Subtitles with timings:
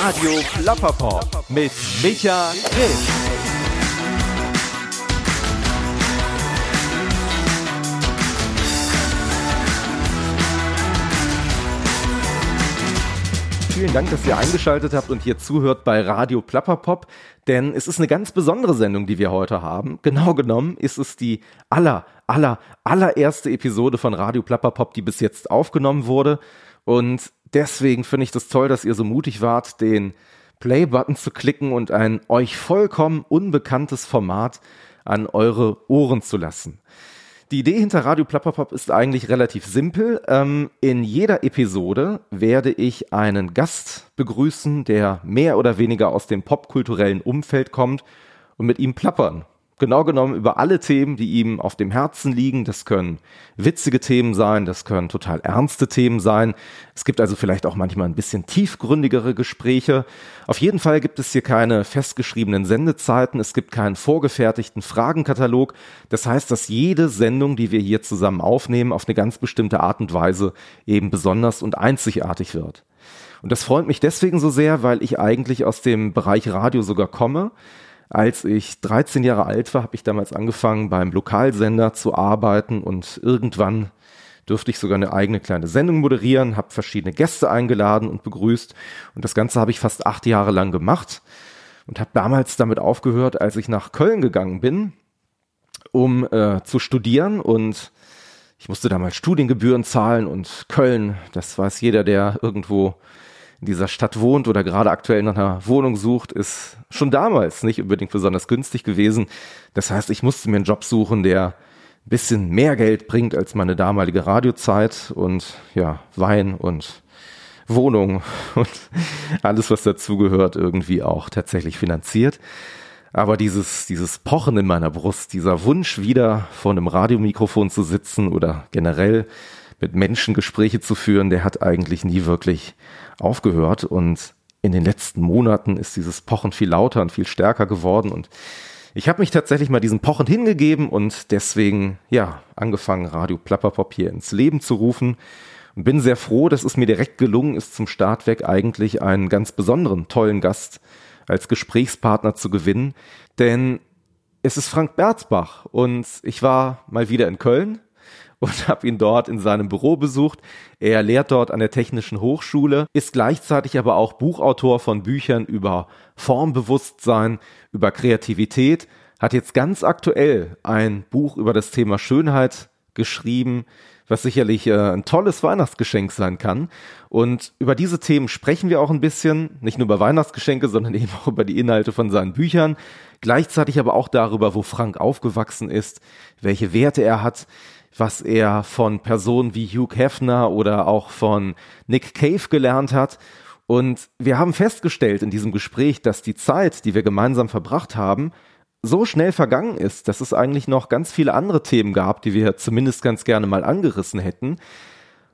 [0.00, 1.72] Radio Plapperpop mit
[2.04, 2.90] Micha Grimm.
[13.70, 17.08] Vielen Dank, dass ihr eingeschaltet habt und hier zuhört bei Radio Plapperpop,
[17.48, 19.98] denn es ist eine ganz besondere Sendung, die wir heute haben.
[20.02, 21.40] Genau genommen ist es die
[21.70, 26.38] aller, aller, allererste Episode von Radio Plapperpop, die bis jetzt aufgenommen wurde.
[26.84, 30.14] Und deswegen finde ich das toll, dass ihr so mutig wart, den
[30.60, 34.60] Play-Button zu klicken und ein euch vollkommen unbekanntes Format
[35.04, 36.80] an eure Ohren zu lassen.
[37.50, 40.20] Die Idee hinter Radio Plapperpop ist eigentlich relativ simpel.
[40.28, 46.42] Ähm, in jeder Episode werde ich einen Gast begrüßen, der mehr oder weniger aus dem
[46.42, 48.04] popkulturellen Umfeld kommt
[48.58, 49.46] und mit ihm plappern
[49.78, 52.64] genau genommen über alle Themen, die ihm auf dem Herzen liegen.
[52.64, 53.18] Das können
[53.56, 56.54] witzige Themen sein, das können total ernste Themen sein.
[56.94, 60.04] Es gibt also vielleicht auch manchmal ein bisschen tiefgründigere Gespräche.
[60.46, 65.74] Auf jeden Fall gibt es hier keine festgeschriebenen Sendezeiten, es gibt keinen vorgefertigten Fragenkatalog.
[66.08, 70.00] Das heißt, dass jede Sendung, die wir hier zusammen aufnehmen, auf eine ganz bestimmte Art
[70.00, 70.52] und Weise
[70.86, 72.84] eben besonders und einzigartig wird.
[73.42, 77.06] Und das freut mich deswegen so sehr, weil ich eigentlich aus dem Bereich Radio sogar
[77.06, 77.52] komme.
[78.10, 83.20] Als ich 13 Jahre alt war, habe ich damals angefangen, beim Lokalsender zu arbeiten und
[83.22, 83.90] irgendwann
[84.46, 88.74] durfte ich sogar eine eigene kleine Sendung moderieren, habe verschiedene Gäste eingeladen und begrüßt.
[89.14, 91.22] Und das Ganze habe ich fast acht Jahre lang gemacht
[91.86, 94.94] und habe damals damit aufgehört, als ich nach Köln gegangen bin,
[95.92, 97.40] um äh, zu studieren.
[97.40, 97.92] Und
[98.58, 102.94] ich musste damals Studiengebühren zahlen und Köln, das weiß jeder, der irgendwo
[103.60, 107.80] in dieser Stadt wohnt oder gerade aktuell nach einer Wohnung sucht, ist schon damals nicht
[107.82, 109.26] unbedingt besonders günstig gewesen.
[109.74, 111.54] Das heißt, ich musste mir einen Job suchen, der ein
[112.08, 117.02] bisschen mehr Geld bringt als meine damalige Radiozeit und ja, Wein und
[117.66, 118.22] Wohnung
[118.54, 118.70] und
[119.42, 122.38] alles, was dazugehört, irgendwie auch tatsächlich finanziert.
[123.12, 128.28] Aber dieses, dieses Pochen in meiner Brust, dieser Wunsch wieder vor einem Radiomikrofon zu sitzen
[128.28, 129.26] oder generell
[129.80, 132.74] mit Menschen Gespräche zu führen, der hat eigentlich nie wirklich
[133.20, 138.10] aufgehört und in den letzten Monaten ist dieses Pochen viel lauter und viel stärker geworden
[138.10, 138.28] und
[138.94, 144.10] ich habe mich tatsächlich mal diesem Pochen hingegeben und deswegen, ja, angefangen, Radio Plapperpop hier
[144.10, 145.16] ins Leben zu rufen.
[145.76, 149.28] Und bin sehr froh, dass es mir direkt gelungen ist, zum Start weg eigentlich einen
[149.28, 150.80] ganz besonderen, tollen Gast
[151.28, 152.94] als Gesprächspartner zu gewinnen,
[153.38, 153.78] denn
[154.42, 157.78] es ist Frank Berzbach und ich war mal wieder in Köln
[158.40, 160.40] und habe ihn dort in seinem Büro besucht.
[160.78, 165.88] Er lehrt dort an der Technischen Hochschule, ist gleichzeitig aber auch Buchautor von Büchern über
[166.16, 167.38] Formbewusstsein,
[167.72, 168.88] über Kreativität,
[169.18, 173.64] hat jetzt ganz aktuell ein Buch über das Thema Schönheit geschrieben,
[174.08, 176.68] was sicherlich äh, ein tolles Weihnachtsgeschenk sein kann.
[177.08, 181.10] Und über diese Themen sprechen wir auch ein bisschen, nicht nur über Weihnachtsgeschenke, sondern eben
[181.22, 182.76] auch über die Inhalte von seinen Büchern,
[183.20, 186.00] gleichzeitig aber auch darüber, wo Frank aufgewachsen ist,
[186.40, 187.46] welche Werte er hat,
[187.98, 191.54] was er von Personen wie Hugh Hefner oder auch von
[191.86, 193.18] Nick Cave gelernt hat.
[193.66, 198.32] Und wir haben festgestellt in diesem Gespräch, dass die Zeit, die wir gemeinsam verbracht haben,
[198.82, 202.56] so schnell vergangen ist, dass es eigentlich noch ganz viele andere Themen gab, die wir
[202.56, 204.56] zumindest ganz gerne mal angerissen hätten.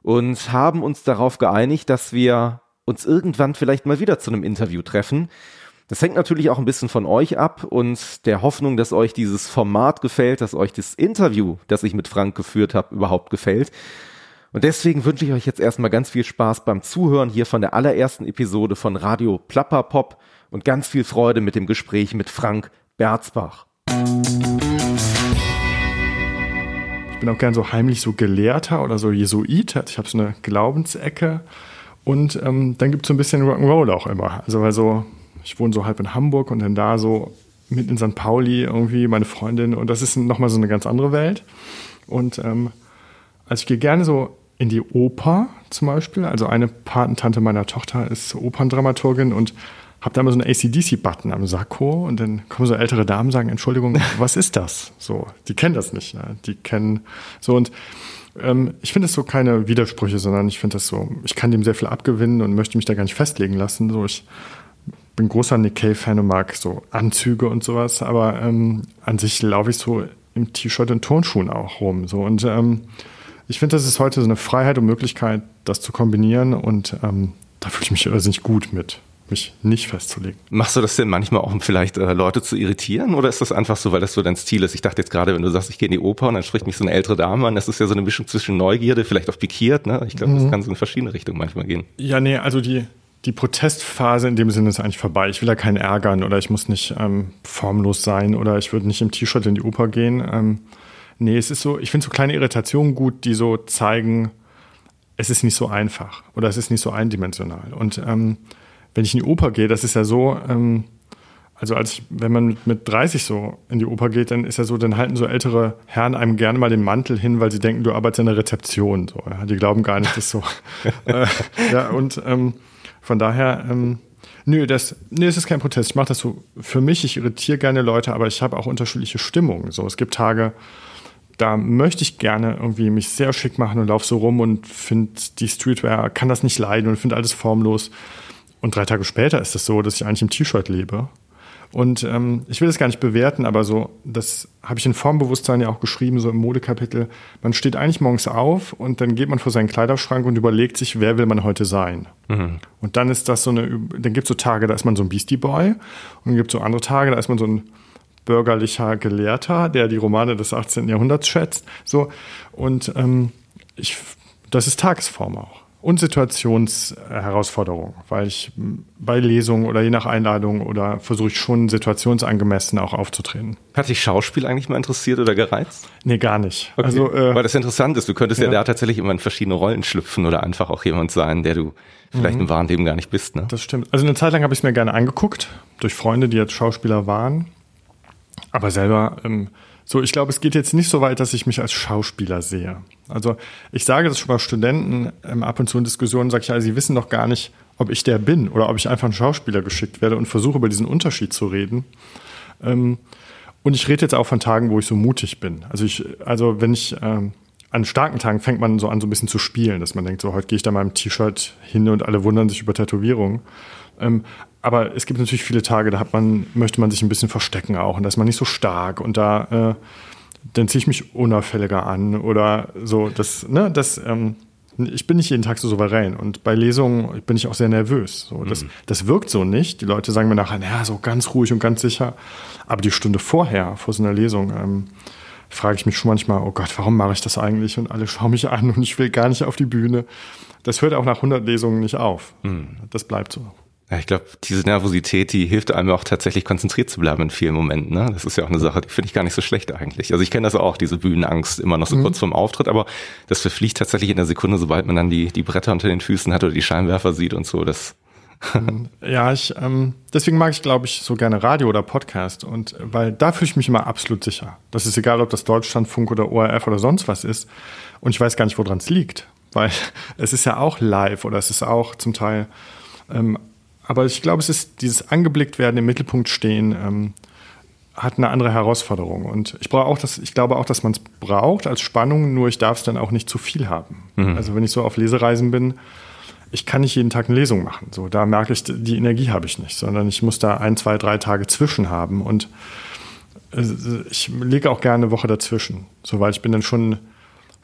[0.03, 4.83] Und haben uns darauf geeinigt, dass wir uns irgendwann vielleicht mal wieder zu einem Interview
[4.83, 5.29] treffen.
[5.89, 9.47] Das hängt natürlich auch ein bisschen von euch ab und der Hoffnung, dass euch dieses
[9.47, 13.71] Format gefällt, dass euch das Interview, das ich mit Frank geführt habe, überhaupt gefällt.
[14.55, 17.75] Und deswegen wünsche ich euch jetzt erstmal ganz viel Spaß beim Zuhören hier von der
[17.75, 20.17] allerersten Episode von Radio Plapperpop
[20.51, 23.67] und ganz viel Freude mit dem Gespräch mit Frank Berzbach.
[27.13, 29.77] Ich bin auch gern so heimlich so Gelehrter oder so Jesuit.
[29.89, 31.41] Ich habe so eine Glaubensecke.
[32.05, 34.43] Und ähm, dann gibt es so ein bisschen Rock'n'Roll auch immer.
[34.47, 35.05] Also weil so
[35.45, 37.33] ich wohne so halb in Hamburg und dann da so
[37.69, 38.15] mit in St.
[38.15, 41.45] Pauli irgendwie meine Freundin und das ist nochmal so eine ganz andere Welt.
[42.07, 42.71] Und ähm,
[43.47, 46.25] also ich gehe gerne so in die Oper zum Beispiel.
[46.25, 49.55] Also eine Patentante meiner Tochter ist Operndramaturgin und
[50.01, 53.33] habe da immer so einen ACDC-Button am Sakko und dann kommen so ältere Damen und
[53.33, 54.93] sagen, Entschuldigung, was ist das?
[54.99, 56.15] So, die kennen das nicht.
[56.15, 56.37] Ne?
[56.45, 57.01] Die kennen
[57.41, 57.73] so und
[58.39, 61.65] ähm, ich finde es so keine Widersprüche, sondern ich finde das so, ich kann dem
[61.65, 63.91] sehr viel abgewinnen und möchte mich da gar nicht festlegen lassen.
[63.91, 64.25] So, ich
[65.17, 69.71] bin großer Nick Cave-Fan und mag so Anzüge und sowas, aber ähm, an sich laufe
[69.71, 72.09] ich so im T-Shirt und Turnschuhen auch rum.
[72.09, 72.23] So.
[72.23, 72.83] Und ähm,
[73.47, 77.33] ich finde, das ist heute so eine Freiheit und Möglichkeit, das zu kombinieren und ähm,
[77.61, 79.01] da fühle ich mich irrsinnig gut mit
[79.31, 80.39] mich nicht festzulegen.
[80.51, 83.53] Machst du das denn manchmal auch, um vielleicht äh, Leute zu irritieren oder ist das
[83.53, 84.75] einfach so, weil das so dein Stil ist?
[84.75, 86.67] Ich dachte jetzt gerade, wenn du sagst, ich gehe in die Oper und dann spricht
[86.67, 89.31] mich so eine ältere Dame an, das ist ja so eine Mischung zwischen Neugierde, vielleicht
[89.31, 90.05] auch pikiert, ne?
[90.07, 90.43] Ich glaube, mhm.
[90.43, 91.85] das kann so in verschiedene Richtungen manchmal gehen.
[91.97, 92.85] Ja, nee, also die,
[93.25, 95.29] die Protestphase in dem Sinne ist eigentlich vorbei.
[95.29, 98.87] Ich will da keinen ärgern oder ich muss nicht ähm, formlos sein oder ich würde
[98.87, 100.23] nicht im T-Shirt in die Oper gehen.
[100.31, 100.61] Ähm,
[101.19, 104.31] nee, es ist so, ich finde so kleine Irritationen gut, die so zeigen,
[105.17, 107.73] es ist nicht so einfach oder es ist nicht so eindimensional.
[107.73, 108.37] Und ähm,
[108.95, 110.85] wenn ich in die Oper gehe, das ist ja so, ähm,
[111.55, 114.59] also als ich, wenn man mit, mit 30 so in die Oper geht, dann ist
[114.59, 117.61] ja so, dann halten so ältere Herren einem gerne mal den Mantel hin, weil sie
[117.61, 119.09] denken, du arbeitest in der Rezeption.
[119.09, 119.47] So, ja.
[119.47, 120.43] Die glauben gar nicht, dass so.
[121.07, 121.27] äh,
[121.73, 122.55] ja, und ähm,
[123.05, 123.99] von daher, ähm,
[124.47, 125.91] nö, das, nö, es ist kein Protest.
[125.91, 127.05] Ich mache das so für mich.
[127.05, 129.73] Ich irritiere gerne Leute, aber ich habe auch unterschiedliche Stimmungen.
[129.73, 130.55] So, es gibt Tage,
[131.37, 135.21] da möchte ich gerne irgendwie mich sehr schick machen und laufe so rum und finde
[135.39, 137.91] die Streetwear, kann das nicht leiden und finde alles formlos.
[138.63, 141.09] Und drei Tage später ist es das so, dass ich eigentlich im T-Shirt lebe.
[141.75, 145.61] Und ähm, ich will das gar nicht bewerten, aber so, das habe ich in Formbewusstsein
[145.61, 147.09] ja auch geschrieben, so im Modekapitel.
[147.43, 151.01] Man steht eigentlich morgens auf und dann geht man vor seinen Kleiderschrank und überlegt sich,
[151.01, 152.07] wer will man heute sein.
[152.29, 152.61] Mhm.
[152.81, 155.03] Und dann ist das so eine, dann gibt es so Tage, da ist man so
[155.03, 155.77] ein Beastie Boy und
[156.27, 157.65] dann gibt es so andere Tage, da ist man so ein
[158.25, 160.89] bürgerlicher Gelehrter, der die Romane des 18.
[160.89, 161.67] Jahrhunderts schätzt.
[161.85, 162.13] So,
[162.53, 163.33] und ähm,
[163.75, 163.97] ich,
[164.49, 168.53] das ist Tagesform auch und Situationsherausforderung, weil ich
[168.99, 173.59] bei Lesungen oder je nach Einladung oder versuche ich schon situationsangemessen auch aufzutreten.
[173.75, 175.87] Hat dich Schauspiel eigentlich mal interessiert oder gereizt?
[176.03, 176.73] Nee, gar nicht.
[176.79, 176.87] Okay.
[176.87, 178.47] Also, äh, weil das interessant ist, du könntest ja.
[178.47, 181.75] ja da tatsächlich immer in verschiedene Rollen schlüpfen oder einfach auch jemand sein, der du
[182.11, 182.43] vielleicht mhm.
[182.43, 183.37] im wahren Leben gar nicht bist.
[183.37, 183.45] Ne?
[183.49, 183.89] Das stimmt.
[183.93, 185.49] Also eine Zeit lang habe ich es mir gerne angeguckt,
[185.81, 187.49] durch Freunde, die jetzt Schauspieler waren.
[188.53, 189.49] Aber selber ähm,
[189.85, 192.79] so, ich glaube, es geht jetzt nicht so weit, dass ich mich als Schauspieler sehe.
[193.09, 193.37] Also
[193.71, 196.61] ich sage das schon mal Studenten ähm, ab und zu in Diskussionen, sage ich, ja,
[196.61, 199.61] sie wissen doch gar nicht, ob ich der bin oder ob ich einfach ein Schauspieler
[199.61, 201.85] geschickt werde und versuche über diesen Unterschied zu reden.
[202.63, 202.99] Ähm,
[203.63, 205.65] und ich rede jetzt auch von Tagen, wo ich so mutig bin.
[205.69, 207.33] Also ich, also wenn ich ähm,
[207.71, 210.23] an starken Tagen fängt man so an, so ein bisschen zu spielen, dass man denkt,
[210.23, 213.41] so heute gehe ich da mal im T-Shirt hin und alle wundern sich über Tätowierungen.
[214.01, 214.25] Ähm,
[214.63, 217.77] aber es gibt natürlich viele Tage, da hat man, möchte man sich ein bisschen verstecken
[217.77, 219.75] auch und da ist man nicht so stark und da äh,
[220.53, 223.09] dann ziehe ich mich unauffälliger an oder so.
[223.09, 224.37] Das, ne, das, ähm,
[224.77, 228.27] ich bin nicht jeden Tag so souverän und bei Lesungen bin ich auch sehr nervös.
[228.29, 228.71] So, das, mhm.
[228.87, 229.81] das wirkt so nicht.
[229.81, 232.15] Die Leute sagen mir nachher, naja, so ganz ruhig und ganz sicher.
[232.67, 234.85] Aber die Stunde vorher, vor so einer Lesung, ähm,
[235.49, 237.79] frage ich mich schon manchmal, oh Gott, warum mache ich das eigentlich?
[237.79, 240.05] Und alle schauen mich an und ich will gar nicht auf die Bühne.
[240.65, 242.35] Das hört auch nach 100 Lesungen nicht auf.
[242.43, 242.69] Mhm.
[242.91, 243.53] Das bleibt so.
[243.91, 247.55] Ja, ich glaube, diese Nervosität, die hilft einem auch tatsächlich konzentriert zu bleiben in vielen
[247.55, 247.95] Momenten.
[247.95, 248.11] Ne?
[248.13, 250.11] Das ist ja auch eine Sache, die finde ich gar nicht so schlecht eigentlich.
[250.13, 252.03] Also ich kenne das auch, diese Bühnenangst immer noch so mhm.
[252.03, 252.87] kurz vorm Auftritt, aber
[253.27, 256.33] das verfliegt tatsächlich in der Sekunde, sobald man dann die, die Bretter unter den Füßen
[256.33, 257.63] hat oder die Scheinwerfer sieht und so.
[257.65, 257.95] Das
[259.01, 262.45] ja, ich, ähm, deswegen mag ich, glaube ich, so gerne Radio oder Podcast.
[262.45, 264.59] Und weil da fühle ich mich immer absolut sicher.
[264.71, 267.49] Das ist egal, ob das Deutschlandfunk oder ORF oder sonst was ist.
[268.01, 269.29] Und ich weiß gar nicht, woran es liegt.
[269.53, 269.71] Weil
[270.17, 272.47] es ist ja auch live oder es ist auch zum Teil
[273.11, 273.39] ähm,
[273.87, 277.15] aber ich glaube, es ist dieses angeblickt werden, im Mittelpunkt stehen, ähm,
[277.95, 279.25] hat eine andere Herausforderung.
[279.25, 282.49] Und ich brauche auch das, ich glaube auch, dass man es braucht als Spannung, nur
[282.49, 284.05] ich darf es dann auch nicht zu viel haben.
[284.17, 284.37] Mhm.
[284.37, 285.75] Also wenn ich so auf Lesereisen bin,
[286.51, 287.89] ich kann nicht jeden Tag eine Lesung machen.
[287.91, 290.99] So, da merke ich, die Energie habe ich nicht, sondern ich muss da ein, zwei,
[290.99, 292.23] drei Tage zwischen haben.
[292.23, 292.49] Und
[293.53, 293.63] äh,
[294.11, 295.87] ich lege auch gerne eine Woche dazwischen.
[296.03, 296.99] So, weil ich bin dann schon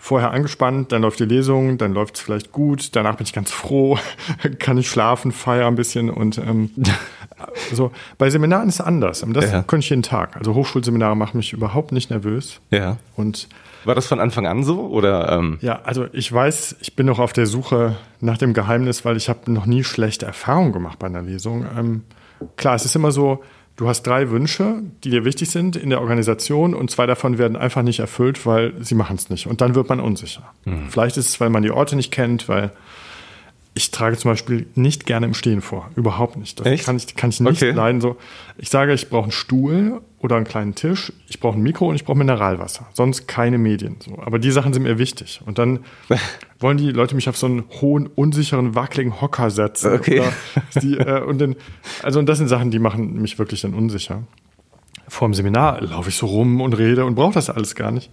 [0.02, 3.52] vorher angespannt, dann läuft die Lesung, dann läuft es vielleicht gut, danach bin ich ganz
[3.52, 3.98] froh,
[4.58, 6.70] kann ich schlafen, feier ein bisschen und ähm,
[7.72, 7.92] so.
[8.16, 9.24] Bei Seminaren ist es anders.
[9.28, 9.62] Das ja.
[9.62, 10.38] könnte ich jeden Tag.
[10.38, 12.60] Also Hochschulseminare machen mich überhaupt nicht nervös.
[12.70, 12.96] Ja.
[13.14, 13.48] Und
[13.84, 15.30] war das von Anfang an so oder?
[15.32, 15.58] Ähm?
[15.60, 19.28] Ja, also ich weiß, ich bin noch auf der Suche nach dem Geheimnis, weil ich
[19.28, 21.66] habe noch nie schlechte Erfahrungen gemacht bei einer Lesung.
[21.78, 22.04] Ähm,
[22.56, 23.42] klar, es ist immer so,
[23.80, 27.56] Du hast drei Wünsche, die dir wichtig sind in der Organisation und zwei davon werden
[27.56, 29.46] einfach nicht erfüllt, weil sie machen es nicht.
[29.46, 30.42] Und dann wird man unsicher.
[30.66, 30.90] Mhm.
[30.90, 32.72] Vielleicht ist es, weil man die Orte nicht kennt, weil
[33.72, 35.90] ich trage zum Beispiel nicht gerne im Stehen vor.
[35.96, 36.60] Überhaupt nicht.
[36.60, 36.84] Das Echt?
[36.84, 37.70] kann ich, kann ich nicht okay.
[37.70, 38.02] leiden.
[38.02, 38.18] So,
[38.58, 41.96] ich sage, ich brauche einen Stuhl oder einen kleinen Tisch, ich brauche ein Mikro und
[41.96, 42.86] ich brauche Mineralwasser.
[42.92, 43.96] Sonst keine Medien.
[44.00, 44.18] So.
[44.18, 45.40] Aber die Sachen sind mir wichtig.
[45.46, 45.80] Und dann
[46.60, 49.94] wollen die Leute mich auf so einen hohen, unsicheren, wackeligen Hocker setzen.
[49.94, 50.22] Okay.
[50.82, 51.56] Die, äh, und dann,
[52.02, 54.24] also und das sind Sachen, die machen mich wirklich dann unsicher.
[55.08, 58.10] Vor dem Seminar laufe ich so rum und rede und brauche das alles gar nicht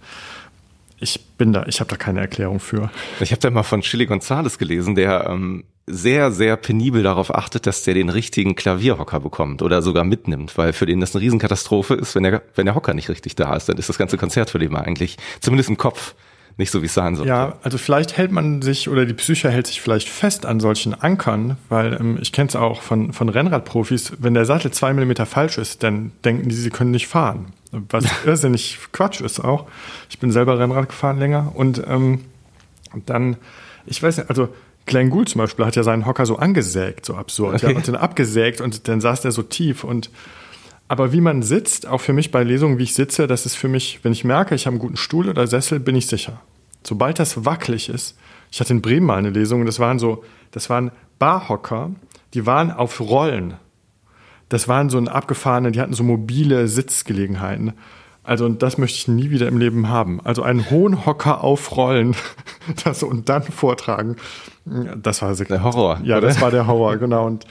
[1.00, 2.90] ich bin da, ich habe da keine Erklärung für.
[3.20, 7.66] Ich habe da mal von Chili Gonzales gelesen, der ähm, sehr, sehr penibel darauf achtet,
[7.66, 11.94] dass der den richtigen Klavierhocker bekommt oder sogar mitnimmt, weil für den das eine Riesenkatastrophe
[11.94, 14.50] ist, wenn der, wenn der Hocker nicht richtig da ist, dann ist das ganze Konzert
[14.50, 16.14] für den mal eigentlich, zumindest im Kopf,
[16.58, 17.26] nicht so, wie es sein soll.
[17.28, 20.92] Ja, also vielleicht hält man sich oder die Psyche hält sich vielleicht fest an solchen
[20.92, 25.24] Ankern, weil ähm, ich kenne es auch von, von Rennradprofis, wenn der Sattel zwei Millimeter
[25.24, 27.52] falsch ist, dann denken die, sie können nicht fahren.
[27.72, 29.66] Was irrsinnig Quatsch ist auch.
[30.08, 32.24] Ich bin selber Rennrad gefahren länger und ähm,
[33.06, 33.36] dann,
[33.86, 34.48] ich weiß nicht, also
[34.86, 37.56] Glenn Gould zum Beispiel hat ja seinen Hocker so angesägt, so absurd.
[37.56, 37.70] Okay.
[37.70, 39.84] Ja, und den abgesägt und dann saß der so tief.
[39.84, 40.10] Und
[40.88, 43.68] aber wie man sitzt, auch für mich bei Lesungen, wie ich sitze, das ist für
[43.68, 46.40] mich, wenn ich merke, ich habe einen guten Stuhl oder Sessel, bin ich sicher.
[46.82, 48.16] Sobald das wackelig ist,
[48.50, 51.90] ich hatte in Bremen mal eine Lesung, das waren so, das waren Barhocker,
[52.32, 53.54] die waren auf Rollen.
[54.48, 57.74] Das waren so ein abgefahrene, die hatten so mobile Sitzgelegenheiten.
[58.22, 60.20] Also, und das möchte ich nie wieder im Leben haben.
[60.22, 62.14] Also einen hohen Hocker aufrollen
[62.84, 64.16] das, und dann vortragen.
[65.00, 66.00] Das war der Horror.
[66.04, 66.28] Ja, oder?
[66.28, 67.26] das war der Horror, genau.
[67.26, 67.46] Und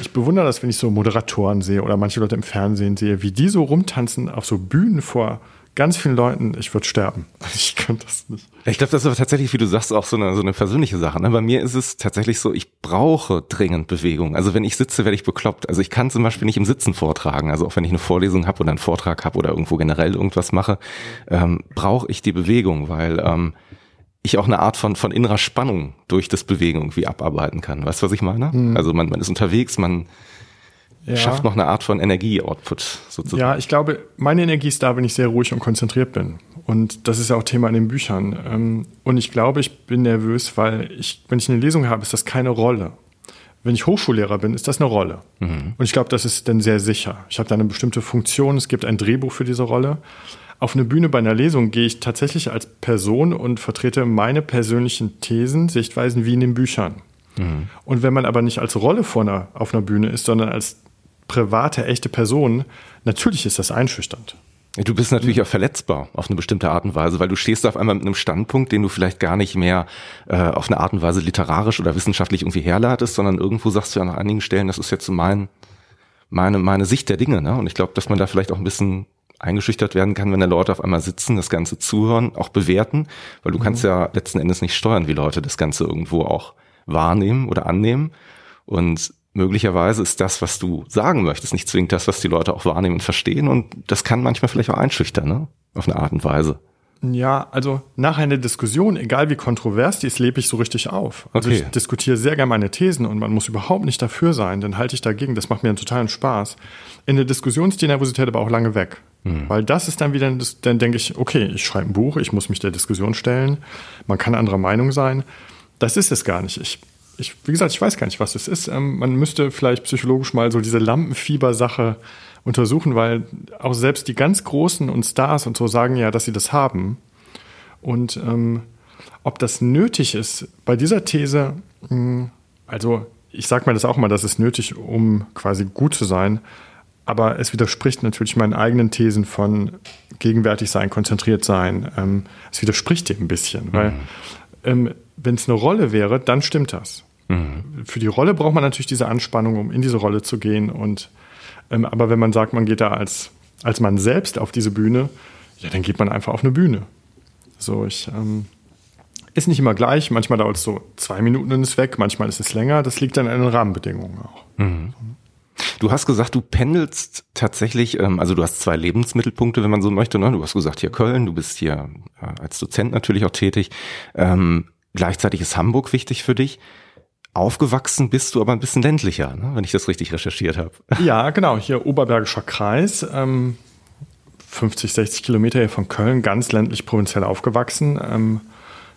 [0.00, 3.30] ich bewundere das, wenn ich so Moderatoren sehe oder manche Leute im Fernsehen sehe, wie
[3.30, 5.40] die so rumtanzen auf so Bühnen vor
[5.78, 7.26] ganz vielen Leuten, ich würde sterben.
[7.54, 8.46] Ich könnte das nicht.
[8.64, 10.98] Ich glaube, das ist aber tatsächlich, wie du sagst, auch so eine, so eine persönliche
[10.98, 11.22] Sache.
[11.22, 11.30] Ne?
[11.30, 14.34] Bei mir ist es tatsächlich so, ich brauche dringend Bewegung.
[14.34, 15.68] Also wenn ich sitze, werde ich bekloppt.
[15.68, 17.50] Also ich kann zum Beispiel nicht im Sitzen vortragen.
[17.50, 20.50] Also auch wenn ich eine Vorlesung habe oder einen Vortrag habe oder irgendwo generell irgendwas
[20.50, 20.78] mache,
[21.28, 23.54] ähm, brauche ich die Bewegung, weil ähm,
[24.22, 27.86] ich auch eine Art von, von innerer Spannung durch das Bewegen irgendwie abarbeiten kann.
[27.86, 28.50] Weißt du, was ich meine?
[28.52, 28.76] Mhm.
[28.76, 30.06] Also man, man ist unterwegs, man
[31.06, 31.16] ja.
[31.16, 33.40] schafft noch eine Art von Energie-Output sozusagen.
[33.40, 36.38] Ja, ich glaube, meine Energie ist da, wenn ich sehr ruhig und konzentriert bin.
[36.66, 38.38] Und das ist ja auch Thema in den Büchern.
[38.46, 42.12] Ähm, und ich glaube, ich bin nervös, weil ich, wenn ich eine Lesung habe, ist
[42.12, 42.92] das keine Rolle.
[43.64, 45.20] Wenn ich Hochschullehrer bin, ist das eine Rolle.
[45.40, 45.74] Mhm.
[45.76, 47.24] Und ich glaube, das ist dann sehr sicher.
[47.28, 49.98] Ich habe da eine bestimmte Funktion, es gibt ein Drehbuch für diese Rolle.
[50.60, 55.20] Auf eine Bühne bei einer Lesung gehe ich tatsächlich als Person und vertrete meine persönlichen
[55.20, 56.96] Thesen, Sichtweisen wie in den Büchern.
[57.36, 57.68] Mhm.
[57.84, 60.82] Und wenn man aber nicht als Rolle vor einer, auf einer Bühne ist, sondern als
[61.28, 62.64] private, echte Person,
[63.04, 64.36] natürlich ist das einschüchternd.
[64.76, 67.76] Du bist natürlich auch verletzbar auf eine bestimmte Art und Weise, weil du stehst auf
[67.76, 69.86] einmal mit einem Standpunkt, den du vielleicht gar nicht mehr
[70.28, 74.00] äh, auf eine Art und Weise literarisch oder wissenschaftlich irgendwie herleitest, sondern irgendwo sagst du
[74.00, 75.48] ja an einigen Stellen, das ist jetzt so mein,
[76.30, 77.42] meine, meine Sicht der Dinge.
[77.42, 77.56] Ne?
[77.56, 79.06] Und ich glaube, dass man da vielleicht auch ein bisschen
[79.40, 83.08] eingeschüchtert werden kann, wenn da Leute auf einmal sitzen, das Ganze zuhören, auch bewerten,
[83.42, 83.62] weil du mhm.
[83.62, 86.54] kannst ja letzten Endes nicht steuern, wie Leute das Ganze irgendwo auch
[86.86, 88.12] wahrnehmen oder annehmen.
[88.64, 92.66] Und möglicherweise ist das, was du sagen möchtest, nicht zwingend das, was die Leute auch
[92.66, 93.48] wahrnehmen und verstehen.
[93.48, 95.48] Und das kann manchmal vielleicht auch einschüchtern, ne?
[95.74, 96.58] Auf eine Art und Weise.
[97.00, 101.28] Ja, also nach einer Diskussion, egal wie kontrovers die ist, lebe ich so richtig auf.
[101.32, 101.60] Also okay.
[101.60, 104.96] ich diskutiere sehr gerne meine Thesen und man muss überhaupt nicht dafür sein, dann halte
[104.96, 105.36] ich dagegen.
[105.36, 106.56] Das macht mir einen totalen Spaß.
[107.06, 109.00] In der Diskussion ist die Nervosität aber auch lange weg.
[109.22, 109.44] Mhm.
[109.48, 112.48] Weil das ist dann wieder, dann denke ich, okay, ich schreibe ein Buch, ich muss
[112.48, 113.58] mich der Diskussion stellen,
[114.08, 115.22] man kann anderer Meinung sein.
[115.78, 116.56] Das ist es gar nicht.
[116.60, 116.80] Ich,
[117.18, 118.68] ich, wie gesagt, ich weiß gar nicht, was es ist.
[118.68, 121.96] Ähm, man müsste vielleicht psychologisch mal so diese Lampenfieber-Sache
[122.44, 123.24] untersuchen, weil
[123.58, 126.96] auch selbst die ganz Großen und Stars und so sagen ja, dass sie das haben.
[127.82, 128.62] Und ähm,
[129.24, 132.30] ob das nötig ist, bei dieser These, mh, hm,
[132.66, 136.40] also ich sage mir das auch mal, das ist nötig, um quasi gut zu sein,
[137.04, 139.72] aber es widerspricht natürlich meinen eigenen Thesen von
[140.18, 141.90] gegenwärtig sein, konzentriert sein.
[141.96, 143.72] Ähm, es widerspricht dem ein bisschen, mhm.
[143.72, 143.92] weil
[144.64, 147.04] ähm, wenn es eine Rolle wäre, dann stimmt das.
[147.28, 147.84] Mhm.
[147.84, 150.70] Für die Rolle braucht man natürlich diese Anspannung, um in diese Rolle zu gehen.
[150.70, 151.10] Und
[151.70, 153.30] ähm, aber wenn man sagt, man geht da als,
[153.62, 155.08] als man selbst auf diese Bühne,
[155.58, 156.82] ja, dann geht man einfach auf eine Bühne.
[157.58, 158.46] So, ich ähm,
[159.34, 160.10] ist nicht immer gleich.
[160.10, 162.82] Manchmal dauert es so zwei Minuten und ist weg, manchmal ist es länger.
[162.82, 164.44] Das liegt dann an den Rahmenbedingungen auch.
[164.56, 164.94] Mhm.
[165.80, 169.90] Du hast gesagt, du pendelst tatsächlich, ähm, also du hast zwei Lebensmittelpunkte, wenn man so
[169.90, 170.18] möchte.
[170.18, 170.30] Ne?
[170.30, 171.88] Du hast gesagt, hier Köln, du bist hier
[172.20, 173.70] äh, als Dozent natürlich auch tätig.
[174.14, 176.58] Ähm, gleichzeitig ist Hamburg wichtig für dich.
[177.38, 179.52] Aufgewachsen bist du aber ein bisschen ländlicher, ne?
[179.54, 180.72] wenn ich das richtig recherchiert habe.
[181.02, 181.56] Ja, genau.
[181.56, 183.56] Hier Oberbergischer Kreis, ähm,
[184.48, 187.98] 50, 60 Kilometer hier von Köln, ganz ländlich provinziell aufgewachsen.
[188.02, 188.40] Ähm,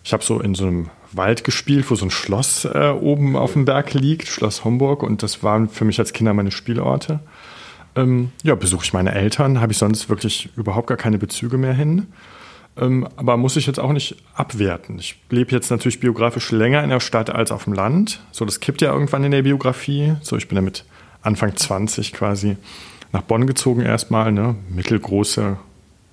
[0.04, 3.52] ich habe so in so einem Wald gespielt, wo so ein Schloss äh, oben auf
[3.52, 5.02] dem Berg liegt, Schloss Homburg.
[5.02, 7.20] Und das waren für mich als Kinder meine Spielorte.
[7.94, 11.74] Ähm, ja, besuche ich meine Eltern, habe ich sonst wirklich überhaupt gar keine Bezüge mehr
[11.74, 12.06] hin.
[12.76, 14.98] Ähm, aber muss ich jetzt auch nicht abwerten.
[14.98, 18.20] Ich lebe jetzt natürlich biografisch länger in der Stadt als auf dem Land.
[18.32, 20.14] So, das kippt ja irgendwann in der Biografie.
[20.22, 20.84] So, ich bin ja mit
[21.22, 22.56] Anfang 20 quasi
[23.12, 24.56] nach Bonn gezogen erstmal, ne?
[24.70, 25.58] Mittelgroße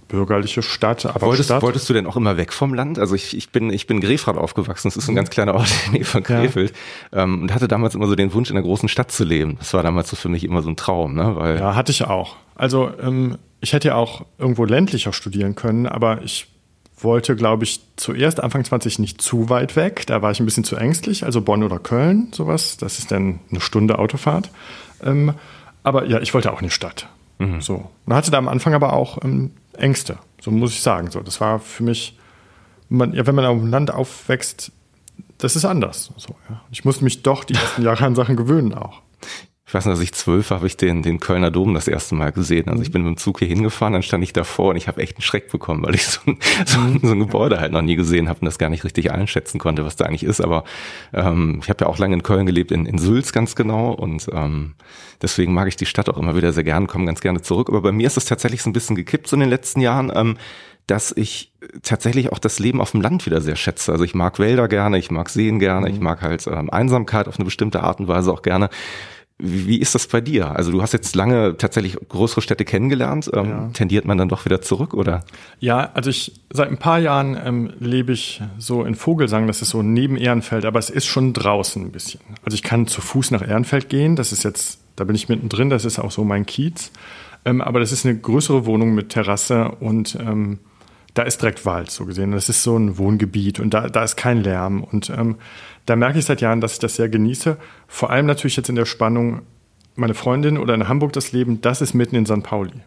[0.10, 1.06] bürgerliche Stadt.
[1.06, 1.62] Aber wolltest, Stadt.
[1.62, 3.00] wolltest du denn auch immer weg vom Land?
[3.00, 4.88] Also ich, ich bin ich bin Grefrath aufgewachsen.
[4.88, 6.74] Das ist ein ganz kleiner Ort in der Nähe von Krefeld
[7.14, 7.24] ja.
[7.24, 9.56] ähm, und hatte damals immer so den Wunsch in einer großen Stadt zu leben.
[9.60, 11.36] Das war damals so für mich immer so ein Traum, ne?
[11.36, 12.36] Weil ja, hatte ich auch.
[12.56, 16.48] Also ähm, ich hätte ja auch irgendwo ländlicher studieren können, aber ich
[17.04, 20.06] wollte, glaube ich, zuerst Anfang 20 nicht zu weit weg.
[20.08, 21.24] Da war ich ein bisschen zu ängstlich.
[21.24, 22.78] Also Bonn oder Köln, sowas.
[22.78, 24.50] Das ist dann eine Stunde Autofahrt.
[25.04, 25.34] Ähm,
[25.84, 27.08] aber ja, ich wollte auch in die Stadt.
[27.40, 27.62] Mhm.
[27.62, 27.90] So.
[28.06, 30.18] Und hatte da am Anfang aber auch ähm, Ängste.
[30.42, 31.10] So muss ich sagen.
[31.12, 32.18] So, das war für mich,
[32.90, 34.72] man, ja, wenn man auf dem Land aufwächst,
[35.38, 36.12] das ist anders.
[36.18, 36.62] So, ja.
[36.72, 39.02] Ich musste mich doch die ersten Jahre an Sachen gewöhnen auch.
[39.70, 42.32] Ich weiß nicht, als ich zwölf habe ich den, den Kölner Dom das erste Mal
[42.32, 42.70] gesehen.
[42.70, 45.00] Also ich bin mit dem Zug hier hingefahren, dann stand ich davor und ich habe
[45.00, 47.84] echt einen Schreck bekommen, weil ich so ein, so ein, so ein Gebäude halt noch
[47.84, 50.42] nie gesehen habe und das gar nicht richtig einschätzen konnte, was da eigentlich ist.
[50.42, 50.64] Aber
[51.14, 53.92] ähm, ich habe ja auch lange in Köln gelebt, in, in Sülz ganz genau.
[53.92, 54.74] Und ähm,
[55.22, 57.70] deswegen mag ich die Stadt auch immer wieder sehr gern, komme ganz gerne zurück.
[57.70, 60.12] Aber bei mir ist es tatsächlich so ein bisschen gekippt so in den letzten Jahren.
[60.16, 60.38] Ähm,
[60.88, 61.52] dass ich
[61.84, 63.92] tatsächlich auch das Leben auf dem Land wieder sehr schätze.
[63.92, 65.94] Also ich mag Wälder gerne, ich mag Seen gerne, mhm.
[65.94, 68.72] ich mag halt ähm, Einsamkeit auf eine bestimmte Art und Weise auch gerne.
[69.42, 70.52] Wie ist das bei dir?
[70.52, 73.32] Also du hast jetzt lange tatsächlich größere Städte kennengelernt.
[73.34, 73.70] Ähm, ja.
[73.72, 75.24] Tendiert man dann doch wieder zurück, oder?
[75.62, 79.70] Ja, also ich seit ein paar Jahren ähm, lebe ich so in Vogelsang, das ist
[79.70, 82.20] so neben Ehrenfeld, aber es ist schon draußen ein bisschen.
[82.44, 85.70] Also ich kann zu Fuß nach Ehrenfeld gehen, das ist jetzt, da bin ich mittendrin,
[85.70, 86.92] das ist auch so mein Kiez.
[87.46, 90.60] Ähm, aber das ist eine größere Wohnung mit Terrasse und ähm,
[91.14, 92.32] da ist direkt Wald, so gesehen.
[92.32, 94.84] Das ist so ein Wohngebiet und da, da ist kein Lärm.
[94.84, 95.38] Und ähm,
[95.90, 97.58] da merke ich seit Jahren, dass ich das sehr genieße.
[97.88, 99.42] Vor allem natürlich jetzt in der Spannung,
[99.96, 102.44] meine Freundin oder in Hamburg das Leben, das ist mitten in St.
[102.44, 102.82] Pauli.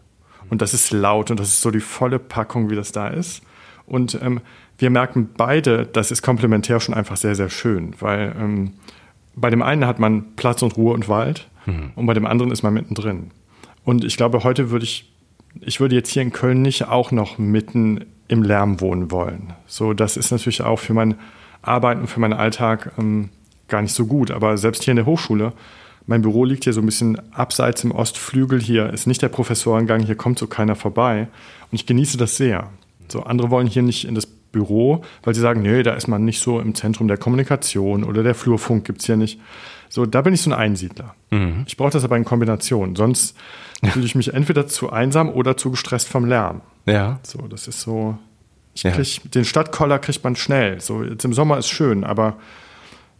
[0.49, 3.43] Und das ist laut und das ist so die volle Packung, wie das da ist.
[3.85, 4.39] Und ähm,
[4.77, 8.73] wir merken beide, das ist komplementär schon einfach sehr, sehr schön, weil ähm,
[9.35, 11.91] bei dem einen hat man Platz und Ruhe und Wald mhm.
[11.95, 13.31] und bei dem anderen ist man mittendrin.
[13.83, 15.11] Und ich glaube, heute würde ich,
[15.59, 19.53] ich würde jetzt hier in Köln nicht auch noch mitten im Lärm wohnen wollen.
[19.67, 21.15] So, das ist natürlich auch für mein
[21.63, 23.29] Arbeiten, für meinen Alltag ähm,
[23.67, 24.29] gar nicht so gut.
[24.31, 25.53] Aber selbst hier in der Hochschule,
[26.05, 28.61] mein Büro liegt hier so ein bisschen abseits im Ostflügel.
[28.61, 31.27] Hier ist nicht der Professorengang, hier kommt so keiner vorbei.
[31.71, 32.69] Und ich genieße das sehr.
[33.07, 36.23] So, andere wollen hier nicht in das Büro, weil sie sagen, nee, da ist man
[36.23, 39.39] nicht so im Zentrum der Kommunikation oder der Flurfunk gibt es hier nicht.
[39.89, 41.15] So, da bin ich so ein Einsiedler.
[41.31, 41.63] Mhm.
[41.67, 42.95] Ich brauche das aber in Kombination.
[42.95, 43.35] Sonst
[43.83, 46.61] fühle ich mich entweder zu einsam oder zu gestresst vom Lärm.
[46.85, 47.19] Ja.
[47.23, 48.17] So, das ist so.
[48.73, 49.29] Ich krieg, ja.
[49.35, 50.81] den Stadtkoller kriegt man schnell.
[50.81, 52.37] So, jetzt im Sommer ist schön, aber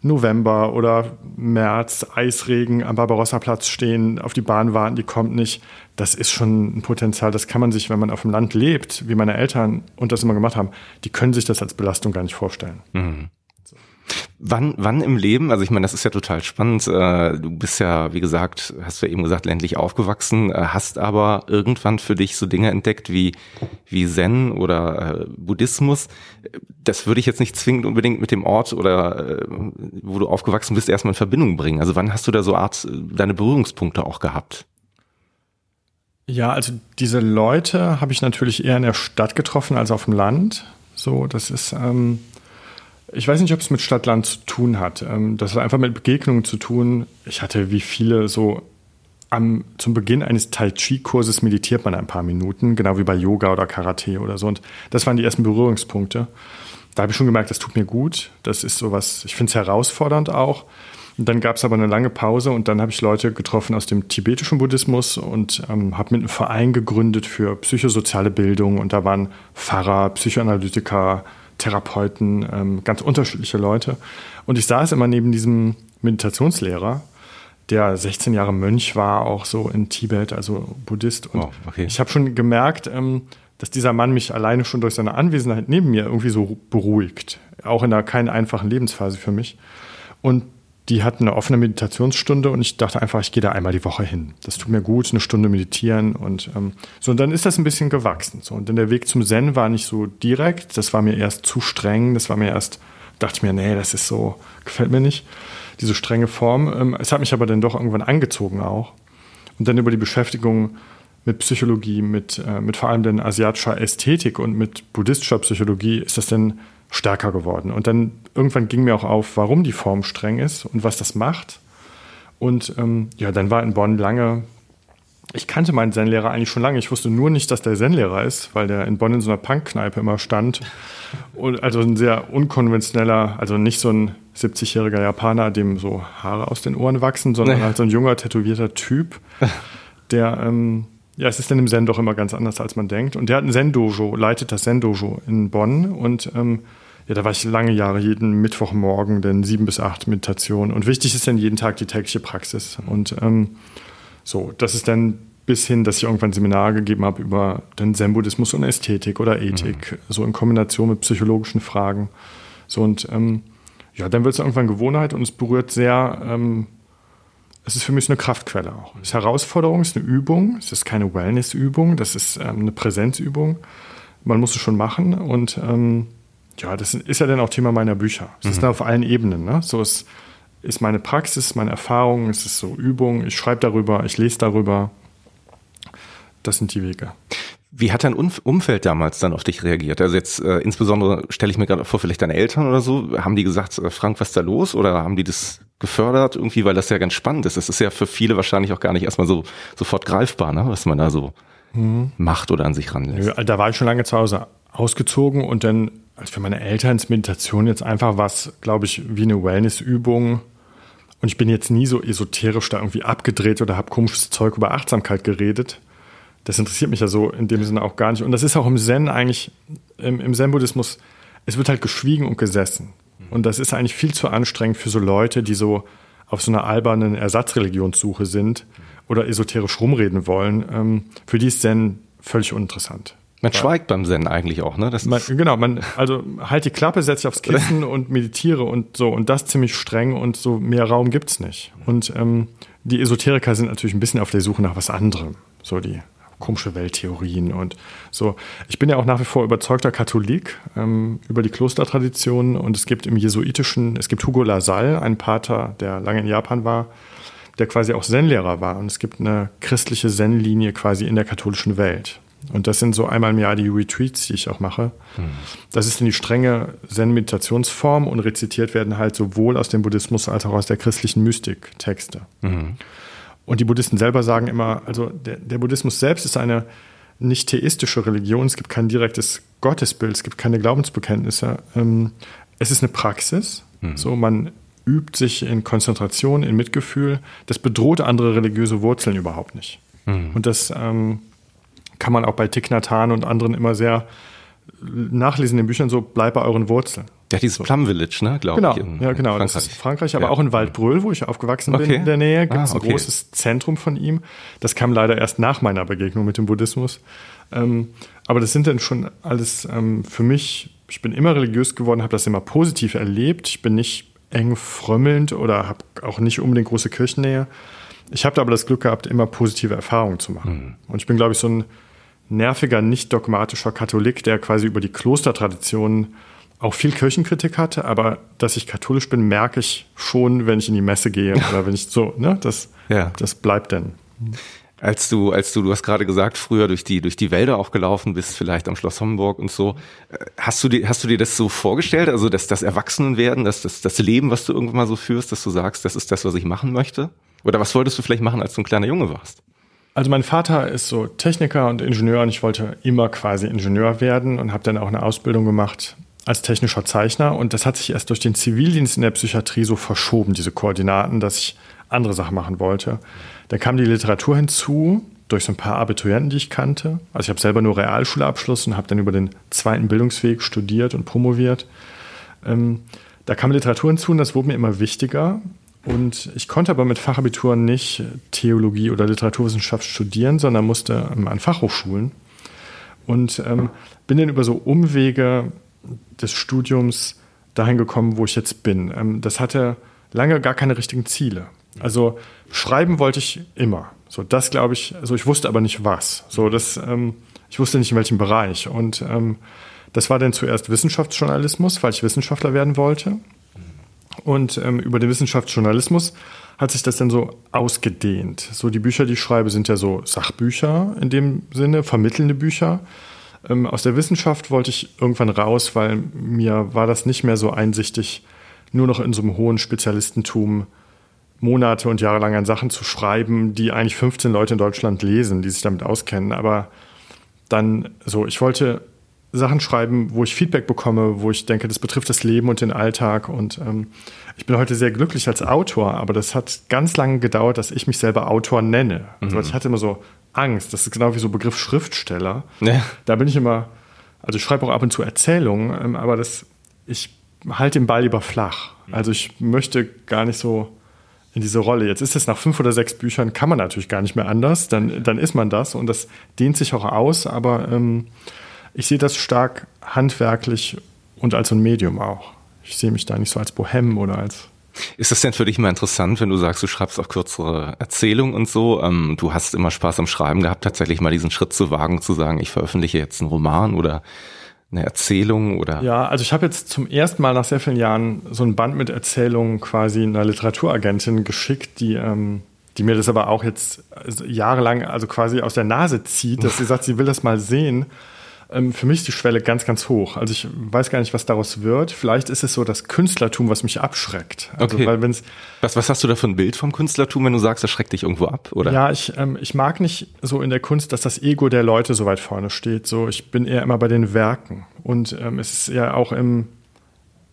[0.03, 5.63] November oder März, Eisregen am Barbarossa-Platz stehen, auf die Bahn warten, die kommt nicht.
[5.95, 9.07] Das ist schon ein Potenzial, das kann man sich, wenn man auf dem Land lebt,
[9.07, 10.71] wie meine Eltern und das immer gemacht haben,
[11.05, 12.81] die können sich das als Belastung gar nicht vorstellen.
[12.91, 13.29] Mhm.
[14.39, 16.87] Wann, wann im Leben, also ich meine, das ist ja total spannend.
[16.87, 20.97] Äh, du bist ja, wie gesagt, hast du ja eben gesagt, ländlich aufgewachsen, äh, hast
[20.97, 23.33] aber irgendwann für dich so Dinge entdeckt wie,
[23.87, 26.09] wie Zen oder äh, Buddhismus.
[26.83, 29.39] Das würde ich jetzt nicht zwingend unbedingt mit dem Ort oder
[30.01, 31.79] wo du aufgewachsen bist, erstmal in Verbindung bringen.
[31.79, 34.65] Also wann hast du da so Art deine Berührungspunkte auch gehabt?
[36.25, 40.13] Ja, also diese Leute habe ich natürlich eher in der Stadt getroffen als auf dem
[40.13, 40.65] Land.
[40.95, 42.19] So, das ist, ähm
[43.13, 45.01] ich weiß nicht, ob es mit Stadtland zu tun hat.
[45.01, 47.05] Ähm, das hat einfach mit Begegnungen zu tun.
[47.25, 48.61] Ich hatte wie viele so
[49.29, 53.51] am, zum Beginn eines Tai Chi-Kurses meditiert man ein paar Minuten, genau wie bei Yoga
[53.51, 54.47] oder Karate oder so.
[54.47, 56.27] Und das waren die ersten Berührungspunkte.
[56.95, 58.29] Da habe ich schon gemerkt, das tut mir gut.
[58.43, 60.65] Das ist sowas, ich finde es herausfordernd auch.
[61.17, 63.85] Und dann gab es aber eine lange Pause und dann habe ich Leute getroffen aus
[63.85, 68.79] dem tibetischen Buddhismus und ähm, habe mit einem Verein gegründet für psychosoziale Bildung.
[68.79, 71.23] Und da waren Pfarrer, Psychoanalytiker,
[71.63, 73.97] Therapeuten, ähm, ganz unterschiedliche Leute.
[74.45, 77.01] Und ich saß immer neben diesem Meditationslehrer,
[77.69, 81.33] der 16 Jahre Mönch war, auch so in Tibet, also Buddhist.
[81.33, 81.85] Und oh, okay.
[81.85, 83.23] ich habe schon gemerkt, ähm,
[83.57, 87.39] dass dieser Mann mich alleine schon durch seine Anwesenheit neben mir irgendwie so beruhigt.
[87.63, 89.57] Auch in einer keinen einfachen Lebensphase für mich.
[90.21, 90.43] Und
[90.89, 94.03] die hatten eine offene Meditationsstunde und ich dachte einfach, ich gehe da einmal die Woche
[94.03, 94.33] hin.
[94.43, 97.11] Das tut mir gut, eine Stunde meditieren und ähm, so.
[97.11, 98.41] Und dann ist das ein bisschen gewachsen.
[98.41, 98.55] So.
[98.55, 100.77] Und dann der Weg zum Zen war nicht so direkt.
[100.77, 102.13] Das war mir erst zu streng.
[102.13, 102.79] Das war mir erst,
[103.19, 105.25] dachte ich mir, nee, das ist so, gefällt mir nicht,
[105.79, 106.73] diese strenge Form.
[106.73, 108.91] Ähm, es hat mich aber dann doch irgendwann angezogen auch.
[109.59, 110.75] Und dann über die Beschäftigung
[111.23, 116.17] mit Psychologie, mit, äh, mit vor allem den asiatischer Ästhetik und mit buddhistischer Psychologie ist
[116.17, 116.59] das dann
[116.93, 117.71] stärker geworden.
[117.71, 121.15] Und dann irgendwann ging mir auch auf, warum die Form streng ist und was das
[121.15, 121.59] macht.
[122.37, 124.43] Und ähm, ja, dann war in Bonn lange,
[125.33, 126.77] ich kannte meinen Zen-Lehrer eigentlich schon lange.
[126.77, 129.37] Ich wusste nur nicht, dass der Zen-Lehrer ist, weil der in Bonn in so einer
[129.37, 130.61] Punk-Kneipe immer stand.
[131.33, 136.61] Und also ein sehr unkonventioneller, also nicht so ein 70-jähriger Japaner, dem so Haare aus
[136.61, 137.63] den Ohren wachsen, sondern nee.
[137.63, 139.19] halt so ein junger, tätowierter Typ,
[140.11, 143.15] der ähm, ja, es ist dann im Zen doch immer ganz anders, als man denkt.
[143.15, 146.61] Und der hat ein Zen-Dojo, leitet das Zen-Dojo in Bonn und ähm,
[147.07, 150.71] ja, da war ich lange Jahre jeden Mittwochmorgen, denn sieben bis acht Meditation.
[150.71, 152.77] Und wichtig ist dann jeden Tag die tägliche Praxis.
[152.85, 153.57] Und ähm,
[154.23, 157.93] so, das ist dann bis hin, dass ich irgendwann ein Seminar gegeben habe über den
[157.93, 159.97] Zen-Buddhismus und Ästhetik oder Ethik, mhm.
[160.07, 162.09] so in Kombination mit psychologischen Fragen.
[162.67, 163.43] So und ähm,
[163.93, 166.67] ja, dann wird es irgendwann Gewohnheit und es berührt sehr, ähm,
[167.65, 168.95] es ist für mich eine Kraftquelle auch.
[168.95, 172.71] Es ist Herausforderung, es ist eine Übung, es ist keine Wellness-Übung, das ist ähm, eine
[172.71, 173.57] Präsenzübung.
[174.23, 176.07] Man muss es schon machen und ähm,
[176.59, 178.29] ja, das ist ja dann auch Thema meiner Bücher.
[178.39, 178.51] Es mhm.
[178.51, 179.45] ist da auf allen Ebenen.
[179.45, 179.61] Ne?
[179.61, 180.05] So ist
[180.63, 184.91] ist meine Praxis, meine Erfahrung, es ist so Übung, ich schreibe darüber, ich lese darüber.
[186.41, 187.11] Das sind die Wege.
[187.69, 189.99] Wie hat dein Umfeld damals dann auf dich reagiert?
[189.99, 193.35] Also jetzt äh, insbesondere stelle ich mir gerade vor, vielleicht deine Eltern oder so, haben
[193.35, 194.75] die gesagt, äh, Frank, was ist da los?
[194.75, 197.57] Oder haben die das gefördert irgendwie, weil das ja ganz spannend ist.
[197.57, 199.43] Das ist ja für viele wahrscheinlich auch gar nicht erstmal so
[199.75, 200.63] sofort greifbar, ne?
[200.67, 201.33] was man da so
[201.73, 202.11] mhm.
[202.17, 203.33] macht oder an sich ranlässt.
[203.43, 207.09] Da war ich schon lange zu Hause ausgezogen und dann, als für meine Eltern ist
[207.09, 210.41] Meditation jetzt einfach was, glaube ich, wie eine Wellnessübung.
[211.21, 214.71] Und ich bin jetzt nie so esoterisch da irgendwie abgedreht oder habe komisches Zeug über
[214.71, 215.79] Achtsamkeit geredet.
[216.43, 218.21] Das interessiert mich ja so in dem Sinne auch gar nicht.
[218.21, 219.51] Und das ist auch im Zen eigentlich,
[219.97, 220.97] im, im Zen-Buddhismus,
[221.45, 222.93] es wird halt geschwiegen und gesessen.
[223.29, 225.85] Und das ist eigentlich viel zu anstrengend für so Leute, die so
[226.27, 228.65] auf so einer albernen Ersatzreligionssuche sind
[229.07, 230.65] oder esoterisch rumreden wollen.
[230.71, 233.15] Ähm, für die ist Zen völlig uninteressant.
[233.43, 233.59] Man ja.
[233.59, 234.89] schweigt beim Zen eigentlich auch, ne?
[235.03, 239.09] Man, genau, man, also halt die Klappe, setz dich aufs Kissen und meditiere und so
[239.09, 241.73] und das ziemlich streng und so mehr Raum gibt's nicht.
[241.85, 242.47] Und ähm,
[242.85, 245.35] die Esoteriker sind natürlich ein bisschen auf der Suche nach was anderem.
[245.61, 245.99] So die
[246.39, 247.75] komische Welttheorien und
[248.11, 248.37] so.
[248.69, 252.85] Ich bin ja auch nach wie vor überzeugter Katholik ähm, über die Klostertradition und es
[252.85, 256.87] gibt im Jesuitischen, es gibt Hugo Lassalle, einen Pater, der lange in Japan war,
[257.59, 261.75] der quasi auch Zen-Lehrer war und es gibt eine christliche Zen-Linie quasi in der katholischen
[261.75, 262.21] Welt.
[262.51, 264.91] Und das sind so einmal im Jahr die Retreats, die ich auch mache.
[265.15, 265.25] Hm.
[265.71, 270.45] Das ist in die strenge Zen-Meditationsform und rezitiert werden halt sowohl aus dem Buddhismus als
[270.45, 272.21] auch aus der christlichen Mystik Texte.
[272.41, 272.75] Mhm.
[273.45, 276.65] Und die Buddhisten selber sagen immer, also der, der Buddhismus selbst ist eine
[277.19, 281.57] nicht theistische Religion, es gibt kein direktes Gottesbild, es gibt keine Glaubensbekenntnisse.
[281.75, 282.11] Ähm,
[282.59, 283.63] es ist eine Praxis.
[283.81, 283.97] Mhm.
[283.97, 284.51] So, man
[284.85, 287.19] übt sich in Konzentration, in Mitgefühl.
[287.45, 289.79] Das bedroht andere religiöse Wurzeln überhaupt nicht.
[290.05, 290.31] Mhm.
[290.33, 291.19] Und das ähm,
[291.99, 294.07] kann man auch bei Thich Nhat Hanh und anderen immer sehr
[294.81, 297.05] nachlesen in den Büchern, so bleibt bei euren Wurzeln.
[297.31, 299.01] Ja, dieses Plum Village, ne, glaube genau, ich.
[299.01, 299.31] Ja, genau.
[299.31, 299.53] Frankreich.
[299.53, 300.31] Das ist Frankreich, aber ja.
[300.31, 301.87] auch in Waldbröl, wo ich aufgewachsen okay.
[301.87, 302.87] bin in der Nähe, gibt es ah, okay.
[302.87, 304.21] ein großes Zentrum von ihm.
[304.59, 306.99] Das kam leider erst nach meiner Begegnung mit dem Buddhismus.
[307.51, 307.89] Ähm,
[308.27, 312.11] aber das sind dann schon alles ähm, für mich, ich bin immer religiös geworden, habe
[312.11, 313.47] das immer positiv erlebt.
[313.47, 317.47] Ich bin nicht eng frömmelnd oder habe auch nicht unbedingt große Kirchennähe.
[318.13, 320.53] Ich habe aber das Glück gehabt, immer positive Erfahrungen zu machen.
[320.53, 320.75] Mhm.
[320.87, 321.65] Und ich bin, glaube ich, so ein
[322.29, 326.15] nerviger, nicht dogmatischer Katholik, der quasi über die Klostertraditionen
[326.59, 330.75] auch viel Kirchenkritik hatte, aber dass ich katholisch bin, merke ich schon, wenn ich in
[330.75, 333.11] die Messe gehe oder wenn ich so, ne, das, ja.
[333.17, 333.93] das bleibt dann.
[334.79, 337.71] Als du, als du, du hast gerade gesagt, früher durch die, durch die Wälder auch
[337.71, 339.75] gelaufen bist, vielleicht am Schloss Homburg und so.
[340.09, 342.09] Äh, hast du dir, hast du dir das so vorgestellt?
[342.09, 345.41] Also, dass das Erwachsenenwerden, dass das, das Leben, was du irgendwann mal so führst, dass
[345.41, 347.11] du sagst, das ist das, was ich machen möchte?
[347.43, 349.43] Oder was wolltest du vielleicht machen, als du ein kleiner Junge warst?
[349.95, 354.39] Also mein Vater ist so Techniker und Ingenieur und ich wollte immer quasi Ingenieur werden
[354.39, 358.09] und habe dann auch eine Ausbildung gemacht als technischer Zeichner und das hat sich erst
[358.09, 361.57] durch den Zivildienst in der Psychiatrie so verschoben, diese Koordinaten, dass ich
[361.89, 362.99] andere Sachen machen wollte.
[363.49, 366.99] Dann kam die Literatur hinzu durch so ein paar Abiturienten, die ich kannte.
[367.11, 371.05] Also ich habe selber nur Realschulabschluss und habe dann über den zweiten Bildungsweg studiert und
[371.05, 371.67] promoviert.
[372.45, 372.81] Ähm,
[373.25, 375.41] da kam Literatur hinzu und das wurde mir immer wichtiger.
[375.85, 381.39] Und ich konnte aber mit Fachabitur nicht Theologie oder Literaturwissenschaft studieren, sondern musste ähm, an
[381.39, 382.11] Fachhochschulen.
[383.05, 383.69] Und ähm,
[384.07, 385.51] bin dann über so Umwege
[386.21, 387.19] des Studiums
[387.53, 388.93] dahin gekommen, wo ich jetzt bin.
[388.95, 389.75] Ähm, das hatte
[390.13, 391.47] lange gar keine richtigen Ziele.
[391.79, 392.17] Also
[392.51, 393.91] schreiben wollte ich immer.
[394.07, 396.23] So, das glaube ich, also ich wusste aber nicht was.
[396.29, 397.15] So, das, ähm,
[397.49, 398.67] ich wusste nicht in welchem Bereich.
[398.67, 399.37] Und ähm,
[399.91, 403.17] das war dann zuerst Wissenschaftsjournalismus, weil ich Wissenschaftler werden wollte.
[404.23, 406.13] Und ähm, über den Wissenschaftsjournalismus
[406.57, 408.39] hat sich das dann so ausgedehnt.
[408.39, 412.81] So die Bücher, die ich schreibe, sind ja so Sachbücher in dem Sinne, vermittelnde Bücher.
[413.49, 417.51] Ähm, aus der Wissenschaft wollte ich irgendwann raus, weil mir war das nicht mehr so
[417.51, 418.23] einsichtig,
[418.71, 420.67] nur noch in so einem hohen Spezialistentum
[421.39, 425.41] Monate und Jahre lang an Sachen zu schreiben, die eigentlich 15 Leute in Deutschland lesen,
[425.41, 426.31] die sich damit auskennen.
[426.31, 426.69] Aber
[427.49, 428.81] dann so, ich wollte
[429.35, 432.71] Sachen schreiben, wo ich Feedback bekomme, wo ich denke, das betrifft das Leben und den
[432.71, 433.29] Alltag.
[433.29, 433.87] Und ähm,
[434.37, 437.87] ich bin heute sehr glücklich als Autor, aber das hat ganz lange gedauert, dass ich
[437.87, 439.05] mich selber Autor nenne.
[439.21, 439.41] Also mhm.
[439.41, 440.71] ich hatte immer so Angst.
[440.71, 442.43] Das ist genau wie so Begriff Schriftsteller.
[442.61, 442.83] Ja.
[443.05, 443.69] Da bin ich immer,
[444.21, 446.45] also ich schreibe auch ab und zu Erzählungen, ähm, aber das,
[446.85, 447.09] ich
[447.49, 448.73] halte den Ball lieber flach.
[448.91, 450.69] Also ich möchte gar nicht so
[451.33, 451.87] in diese Rolle.
[451.87, 454.67] Jetzt ist es nach fünf oder sechs Büchern, kann man natürlich gar nicht mehr anders.
[454.67, 456.07] Dann, dann ist man das und das
[456.39, 458.07] dehnt sich auch aus, aber ähm,
[458.73, 460.77] ich sehe das stark handwerklich
[461.17, 462.33] und als ein Medium auch.
[462.63, 464.47] Ich sehe mich da nicht so als Bohem oder als
[464.97, 468.33] ist das denn für dich mal interessant, wenn du sagst, du schreibst auch kürzere Erzählungen
[468.33, 468.81] und so?
[468.81, 472.13] Ähm, du hast immer Spaß am Schreiben gehabt, tatsächlich mal diesen Schritt zu wagen, zu
[472.13, 474.01] sagen, ich veröffentliche jetzt einen Roman oder
[474.71, 475.83] eine Erzählung oder?
[475.83, 478.75] Ja, also ich habe jetzt zum ersten Mal nach sehr vielen Jahren so ein Band
[478.75, 482.41] mit Erzählungen quasi einer Literaturagentin geschickt, die, ähm,
[482.77, 483.83] die mir das aber auch jetzt
[484.25, 487.85] jahrelang also quasi aus der Nase zieht, dass sie sagt, sie will das mal sehen.
[488.53, 490.17] Ähm, für mich ist die Schwelle ganz, ganz hoch.
[490.17, 491.91] Also ich weiß gar nicht, was daraus wird.
[491.91, 494.51] Vielleicht ist es so das Künstlertum, was mich abschreckt.
[494.57, 494.85] Also okay.
[494.85, 495.23] weil wenn's,
[495.61, 497.93] was, was hast du da für ein Bild vom Künstlertum, wenn du sagst, das schreckt
[497.93, 498.49] dich irgendwo ab?
[498.51, 498.71] Oder?
[498.71, 501.93] Ja, ich, ähm, ich mag nicht so in der Kunst, dass das Ego der Leute
[501.93, 502.87] so weit vorne steht.
[502.87, 504.65] So, ich bin eher immer bei den Werken.
[504.83, 506.47] Und ähm, es ist ja auch im,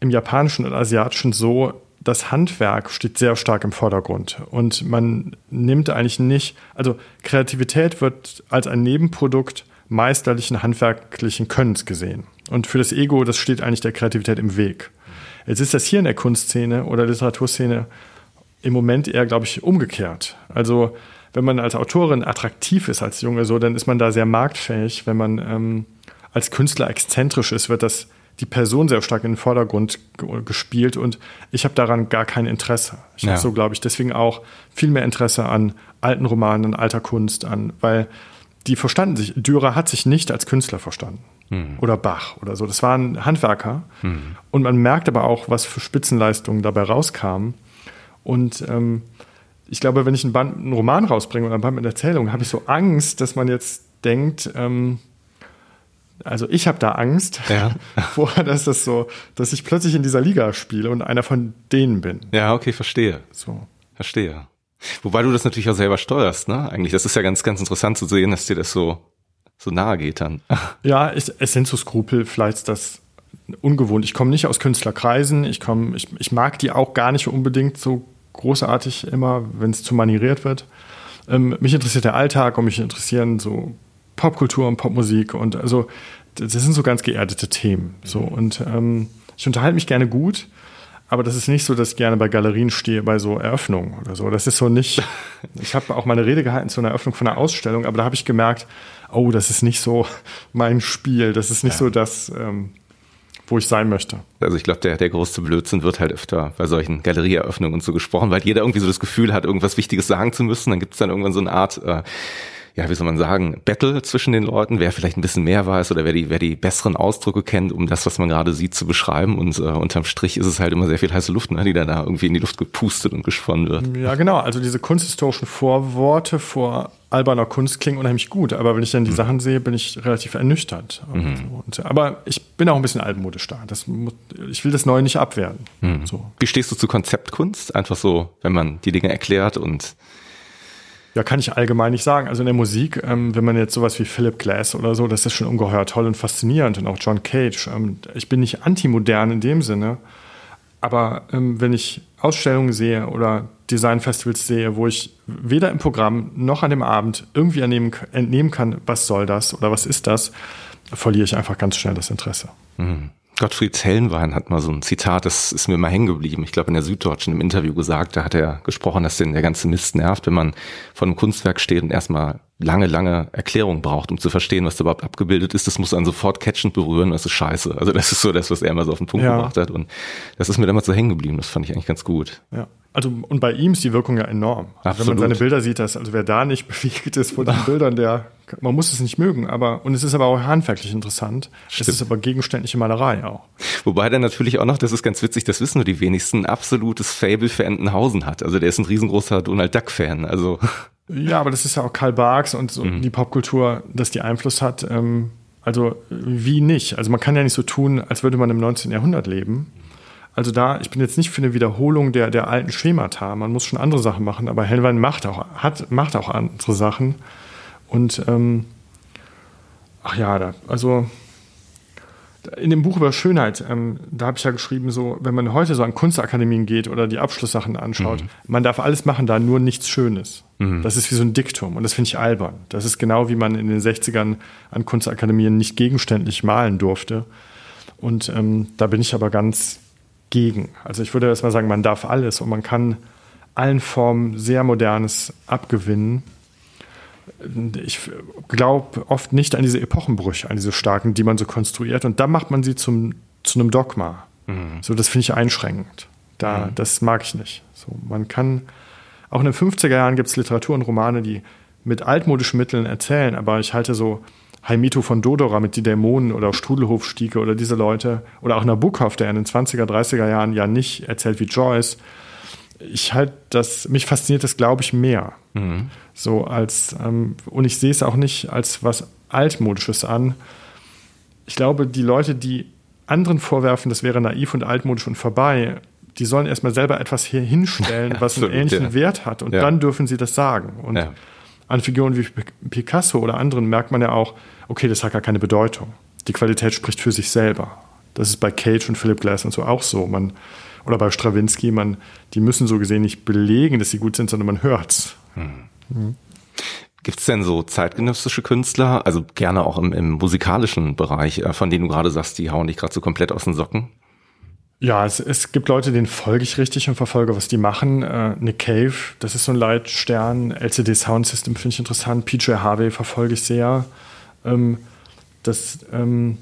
[0.00, 5.90] im Japanischen und Asiatischen so, das Handwerk steht sehr stark im Vordergrund und man nimmt
[5.90, 12.24] eigentlich nicht, also Kreativität wird als ein Nebenprodukt meisterlichen handwerklichen Könnens gesehen.
[12.48, 14.90] Und für das Ego, das steht eigentlich der Kreativität im Weg.
[15.46, 17.87] Jetzt ist das hier in der Kunstszene oder Literaturszene
[18.62, 20.37] im Moment eher, glaube ich, umgekehrt.
[20.48, 20.96] Also
[21.33, 25.07] wenn man als Autorin attraktiv ist als Junge, so, dann ist man da sehr marktfähig.
[25.07, 25.87] Wenn man ähm,
[26.33, 28.07] als Künstler exzentrisch ist, wird das
[28.38, 29.98] die Person sehr stark in den Vordergrund
[30.46, 31.18] gespielt und
[31.50, 32.96] ich habe daran gar kein Interesse.
[33.16, 33.33] Ich ja.
[33.33, 34.40] habe so, glaube ich, deswegen auch
[34.74, 38.07] viel mehr Interesse an alten Romanen, an alter Kunst, an, weil
[38.66, 39.32] die verstanden sich.
[39.36, 41.24] Dürer hat sich nicht als Künstler verstanden.
[41.48, 41.78] Mhm.
[41.80, 42.66] Oder Bach oder so.
[42.66, 43.82] Das waren Handwerker.
[44.02, 44.36] Mhm.
[44.50, 47.54] Und man merkt aber auch, was für Spitzenleistungen dabei rauskamen.
[48.22, 49.02] Und ähm,
[49.68, 52.42] ich glaube, wenn ich einen, Band, einen Roman rausbringe oder ein Band mit Erzählung, habe
[52.42, 54.98] ich so Angst, dass man jetzt denkt, ähm,
[56.24, 57.74] also ich habe da Angst ja.
[58.12, 62.00] vor, dass das so, dass ich plötzlich in dieser Liga spiele und einer von denen
[62.00, 62.20] bin.
[62.32, 63.20] Ja, okay, verstehe.
[63.32, 63.66] So.
[63.94, 64.46] Verstehe.
[65.02, 66.70] Wobei du das natürlich auch selber steuerst, ne?
[66.70, 68.98] Eigentlich, das ist ja ganz, ganz interessant zu sehen, dass dir das so,
[69.58, 70.40] so nahe geht dann.
[70.82, 73.00] Ja, es, es sind so Skrupel, vielleicht das
[73.60, 74.04] ungewohnt.
[74.04, 77.76] Ich komme nicht aus Künstlerkreisen, ich komme, ich, ich mag die auch gar nicht unbedingt
[77.78, 80.66] so großartig immer, wenn es zu manieriert wird.
[81.28, 83.74] Ähm, mich interessiert der Alltag und mich interessieren so
[84.16, 85.88] Popkultur und Popmusik und also
[86.34, 87.96] das sind so ganz geerdete Themen.
[88.04, 90.46] So und ähm, ich unterhalte mich gerne gut
[91.10, 94.14] aber das ist nicht so, dass ich gerne bei Galerien stehe, bei so Eröffnungen oder
[94.14, 94.30] so.
[94.30, 95.02] Das ist so nicht.
[95.60, 98.04] Ich habe auch mal eine Rede gehalten zu einer Eröffnung von einer Ausstellung, aber da
[98.04, 98.66] habe ich gemerkt,
[99.10, 100.06] oh, das ist nicht so
[100.52, 101.32] mein Spiel.
[101.32, 101.78] Das ist nicht ja.
[101.78, 102.70] so das, ähm,
[103.46, 104.20] wo ich sein möchte.
[104.38, 107.92] Also ich glaube, der, der größte Blödsinn wird halt öfter bei solchen Galerieeröffnungen und so
[107.92, 110.70] gesprochen, weil jeder irgendwie so das Gefühl hat, irgendwas Wichtiges sagen zu müssen.
[110.70, 112.02] Dann gibt es dann irgendwann so eine Art äh,
[112.76, 115.90] ja, wie soll man sagen, Battle zwischen den Leuten, wer vielleicht ein bisschen mehr weiß
[115.92, 118.87] oder wer die, wer die besseren Ausdrücke kennt, um das, was man gerade sieht, zu
[118.87, 119.38] beschreiben.
[119.38, 121.88] Und äh, unterm Strich ist es halt immer sehr viel heiße Luft, ne, die dann
[121.88, 123.96] da irgendwie in die Luft gepustet und gesponnen wird.
[123.96, 124.38] Ja, genau.
[124.38, 129.11] Also diese kunsthistorischen Vorworte vor alberner Kunst klingen unheimlich gut, aber wenn ich dann die
[129.11, 129.16] mhm.
[129.16, 131.02] Sachen sehe, bin ich relativ ernüchtert.
[131.12, 131.62] Mhm.
[131.66, 133.64] Und, aber ich bin auch ein bisschen altmodisch da.
[133.66, 133.87] Das,
[134.48, 135.64] ich will das Neue nicht abwerten.
[135.80, 136.06] Mhm.
[136.06, 136.24] So.
[136.38, 137.74] Wie stehst du zu Konzeptkunst?
[137.74, 139.96] Einfach so, wenn man die Dinge erklärt und
[141.14, 142.28] ja, kann ich allgemein nicht sagen.
[142.28, 145.26] Also in der Musik, ähm, wenn man jetzt sowas wie Philip Glass oder so, das
[145.26, 147.68] ist schon ungeheuer toll und faszinierend und auch John Cage.
[147.68, 149.98] Ähm, ich bin nicht antimodern in dem Sinne,
[150.80, 156.62] aber ähm, wenn ich Ausstellungen sehe oder Designfestivals sehe, wo ich weder im Programm noch
[156.62, 160.32] an dem Abend irgendwie entnehmen, entnehmen kann, was soll das oder was ist das,
[160.92, 162.48] verliere ich einfach ganz schnell das Interesse.
[162.78, 163.10] Mhm.
[163.40, 166.44] Gottfried Zellenwein hat mal so ein Zitat, das ist mir mal hängen geblieben.
[166.44, 169.40] Ich glaube, in der Süddeutschen im Interview gesagt, da hat er gesprochen, dass den der
[169.40, 170.53] ganze Mist nervt, wenn man
[170.92, 174.83] vor einem Kunstwerk steht und erstmal lange, lange Erklärung braucht, um zu verstehen, was da
[174.83, 175.66] überhaupt abgebildet ist.
[175.66, 177.79] Das muss einen sofort catchend berühren, das ist scheiße.
[177.79, 179.37] Also das ist so das, was er immer so auf den Punkt ja.
[179.37, 179.70] gebracht hat.
[179.70, 179.88] Und
[180.37, 181.38] das ist mir damals so hängen geblieben.
[181.38, 182.42] Das fand ich eigentlich ganz gut.
[182.53, 182.66] Ja.
[182.92, 184.66] Also und bei ihm ist die Wirkung ja enorm.
[184.83, 187.57] Also, wenn man seine Bilder sieht, dass, also wer da nicht bewegt ist von den
[187.66, 188.26] Bildern, der
[188.60, 191.50] man muss es nicht mögen, aber und es ist aber auch handwerklich interessant.
[191.68, 191.88] Stimmt.
[191.88, 193.44] Es ist aber gegenständliche Malerei auch.
[193.84, 197.12] Wobei der natürlich auch noch, das ist ganz witzig, das wissen nur die wenigsten, absolutes
[197.12, 198.42] Fable für Entenhausen hat.
[198.42, 200.24] Also der ist ein riesengroßer Donald Duck Fan.
[200.24, 200.58] Also
[201.08, 203.02] ja, aber das ist ja auch Karl Barks und so mhm.
[203.02, 204.86] die Popkultur, dass die Einfluss hat.
[204.88, 205.30] Ähm,
[205.62, 206.98] also wie nicht?
[206.98, 208.90] Also man kann ja nicht so tun, als würde man im 19.
[208.90, 209.72] Jahrhundert leben.
[210.34, 213.34] Also da, ich bin jetzt nicht für eine Wiederholung der, der alten Schemata.
[213.34, 217.16] Man muss schon andere Sachen machen, aber Hellwein macht auch, hat, macht auch andere Sachen.
[217.90, 218.64] Und ähm,
[220.03, 221.07] ach ja, da, also
[222.57, 225.74] in dem Buch über Schönheit, ähm, da habe ich ja geschrieben, so, wenn man heute
[225.74, 228.29] so an Kunstakademien geht oder die Abschlusssachen anschaut, mhm.
[228.46, 230.44] man darf alles machen, da nur nichts Schönes.
[230.59, 230.83] Mhm.
[230.83, 232.55] Das ist wie so ein Diktum und das finde ich albern.
[232.68, 234.37] Das ist genau wie man in den 60ern
[234.70, 237.26] an Kunstakademien nicht gegenständlich malen durfte.
[237.98, 239.81] Und ähm, da bin ich aber ganz
[240.31, 240.70] gegen.
[240.85, 242.96] Also ich würde erst mal sagen, man darf alles und man kann
[243.55, 246.22] allen Formen sehr Modernes abgewinnen.
[247.84, 248.00] Ich
[248.48, 252.04] glaube oft nicht an diese Epochenbrüche, an diese starken, die man so konstruiert.
[252.04, 254.26] Und da macht man sie zum, zu einem Dogma.
[254.46, 254.82] Mhm.
[254.82, 256.08] So, das finde ich einschränkend.
[256.38, 256.74] Da, mhm.
[256.74, 257.62] Das mag ich nicht.
[257.74, 258.62] So, man kann,
[259.30, 261.42] auch in den 50er Jahren gibt es Literatur und Romane, die
[261.84, 264.22] mit altmodischen Mitteln erzählen, aber ich halte so
[264.68, 269.30] Heimito von Dodora mit die Dämonen oder Strudelhofstiege oder diese Leute oder auch Nabokov, der
[269.30, 271.96] in den 20er, 30er Jahren ja nicht erzählt wie Joyce.
[272.78, 275.32] Ich halt das, mich fasziniert das, glaube ich, mehr.
[275.54, 275.90] Mhm.
[276.20, 280.35] So als, ähm, und ich sehe es auch nicht als was Altmodisches an.
[281.46, 282.66] Ich glaube, die Leute, die
[283.06, 285.76] anderen vorwerfen, das wäre naiv und altmodisch und vorbei,
[286.18, 288.92] die sollen erstmal selber etwas hier hinstellen, was Absolut, einen ähnlichen ja.
[288.92, 289.42] Wert hat.
[289.42, 289.62] Und ja.
[289.62, 290.74] dann dürfen sie das sagen.
[290.83, 290.98] Und
[291.68, 292.26] an Figuren wie
[292.68, 294.35] Picasso oder anderen merkt man ja auch,
[294.68, 295.94] okay, das hat gar keine Bedeutung.
[296.28, 297.83] Die Qualität spricht für sich selber.
[298.12, 300.06] Das ist bei Cage und Philip Glass und so auch so.
[300.06, 300.35] Man,
[300.85, 301.96] oder bei Stravinsky, man,
[302.35, 305.16] die müssen so gesehen nicht belegen, dass sie gut sind, sondern man hört's.
[305.35, 305.69] Hm.
[305.90, 306.16] Mhm.
[307.03, 311.70] Gibt es denn so zeitgenössische Künstler, also gerne auch im, im musikalischen Bereich, äh, von
[311.70, 313.88] denen du gerade sagst, die hauen dich gerade so komplett aus den Socken?
[314.83, 318.03] Ja, es, es gibt Leute, denen folge ich richtig und verfolge, was die machen.
[318.03, 320.53] Äh, Nick Cave, das ist so ein Leitstern.
[320.53, 322.24] LCD Sound System finde ich interessant.
[322.24, 323.85] PJ Harvey verfolge ich sehr.
[324.44, 324.79] Ähm,
[325.42, 326.38] das, ähm,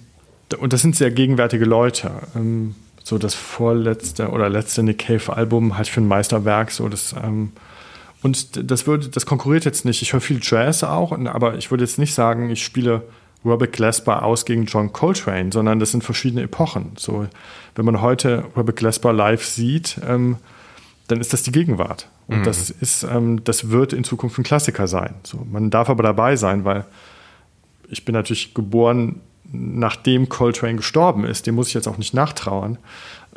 [0.58, 2.10] und das sind sehr gegenwärtige Leute.
[2.36, 6.70] Ähm, so das vorletzte oder letzte Nick Cave Album halt für ein Meisterwerk.
[6.70, 7.52] So das, ähm,
[8.22, 10.02] und das würde, das konkurriert jetzt nicht.
[10.02, 13.02] Ich höre viel Jazz auch, aber ich würde jetzt nicht sagen, ich spiele
[13.44, 16.92] Robert Glasper aus gegen John Coltrane, sondern das sind verschiedene Epochen.
[16.96, 17.26] So,
[17.76, 20.36] wenn man heute Robert Glasper live sieht, ähm,
[21.06, 22.08] dann ist das die Gegenwart.
[22.26, 22.44] Und mhm.
[22.44, 25.14] das ist, ähm, das wird in Zukunft ein Klassiker sein.
[25.22, 26.84] So, man darf aber dabei sein, weil
[27.88, 31.46] ich bin natürlich geboren, nachdem Coltrane gestorben ist.
[31.46, 32.78] Dem muss ich jetzt auch nicht nachtrauern.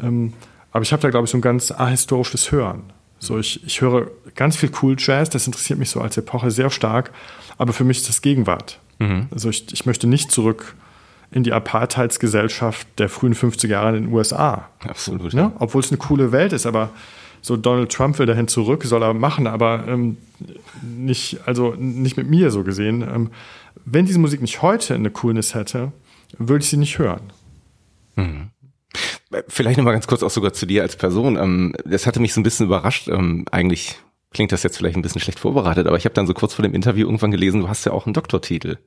[0.01, 0.33] Ähm,
[0.71, 2.83] aber ich habe da, glaube ich, so ein ganz ahistorisches Hören.
[3.21, 6.71] So, ich, ich höre ganz viel Cool Jazz, das interessiert mich so als Epoche sehr
[6.71, 7.11] stark,
[7.59, 8.79] aber für mich ist das Gegenwart.
[8.97, 9.27] Mhm.
[9.29, 10.75] Also ich, ich möchte nicht zurück
[11.29, 14.69] in die Apartheidsgesellschaft der frühen 50er Jahre in den USA.
[14.79, 15.33] Absolut.
[15.35, 15.51] Ne?
[15.59, 16.89] Obwohl es eine coole Welt ist, aber
[17.41, 20.17] so Donald Trump will dahin zurück, soll er machen, aber ähm,
[20.81, 23.01] nicht, also nicht mit mir so gesehen.
[23.01, 23.29] Ähm,
[23.85, 25.91] wenn diese Musik nicht heute eine Coolness hätte,
[26.37, 27.31] würde ich sie nicht hören.
[28.15, 28.50] Mhm.
[29.47, 31.37] Vielleicht nochmal ganz kurz auch sogar zu dir als Person.
[31.37, 33.07] Ähm, das hatte mich so ein bisschen überrascht.
[33.07, 33.97] Ähm, eigentlich
[34.31, 36.63] klingt das jetzt vielleicht ein bisschen schlecht vorbereitet, aber ich habe dann so kurz vor
[36.63, 38.77] dem Interview irgendwann gelesen, du hast ja auch einen Doktortitel.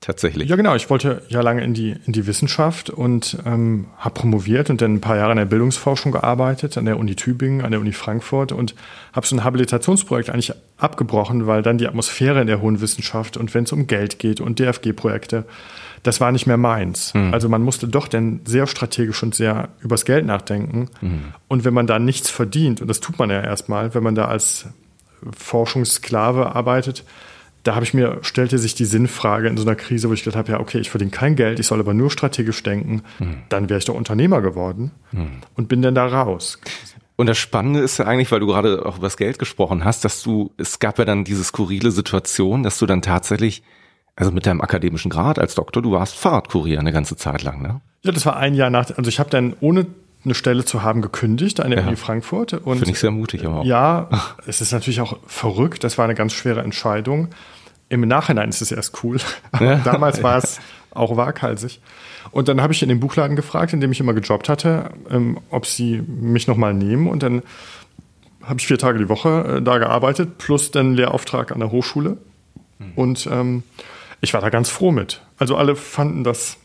[0.00, 0.48] Tatsächlich.
[0.48, 0.74] Ja, genau.
[0.76, 4.94] Ich wollte ja lange in die, in die Wissenschaft und ähm, habe promoviert und dann
[4.94, 8.52] ein paar Jahre in der Bildungsforschung gearbeitet, an der Uni Tübingen, an der Uni Frankfurt
[8.52, 8.74] und
[9.12, 13.52] habe so ein Habilitationsprojekt eigentlich abgebrochen, weil dann die Atmosphäre in der hohen Wissenschaft und
[13.52, 15.44] wenn es um Geld geht und DFG-Projekte,
[16.02, 17.14] das war nicht mehr meins.
[17.14, 17.32] Mhm.
[17.34, 20.88] Also man musste doch dann sehr strategisch und sehr übers Geld nachdenken.
[21.00, 21.34] Mhm.
[21.48, 24.26] Und wenn man da nichts verdient, und das tut man ja erstmal, wenn man da
[24.26, 24.66] als
[25.36, 27.04] Forschungssklave arbeitet,
[27.62, 30.38] da habe ich mir, stellte sich die Sinnfrage in so einer Krise, wo ich gedacht
[30.38, 33.42] habe, ja, okay, ich verdiene kein Geld, ich soll aber nur strategisch denken, mhm.
[33.50, 35.42] dann wäre ich doch Unternehmer geworden mhm.
[35.56, 36.58] und bin dann da raus.
[37.16, 40.06] Und das Spannende ist ja eigentlich, weil du gerade auch über das Geld gesprochen hast,
[40.06, 43.62] dass du, es gab ja dann diese skurrile Situation, dass du dann tatsächlich,
[44.20, 47.80] also mit deinem akademischen Grad als Doktor, du warst Fahrradkurier eine ganze Zeit lang, ne?
[48.02, 49.86] Ja, das war ein Jahr nach, also ich habe dann ohne
[50.24, 51.86] eine Stelle zu haben gekündigt an der ja.
[51.86, 52.50] Uni Frankfurt.
[52.50, 53.64] Finde ich sehr mutig aber auch.
[53.64, 54.08] Ja,
[54.46, 55.82] es ist natürlich auch verrückt.
[55.82, 57.28] Das war eine ganz schwere Entscheidung.
[57.88, 59.18] Im Nachhinein ist es erst cool.
[59.60, 59.76] Ja.
[59.76, 61.80] Damals war es auch waghalsig.
[62.30, 65.38] Und dann habe ich in dem Buchladen gefragt, in dem ich immer gejobbt hatte, ähm,
[65.48, 67.08] ob sie mich nochmal nehmen.
[67.08, 67.42] Und dann
[68.42, 72.18] habe ich vier Tage die Woche äh, da gearbeitet, plus den Lehrauftrag an der Hochschule.
[72.78, 72.92] Mhm.
[72.94, 73.62] Und ähm,
[74.20, 75.22] ich war da ganz froh mit.
[75.38, 76.56] Also alle fanden das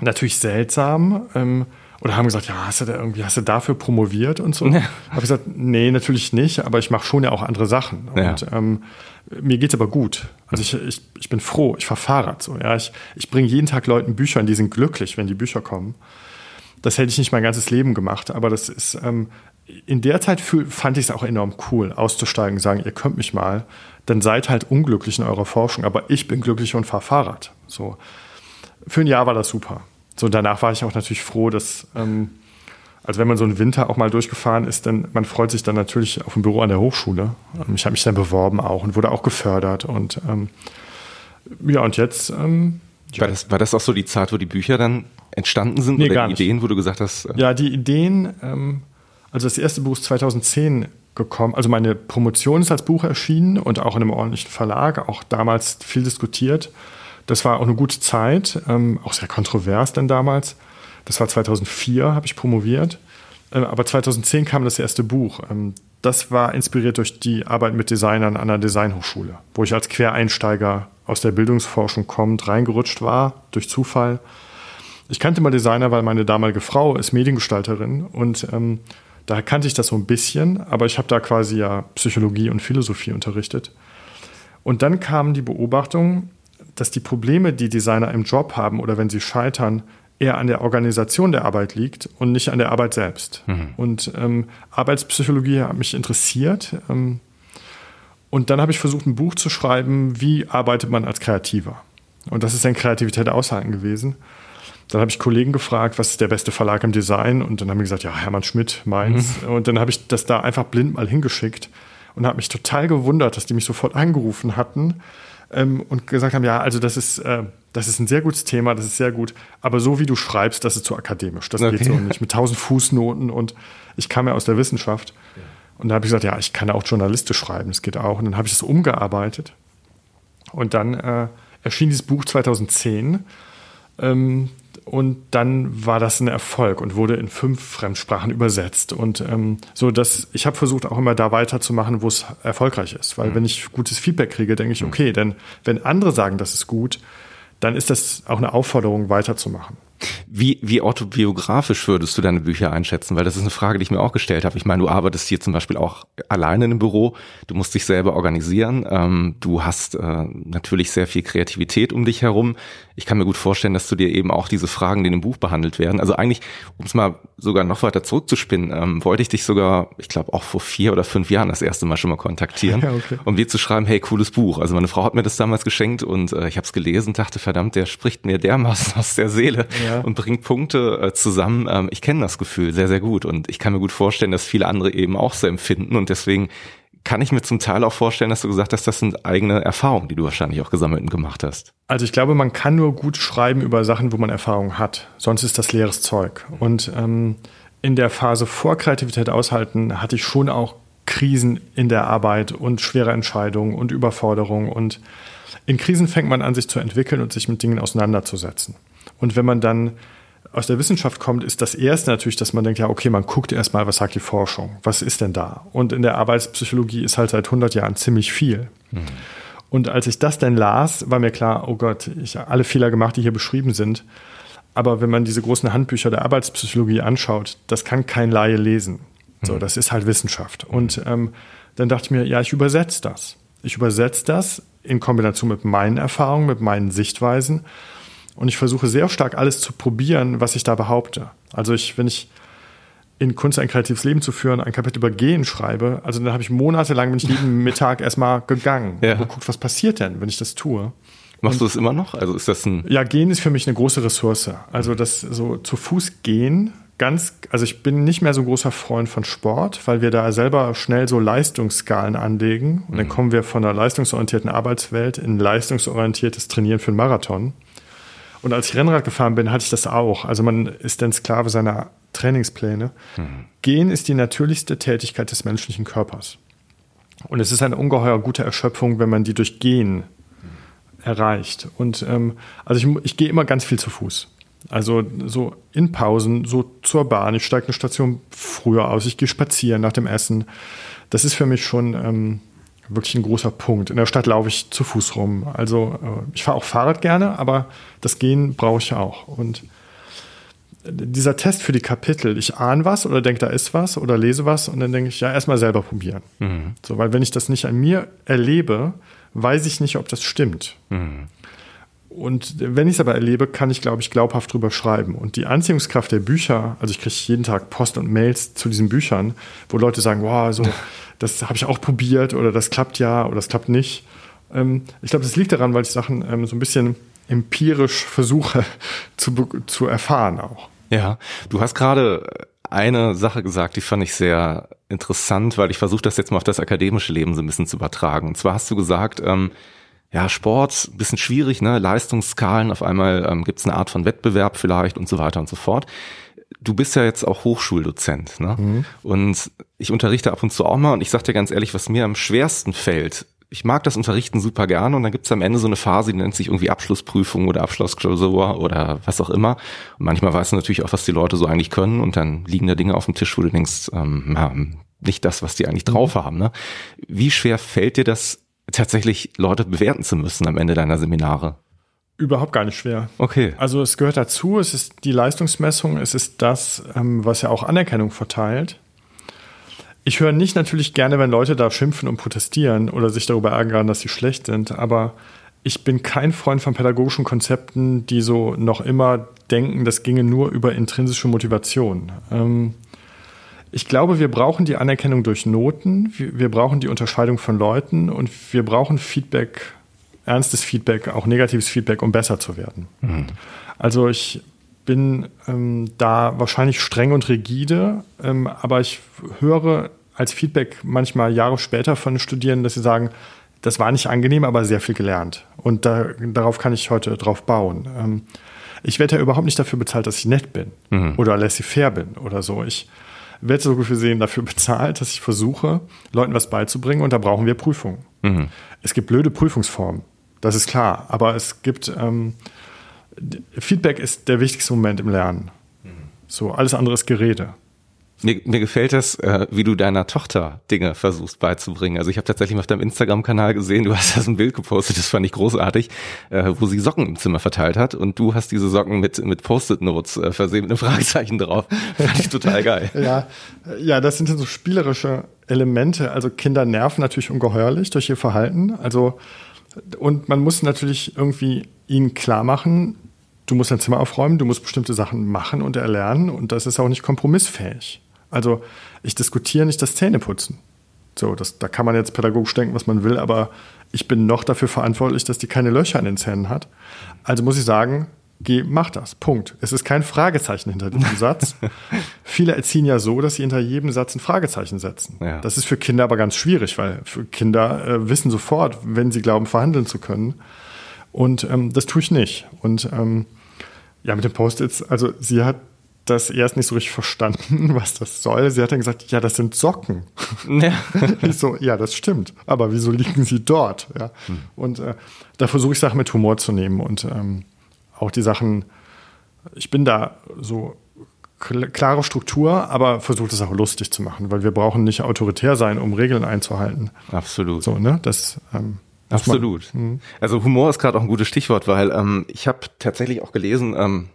[0.00, 1.28] natürlich seltsam.
[1.34, 1.66] Ähm,
[2.00, 4.66] oder haben gesagt, ja, hast du da irgendwie, hast du dafür promoviert und so?
[4.66, 4.82] Ja.
[5.08, 8.08] Habe ich gesagt, nee, natürlich nicht, aber ich mache schon ja auch andere Sachen.
[8.14, 8.30] Ja.
[8.30, 8.82] Und ähm,
[9.40, 10.28] mir geht's aber gut.
[10.46, 12.56] Also ich, ich, ich bin froh, ich fahre Fahrrad so.
[12.56, 15.60] Ja, ich, ich bringe jeden Tag Leuten Bücher und die sind glücklich, wenn die Bücher
[15.60, 15.96] kommen.
[16.82, 19.28] Das hätte ich nicht mein ganzes Leben gemacht, aber das ist ähm,
[19.86, 23.34] in der Zeit fühl, fand ich es auch enorm cool, auszusteigen, sagen, ihr könnt mich
[23.34, 23.64] mal,
[24.08, 27.52] dann seid halt unglücklich in eurer Forschung, aber ich bin glücklich und fahre Fahrrad.
[27.66, 27.96] So.
[28.86, 29.82] Für ein Jahr war das super.
[30.16, 32.30] So, danach war ich auch natürlich froh, dass, ähm,
[33.04, 35.74] also wenn man so einen Winter auch mal durchgefahren ist, dann man freut sich dann
[35.74, 37.34] natürlich auf ein Büro an der Hochschule.
[37.56, 39.84] Ähm, ich habe mich dann beworben auch und wurde auch gefördert.
[39.84, 40.48] Und ähm,
[41.66, 42.30] ja, und jetzt.
[42.30, 42.80] Ähm,
[43.16, 46.10] war, das, war das auch so die Zeit, wo die Bücher dann entstanden sind nee,
[46.10, 47.26] oder die Ideen, wo du gesagt hast?
[47.26, 48.82] Äh ja, die Ideen, ähm,
[49.30, 51.54] also das erste Buch ist 2010 gekommen.
[51.54, 55.78] Also meine Promotion ist als Buch erschienen und auch in einem ordentlichen Verlag, auch damals
[55.84, 56.70] viel diskutiert.
[57.26, 60.56] Das war auch eine gute Zeit, ähm, auch sehr kontrovers dann damals.
[61.04, 62.98] Das war 2004, habe ich promoviert.
[63.52, 65.40] Ähm, aber 2010 kam das erste Buch.
[65.50, 69.88] Ähm, das war inspiriert durch die Arbeit mit Designern an der Designhochschule, wo ich als
[69.88, 74.20] Quereinsteiger aus der Bildungsforschung kommend reingerutscht war, durch Zufall.
[75.08, 78.80] Ich kannte mal Designer, weil meine damalige Frau ist Mediengestalterin und ähm,
[79.28, 82.62] da kannte ich das so ein bisschen, aber ich habe da quasi ja Psychologie und
[82.62, 83.72] Philosophie unterrichtet.
[84.62, 86.30] Und dann kam die Beobachtung,
[86.74, 89.82] dass die Probleme, die Designer im Job haben oder wenn sie scheitern,
[90.18, 93.44] eher an der Organisation der Arbeit liegt und nicht an der Arbeit selbst.
[93.46, 93.74] Mhm.
[93.76, 96.76] Und ähm, Arbeitspsychologie hat mich interessiert.
[96.88, 97.20] Ähm,
[98.30, 101.82] und dann habe ich versucht, ein Buch zu schreiben, wie arbeitet man als Kreativer.
[102.30, 104.16] Und das ist dann Kreativität aushalten gewesen.
[104.88, 107.42] Dann habe ich Kollegen gefragt, was ist der beste Verlag im Design?
[107.42, 109.42] Und dann haben die gesagt, ja, Hermann Schmidt, Mainz.
[109.42, 109.48] Mhm.
[109.48, 111.68] Und dann habe ich das da einfach blind mal hingeschickt
[112.14, 115.00] und habe mich total gewundert, dass die mich sofort angerufen hatten
[115.52, 118.74] ähm, und gesagt haben, ja, also das ist, äh, das ist ein sehr gutes Thema,
[118.74, 121.48] das ist sehr gut, aber so wie du schreibst, das ist zu akademisch.
[121.50, 121.76] Das okay.
[121.76, 123.54] geht so nicht mit tausend Fußnoten und
[123.96, 125.12] ich kam ja aus der Wissenschaft.
[125.36, 125.42] Ja.
[125.78, 128.18] Und da habe ich gesagt, ja, ich kann auch journalistisch schreiben, das geht auch.
[128.18, 129.52] Und dann habe ich das umgearbeitet.
[130.50, 131.28] Und dann äh,
[131.62, 133.20] erschien dieses Buch 2010.
[134.00, 134.50] Ähm,
[134.90, 138.92] und dann war das ein Erfolg und wurde in fünf Fremdsprachen übersetzt.
[138.92, 143.18] Und ähm, so, dass ich habe versucht, auch immer da weiterzumachen, wo es erfolgreich ist.
[143.18, 143.34] Weil mhm.
[143.36, 144.88] wenn ich gutes Feedback kriege, denke ich, mhm.
[144.88, 145.34] okay, denn
[145.64, 146.98] wenn andere sagen, das ist gut,
[147.60, 149.76] dann ist das auch eine Aufforderung, weiterzumachen.
[150.26, 153.16] Wie, wie autobiografisch würdest du deine Bücher einschätzen?
[153.16, 154.56] Weil das ist eine Frage, die ich mir auch gestellt habe.
[154.56, 157.16] Ich meine, du arbeitest hier zum Beispiel auch alleine in einem Büro.
[157.46, 158.86] Du musst dich selber organisieren.
[158.88, 162.56] Ähm, du hast äh, natürlich sehr viel Kreativität um dich herum.
[162.94, 165.20] Ich kann mir gut vorstellen, dass du dir eben auch diese Fragen, die in dem
[165.20, 166.00] Buch behandelt werden.
[166.00, 166.40] Also eigentlich,
[166.78, 170.42] um es mal sogar noch weiter zurückzuspinnen, ähm, wollte ich dich sogar, ich glaube auch
[170.42, 173.18] vor vier oder fünf Jahren das erste Mal schon mal kontaktieren, ja, okay.
[173.24, 174.58] um dir zu schreiben, hey, cooles Buch.
[174.58, 177.38] Also meine Frau hat mir das damals geschenkt und äh, ich habe es gelesen, dachte,
[177.38, 179.87] verdammt, der spricht mir dermaßen aus der Seele ja.
[180.02, 181.66] Und bringt Punkte äh, zusammen.
[181.70, 184.44] Ähm, ich kenne das Gefühl sehr, sehr gut und ich kann mir gut vorstellen, dass
[184.44, 186.48] viele andere eben auch so empfinden und deswegen
[187.04, 190.08] kann ich mir zum Teil auch vorstellen, dass du gesagt hast, das sind eigene Erfahrungen,
[190.08, 191.72] die du wahrscheinlich auch gesammelt und gemacht hast.
[191.86, 195.08] Also ich glaube, man kann nur gut schreiben über Sachen, wo man Erfahrung hat.
[195.16, 196.46] Sonst ist das leeres Zeug.
[196.60, 197.36] Und ähm,
[197.80, 200.74] in der Phase vor Kreativität aushalten hatte ich schon auch
[201.06, 204.70] Krisen in der Arbeit und schwere Entscheidungen und Überforderungen.
[204.70, 205.00] Und
[205.64, 208.74] in Krisen fängt man an, sich zu entwickeln und sich mit Dingen auseinanderzusetzen.
[209.18, 209.92] Und wenn man dann
[210.52, 213.52] aus der Wissenschaft kommt, ist das erste natürlich, dass man denkt, ja, okay, man guckt
[213.52, 214.76] erstmal, was sagt die Forschung?
[214.82, 215.66] Was ist denn da?
[215.72, 218.68] Und in der Arbeitspsychologie ist halt seit 100 Jahren ziemlich viel.
[218.90, 219.00] Mhm.
[219.70, 222.90] Und als ich das dann las, war mir klar, oh Gott, ich habe alle Fehler
[222.90, 224.04] gemacht, die hier beschrieben sind.
[224.72, 229.00] Aber wenn man diese großen Handbücher der Arbeitspsychologie anschaut, das kann kein Laie lesen.
[229.42, 229.60] So, mhm.
[229.60, 230.64] das ist halt Wissenschaft.
[230.64, 231.34] Und ähm,
[231.76, 233.36] dann dachte ich mir, ja, ich übersetze das.
[233.62, 237.64] Ich übersetze das in Kombination mit meinen Erfahrungen, mit meinen Sichtweisen
[238.38, 241.30] und ich versuche sehr stark alles zu probieren, was ich da behaupte.
[241.52, 242.30] Also ich, wenn ich
[243.18, 246.42] in Kunst ein kreatives Leben zu führen, ein Kapitel über Gehen schreibe, also dann habe
[246.42, 249.14] ich monatelang, bin ich jeden Mittag erstmal gegangen ja.
[249.14, 250.92] und geguckt, was passiert denn, wenn ich das tue.
[251.40, 252.14] Machst du das immer noch?
[252.14, 252.84] Also ist das ein.
[252.88, 254.50] Ja, gehen ist für mich eine große Ressource.
[254.70, 258.70] Also das so zu Fuß gehen, ganz, also ich bin nicht mehr so ein großer
[258.70, 262.84] Freund von Sport, weil wir da selber schnell so Leistungsskalen anlegen.
[262.86, 263.10] Und dann mhm.
[263.10, 267.52] kommen wir von der leistungsorientierten Arbeitswelt in leistungsorientiertes Trainieren für einen Marathon.
[268.42, 270.24] Und als ich Rennrad gefahren bin, hatte ich das auch.
[270.24, 272.90] Also man ist dann Sklave seiner Trainingspläne.
[273.16, 273.44] Mhm.
[273.62, 276.38] Gehen ist die natürlichste Tätigkeit des menschlichen Körpers.
[277.26, 280.04] Und es ist eine ungeheuer gute Erschöpfung, wenn man die durch Gehen
[281.02, 281.68] erreicht.
[281.76, 284.28] Und ähm, also ich, ich gehe immer ganz viel zu Fuß.
[284.68, 287.34] Also so in Pausen, so zur Bahn.
[287.34, 289.06] Ich steige eine Station früher aus.
[289.06, 290.44] Ich gehe spazieren nach dem Essen.
[291.10, 292.40] Das ist für mich schon ähm,
[292.88, 293.90] wirklich ein großer Punkt.
[293.90, 295.46] In der Stadt laufe ich zu Fuß rum.
[295.52, 297.66] Also äh, ich fahre auch Fahrrad gerne, aber
[298.00, 299.28] das Gehen brauche ich auch.
[299.28, 299.62] Und
[300.90, 304.44] dieser Test für die Kapitel, ich ahne was oder denke, da ist was oder lese
[304.44, 306.22] was und dann denke ich, ja, erstmal selber probieren.
[306.38, 306.74] Mhm.
[306.86, 308.94] So, weil wenn ich das nicht an mir erlebe,
[309.34, 310.76] weiß ich nicht, ob das stimmt.
[310.88, 311.28] Mhm.
[312.18, 315.14] Und wenn ich es aber erlebe, kann ich, glaube ich, glaubhaft drüber schreiben.
[315.14, 318.88] Und die Anziehungskraft der Bücher, also ich kriege jeden Tag Post und Mails zu diesen
[318.88, 319.34] Büchern,
[319.68, 320.64] wo Leute sagen, wow, so
[321.18, 324.04] das habe ich auch probiert oder das klappt ja oder das klappt nicht.
[324.52, 326.96] Ähm, ich glaube, das liegt daran, weil ich Sachen ähm, so ein bisschen
[327.28, 328.64] empirisch versuche
[329.16, 330.68] zu, zu erfahren auch.
[330.90, 331.18] Ja,
[331.50, 332.24] du hast gerade
[332.70, 336.44] eine Sache gesagt, die fand ich sehr interessant, weil ich versuche das jetzt mal auf
[336.44, 338.28] das akademische Leben so ein bisschen zu übertragen.
[338.28, 339.50] Und zwar hast du gesagt, ähm,
[340.12, 341.78] ja, Sport, bisschen schwierig, ne?
[341.78, 345.48] Leistungsskalen, auf einmal ähm, gibt es eine Art von Wettbewerb vielleicht und so weiter und
[345.48, 345.86] so fort
[346.60, 348.56] du bist ja jetzt auch Hochschuldozent, ne?
[348.58, 348.84] Mhm.
[349.02, 351.88] Und ich unterrichte ab und zu auch mal und ich sag dir ganz ehrlich, was
[351.88, 355.58] mir am schwersten fällt, ich mag das Unterrichten super gerne und dann gibt's am Ende
[355.58, 359.56] so eine Phase, die nennt sich irgendwie Abschlussprüfung oder Abschlussklausur oder was auch immer.
[359.98, 362.66] Und manchmal weißt du natürlich auch, was die Leute so eigentlich können und dann liegen
[362.66, 364.52] da Dinge auf dem Tisch, wo du denkst, ähm, ja,
[365.00, 366.20] nicht das, was die eigentlich drauf mhm.
[366.20, 366.38] haben.
[366.38, 366.52] Ne?
[367.06, 368.40] Wie schwer fällt dir das
[368.72, 371.56] tatsächlich, Leute bewerten zu müssen am Ende deiner Seminare?
[372.16, 373.08] Überhaupt gar nicht schwer.
[373.18, 373.54] Okay.
[373.58, 377.62] Also es gehört dazu, es ist die Leistungsmessung, es ist das, ähm, was ja auch
[377.62, 378.80] Anerkennung verteilt.
[380.02, 383.86] Ich höre nicht natürlich gerne, wenn Leute da schimpfen und protestieren oder sich darüber ärgern,
[383.86, 385.14] dass sie schlecht sind, aber
[385.62, 390.50] ich bin kein Freund von pädagogischen Konzepten, die so noch immer denken, das ginge nur
[390.50, 392.10] über intrinsische Motivation.
[392.30, 392.74] Ähm,
[393.70, 398.10] ich glaube, wir brauchen die Anerkennung durch Noten, wir, wir, brauchen die Unterscheidung von Leuten
[398.10, 399.72] und wir brauchen Feedback,
[400.24, 402.86] ernstes Feedback, auch negatives Feedback, um besser zu werden.
[403.00, 403.26] Mhm.
[403.78, 404.42] Also ich
[404.84, 409.00] bin ähm, da wahrscheinlich streng und rigide, ähm, aber ich
[409.40, 413.10] höre als Feedback manchmal Jahre später von Studierenden, dass sie sagen,
[413.60, 415.44] das war nicht angenehm, aber sehr viel gelernt.
[415.56, 417.88] Und da, darauf kann ich heute drauf bauen.
[417.98, 418.22] Ähm,
[418.82, 421.14] ich werde ja überhaupt nicht dafür bezahlt, dass ich nett bin mhm.
[421.16, 422.64] oder laissez-faire bin oder so.
[422.64, 422.88] Ich
[423.40, 425.80] werde so gesehen dafür bezahlt, dass ich versuche,
[426.12, 427.98] Leuten was beizubringen und da brauchen wir Prüfungen.
[428.22, 428.48] Mhm.
[428.82, 430.02] Es gibt blöde Prüfungsformen,
[430.40, 432.34] das ist klar, aber es gibt ähm,
[433.58, 435.50] Feedback ist der wichtigste Moment im Lernen.
[435.82, 435.90] Mhm.
[436.26, 437.54] So, alles andere ist Gerede.
[438.22, 441.98] Mir, mir gefällt es, äh, wie du deiner Tochter Dinge versuchst beizubringen.
[441.98, 444.54] Also ich habe tatsächlich mal auf deinem Instagram-Kanal gesehen, du hast da so ein Bild
[444.54, 445.88] gepostet, das fand ich großartig,
[446.30, 449.42] äh, wo sie Socken im Zimmer verteilt hat und du hast diese Socken mit, mit
[449.42, 451.66] Post-it-Notes äh, versehen, mit einem Fragezeichen drauf.
[451.96, 452.90] fand ich total geil.
[452.94, 453.26] ja,
[453.80, 456.10] ja, das sind so spielerische Elemente.
[456.10, 458.72] Also Kinder nerven natürlich ungeheuerlich durch ihr Verhalten.
[458.72, 459.18] Also
[459.98, 462.96] und man muss natürlich irgendwie ihnen klar machen,
[463.46, 466.78] du musst dein Zimmer aufräumen, du musst bestimmte Sachen machen und erlernen und das ist
[466.78, 468.00] auch nicht kompromissfähig.
[468.30, 468.62] Also
[469.02, 470.58] ich diskutiere nicht das Zähneputzen.
[471.18, 473.50] So, das, da kann man jetzt pädagogisch denken, was man will, aber
[473.90, 476.68] ich bin noch dafür verantwortlich, dass die keine Löcher in den Zähnen hat.
[477.24, 478.06] Also muss ich sagen,
[478.40, 479.14] geh, mach das.
[479.14, 479.56] Punkt.
[479.60, 481.56] Es ist kein Fragezeichen hinter diesem Satz.
[482.22, 485.16] Viele erziehen ja so, dass sie hinter jedem Satz ein Fragezeichen setzen.
[485.20, 485.40] Ja.
[485.40, 489.22] Das ist für Kinder aber ganz schwierig, weil für Kinder äh, wissen sofort, wenn sie
[489.22, 490.34] glauben, verhandeln zu können.
[491.12, 492.46] Und ähm, das tue ich nicht.
[492.60, 493.26] Und ähm,
[494.02, 495.56] ja, mit den Post-its, also sie hat
[496.10, 498.50] das erst nicht so richtig verstanden, was das soll.
[498.50, 500.04] Sie hat dann gesagt, ja, das sind Socken.
[500.48, 500.72] Ja.
[501.22, 502.34] ich so, ja, das stimmt.
[502.46, 503.88] Aber wieso liegen sie dort?
[503.98, 504.10] Ja.
[504.26, 504.38] Hm.
[504.56, 504.94] Und äh,
[505.36, 507.44] da versuche ich Sachen mit Humor zu nehmen und ähm,
[507.98, 508.64] auch die Sachen,
[509.54, 510.76] ich bin da so
[511.38, 515.78] klare Struktur, aber versuche es auch lustig zu machen, weil wir brauchen nicht autoritär sein,
[515.78, 516.90] um Regeln einzuhalten.
[517.12, 517.62] Absolut.
[517.62, 518.00] So, ne?
[518.02, 518.78] Das, ähm,
[519.10, 519.72] Absolut.
[519.72, 520.00] Mhm.
[520.20, 523.74] Also Humor ist gerade auch ein gutes Stichwort, weil ähm, ich habe tatsächlich auch gelesen,
[523.76, 524.08] ähm,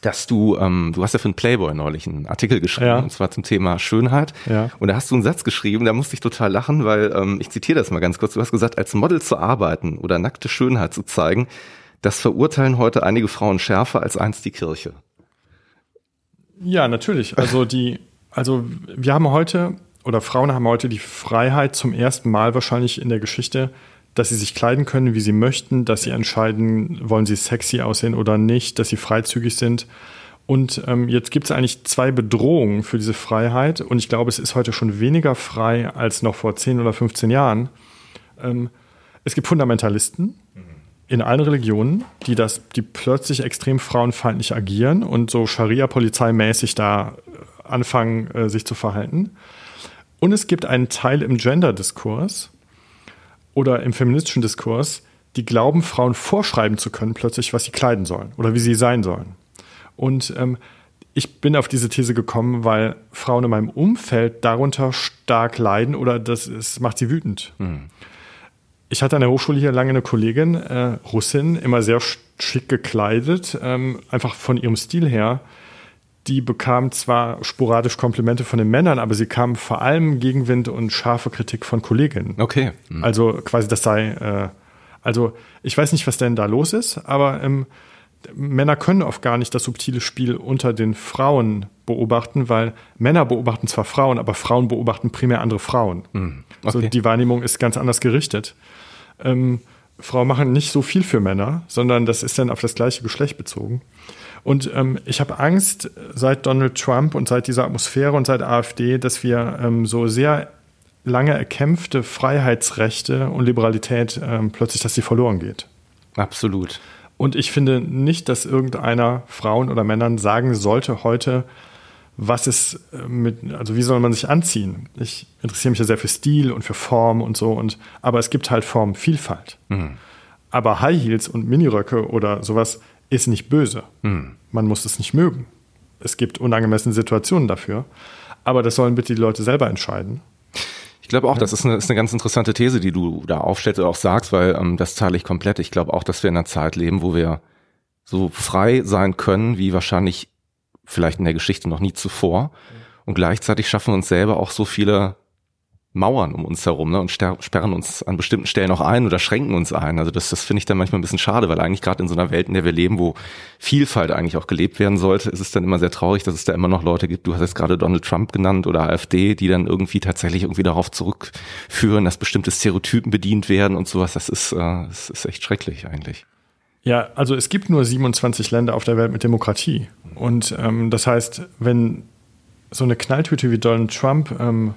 [0.00, 2.98] dass du, ähm, du hast ja für einen Playboy neulich einen Artikel geschrieben, ja.
[2.98, 4.32] und zwar zum Thema Schönheit.
[4.46, 4.70] Ja.
[4.78, 7.50] Und da hast du einen Satz geschrieben, da musste ich total lachen, weil ähm, ich
[7.50, 8.34] zitiere das mal ganz kurz.
[8.34, 11.48] Du hast gesagt, als Model zu arbeiten oder nackte Schönheit zu zeigen,
[12.02, 14.92] das verurteilen heute einige Frauen schärfer als einst die Kirche.
[16.60, 17.38] Ja, natürlich.
[17.38, 17.98] Also die,
[18.30, 23.08] also wir haben heute oder Frauen haben heute die Freiheit zum ersten Mal wahrscheinlich in
[23.08, 23.70] der Geschichte,
[24.18, 28.14] dass sie sich kleiden können, wie sie möchten, dass sie entscheiden, wollen sie sexy aussehen
[28.14, 29.86] oder nicht, dass sie freizügig sind.
[30.46, 33.80] Und ähm, jetzt gibt es eigentlich zwei Bedrohungen für diese Freiheit.
[33.80, 37.30] Und ich glaube, es ist heute schon weniger frei als noch vor 10 oder 15
[37.30, 37.68] Jahren.
[38.42, 38.70] Ähm,
[39.24, 40.34] es gibt Fundamentalisten
[41.06, 47.68] in allen Religionen, die das, die plötzlich extrem frauenfeindlich agieren und so Scharia-Polizeimäßig da äh,
[47.68, 49.30] anfangen, äh, sich zu verhalten.
[50.20, 52.50] Und es gibt einen Teil im Gender-Diskurs,
[53.58, 55.02] oder im feministischen Diskurs,
[55.34, 59.02] die glauben, Frauen vorschreiben zu können, plötzlich, was sie kleiden sollen oder wie sie sein
[59.02, 59.34] sollen.
[59.96, 60.58] Und ähm,
[61.12, 66.20] ich bin auf diese These gekommen, weil Frauen in meinem Umfeld darunter stark leiden oder
[66.20, 67.52] das, das macht sie wütend.
[67.58, 67.86] Mhm.
[68.90, 71.98] Ich hatte an der Hochschule hier lange eine Kollegin, äh, Russin, immer sehr
[72.38, 75.40] schick gekleidet, ähm, einfach von ihrem Stil her
[76.28, 80.92] die bekam zwar sporadisch Komplimente von den Männern, aber sie kam vor allem Gegenwind und
[80.92, 82.34] scharfe Kritik von Kolleginnen.
[82.38, 82.72] Okay.
[82.90, 83.02] Mhm.
[83.02, 84.48] Also quasi das sei, äh,
[85.02, 87.66] also ich weiß nicht, was denn da los ist, aber ähm,
[88.34, 93.68] Männer können oft gar nicht das subtile Spiel unter den Frauen beobachten, weil Männer beobachten
[93.68, 96.02] zwar Frauen, aber Frauen beobachten primär andere Frauen.
[96.12, 96.44] Mhm.
[96.58, 96.66] Okay.
[96.66, 98.54] Also die Wahrnehmung ist ganz anders gerichtet.
[99.22, 99.60] Ähm,
[100.00, 103.36] Frauen machen nicht so viel für Männer, sondern das ist dann auf das gleiche Geschlecht
[103.36, 103.82] bezogen.
[104.44, 108.98] Und ähm, ich habe Angst seit Donald Trump und seit dieser Atmosphäre und seit AfD,
[108.98, 110.48] dass wir ähm, so sehr
[111.04, 115.66] lange erkämpfte Freiheitsrechte und Liberalität ähm, plötzlich, dass sie verloren geht.
[116.16, 116.80] Absolut.
[117.16, 121.44] Und ich finde nicht, dass irgendeiner Frauen oder Männern sagen sollte heute,
[122.16, 124.88] was ist äh, mit, also wie soll man sich anziehen?
[124.96, 128.30] Ich interessiere mich ja sehr für Stil und für Form und so, und aber es
[128.30, 129.56] gibt halt Formvielfalt.
[129.68, 129.96] Mhm.
[130.50, 132.80] Aber High Heels und Miniröcke oder sowas
[133.10, 133.84] ist nicht böse.
[134.02, 134.36] Hm.
[134.52, 135.46] Man muss es nicht mögen.
[136.00, 137.84] Es gibt unangemessene Situationen dafür.
[138.44, 140.20] Aber das sollen bitte die Leute selber entscheiden.
[141.02, 143.80] Ich glaube auch, das ist eine, ist eine ganz interessante These, die du da aufstellst
[143.80, 145.58] oder auch sagst, weil ähm, das zahle ich komplett.
[145.58, 147.40] Ich glaube auch, dass wir in einer Zeit leben, wo wir
[148.04, 150.28] so frei sein können, wie wahrscheinlich
[150.84, 152.50] vielleicht in der Geschichte noch nie zuvor.
[153.04, 155.16] Und gleichzeitig schaffen wir uns selber auch so viele
[155.94, 159.54] Mauern um uns herum ne, und sperren uns an bestimmten Stellen auch ein oder schränken
[159.54, 159.98] uns ein.
[159.98, 162.14] Also das, das finde ich dann manchmal ein bisschen schade, weil eigentlich gerade in so
[162.14, 163.14] einer Welt, in der wir leben, wo
[163.58, 166.52] Vielfalt eigentlich auch gelebt werden sollte, ist es dann immer sehr traurig, dass es da
[166.52, 169.66] immer noch Leute gibt, du hast jetzt gerade Donald Trump genannt oder AfD, die dann
[169.66, 174.12] irgendwie tatsächlich irgendwie darauf zurückführen, dass bestimmte Stereotypen bedient werden und sowas.
[174.12, 176.26] Das ist, äh, das ist echt schrecklich eigentlich.
[176.82, 179.88] Ja, also es gibt nur 27 Länder auf der Welt mit Demokratie.
[180.14, 182.04] Und ähm, das heißt, wenn
[182.70, 184.74] so eine Knalltüte wie Donald Trump ähm,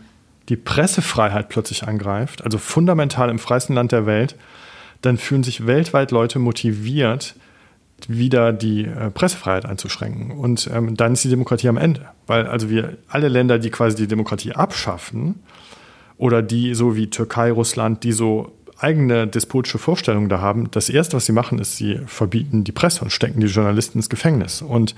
[0.49, 4.35] die Pressefreiheit plötzlich angreift, also fundamental im freiesten Land der Welt,
[5.01, 7.35] dann fühlen sich weltweit Leute motiviert,
[8.07, 10.31] wieder die äh, Pressefreiheit einzuschränken.
[10.31, 12.09] Und ähm, dann ist die Demokratie am Ende.
[12.25, 15.35] Weil also wir alle Länder, die quasi die Demokratie abschaffen,
[16.21, 21.17] oder die so wie Türkei, Russland, die so eigene despotische Vorstellungen da haben, das Erste,
[21.17, 24.61] was sie machen, ist, sie verbieten die Presse und stecken die Journalisten ins Gefängnis.
[24.61, 24.93] Und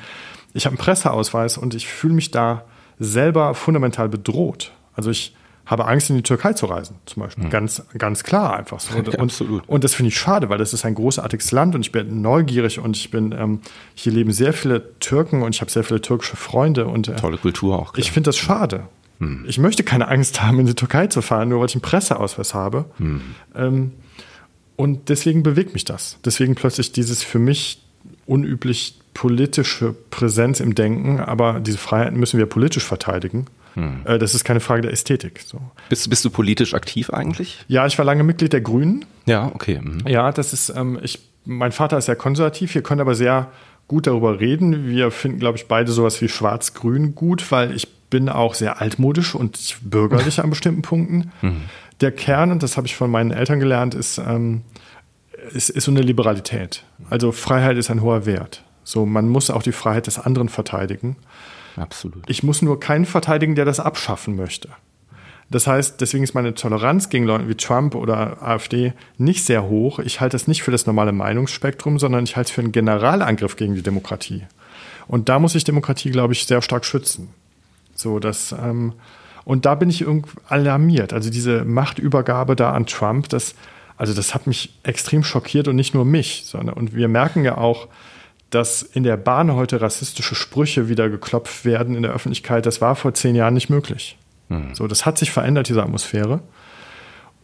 [0.53, 2.65] ich habe einen Presseausweis und ich fühle mich da
[2.99, 4.73] selber fundamental bedroht.
[4.95, 5.35] Also ich
[5.65, 7.45] habe Angst, in die Türkei zu reisen, zum Beispiel.
[7.45, 7.49] Mhm.
[7.49, 8.97] Ganz, ganz klar einfach so.
[8.97, 9.63] Und, Absolut.
[9.67, 12.79] und das finde ich schade, weil das ist ein großartiges Land und ich bin neugierig
[12.79, 13.61] und ich bin, ähm,
[13.95, 17.37] hier leben sehr viele Türken und ich habe sehr viele türkische Freunde und äh, tolle
[17.37, 17.93] Kultur auch.
[17.93, 18.03] Klar.
[18.03, 18.87] Ich finde das schade.
[19.19, 19.45] Mhm.
[19.47, 22.53] Ich möchte keine Angst haben, in die Türkei zu fahren, nur weil ich einen Presseausweis
[22.53, 22.85] habe.
[22.97, 23.21] Mhm.
[23.55, 23.91] Ähm,
[24.75, 26.17] und deswegen bewegt mich das.
[26.25, 27.81] Deswegen plötzlich dieses für mich
[28.25, 33.45] unüblich politische Präsenz im Denken, aber diese Freiheiten müssen wir politisch verteidigen.
[33.75, 34.01] Hm.
[34.05, 35.41] Das ist keine Frage der Ästhetik.
[35.45, 35.59] So.
[35.89, 37.63] Bist, bist du politisch aktiv eigentlich?
[37.67, 39.05] Ja, ich war lange Mitglied der Grünen.
[39.25, 39.79] Ja, okay.
[39.81, 40.07] Mhm.
[40.07, 43.51] Ja, das ist, ähm, ich, mein Vater ist sehr konservativ, wir können aber sehr
[43.87, 44.87] gut darüber reden.
[44.87, 49.35] Wir finden, glaube ich, beide sowas wie Schwarz-Grün gut, weil ich bin auch sehr altmodisch
[49.35, 51.31] und bürgerlich an bestimmten Punkten.
[51.41, 51.61] Mhm.
[52.01, 54.61] Der Kern, und das habe ich von meinen Eltern gelernt, ist, ähm,
[55.51, 56.83] ist, ist so eine Liberalität.
[57.09, 58.63] Also Freiheit ist ein hoher Wert.
[58.83, 61.15] So, man muss auch die Freiheit des anderen verteidigen.
[61.75, 62.23] Absolut.
[62.29, 64.69] Ich muss nur keinen verteidigen, der das abschaffen möchte.
[65.49, 69.99] Das heißt, deswegen ist meine Toleranz gegen Leute wie Trump oder AfD nicht sehr hoch.
[69.99, 73.55] Ich halte es nicht für das normale Meinungsspektrum, sondern ich halte es für einen Generalangriff
[73.55, 74.43] gegen die Demokratie.
[75.07, 77.29] Und da muss ich Demokratie, glaube ich, sehr stark schützen.
[77.93, 78.93] So, dass, ähm,
[79.45, 81.13] und da bin ich irgendwie alarmiert.
[81.13, 83.53] Also diese Machtübergabe da an Trump, das,
[83.97, 87.57] also das hat mich extrem schockiert und nicht nur mich, sondern und wir merken ja
[87.57, 87.87] auch,
[88.53, 92.95] dass in der Bahn heute rassistische Sprüche wieder geklopft werden in der Öffentlichkeit, das war
[92.95, 94.17] vor zehn Jahren nicht möglich.
[94.49, 94.75] Mhm.
[94.75, 96.41] So, das hat sich verändert, diese Atmosphäre.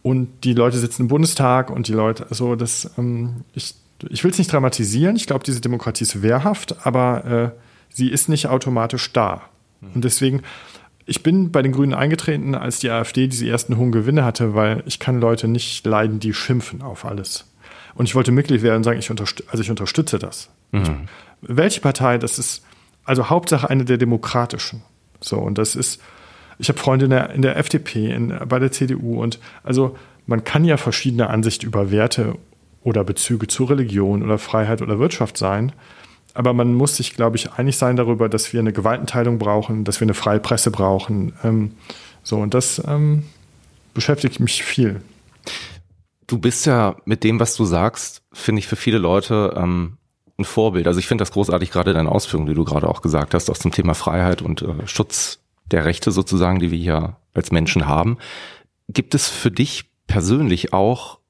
[0.02, 3.74] Und die Leute sitzen im Bundestag und die Leute, also das, ähm, ich,
[4.08, 7.50] ich will es nicht dramatisieren, ich glaube, diese Demokratie ist wehrhaft, aber äh,
[7.90, 9.42] sie ist nicht automatisch da.
[9.80, 9.88] Mhm.
[9.96, 10.42] Und deswegen,
[11.04, 14.82] ich bin bei den Grünen eingetreten, als die AfD diese ersten hohen Gewinne hatte, weil
[14.86, 17.46] ich kann Leute nicht leiden, die schimpfen auf alles.
[17.94, 20.48] Und ich wollte Mitglied werden und sagen, ich, unterstütze, also ich unterstütze das.
[20.72, 21.08] Mhm.
[21.42, 22.64] Welche Partei, das ist
[23.04, 24.82] also Hauptsache eine der demokratischen.
[25.20, 26.00] So, und das ist,
[26.58, 29.96] ich habe Freunde in der, in der FDP, in, bei der CDU und also
[30.26, 32.36] man kann ja verschiedene Ansichten über Werte
[32.82, 35.72] oder Bezüge zu Religion oder Freiheit oder Wirtschaft sein.
[36.34, 40.00] Aber man muss sich, glaube ich, einig sein darüber, dass wir eine Gewaltenteilung brauchen, dass
[40.00, 41.32] wir eine freie Presse brauchen.
[41.42, 41.72] Ähm,
[42.22, 43.24] so, und das ähm,
[43.94, 45.00] beschäftigt mich viel.
[46.28, 49.96] Du bist ja mit dem, was du sagst, finde ich für viele Leute ähm,
[50.40, 50.86] ein Vorbild.
[50.86, 53.58] Also ich finde das großartig, gerade deine Ausführungen, die du gerade auch gesagt hast, auch
[53.58, 58.18] zum Thema Freiheit und äh, Schutz der Rechte sozusagen, die wir hier als Menschen haben.
[58.88, 61.20] Gibt es für dich persönlich auch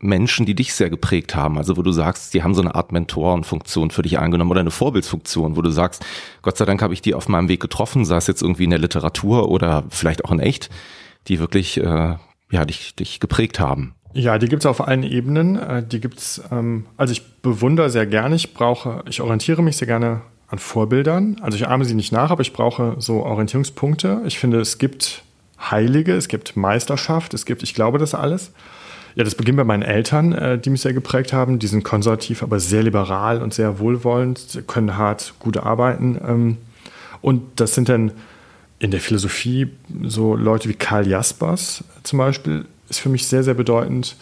[0.00, 1.58] Menschen, die dich sehr geprägt haben?
[1.58, 4.70] Also wo du sagst, die haben so eine Art Mentorenfunktion für dich eingenommen oder eine
[4.70, 6.04] Vorbildsfunktion, wo du sagst,
[6.42, 8.70] Gott sei Dank habe ich die auf meinem Weg getroffen, sei es jetzt irgendwie in
[8.70, 10.70] der Literatur oder vielleicht auch in echt,
[11.26, 12.16] die wirklich äh,
[12.50, 13.94] ja dich, dich geprägt haben.
[14.14, 15.56] Ja, die gibt es auf allen Ebenen.
[15.56, 19.86] Äh, die gibt's, ähm, also ich bewundere sehr gerne, ich brauche, ich orientiere mich sehr
[19.86, 21.36] gerne an Vorbildern.
[21.42, 24.22] Also ich ahme sie nicht nach, aber ich brauche so Orientierungspunkte.
[24.26, 25.22] Ich finde, es gibt
[25.60, 28.52] Heilige, es gibt Meisterschaft, es gibt, ich glaube das alles.
[29.14, 31.58] Ja, das beginnt bei meinen Eltern, äh, die mich sehr geprägt haben.
[31.58, 36.18] Die sind konservativ, aber sehr liberal und sehr wohlwollend, können hart, gut arbeiten.
[36.26, 36.56] Ähm,
[37.20, 38.12] und das sind dann
[38.78, 39.72] in der Philosophie
[40.04, 44.16] so Leute wie Karl Jaspers zum Beispiel, ist für mich sehr, sehr bedeutend.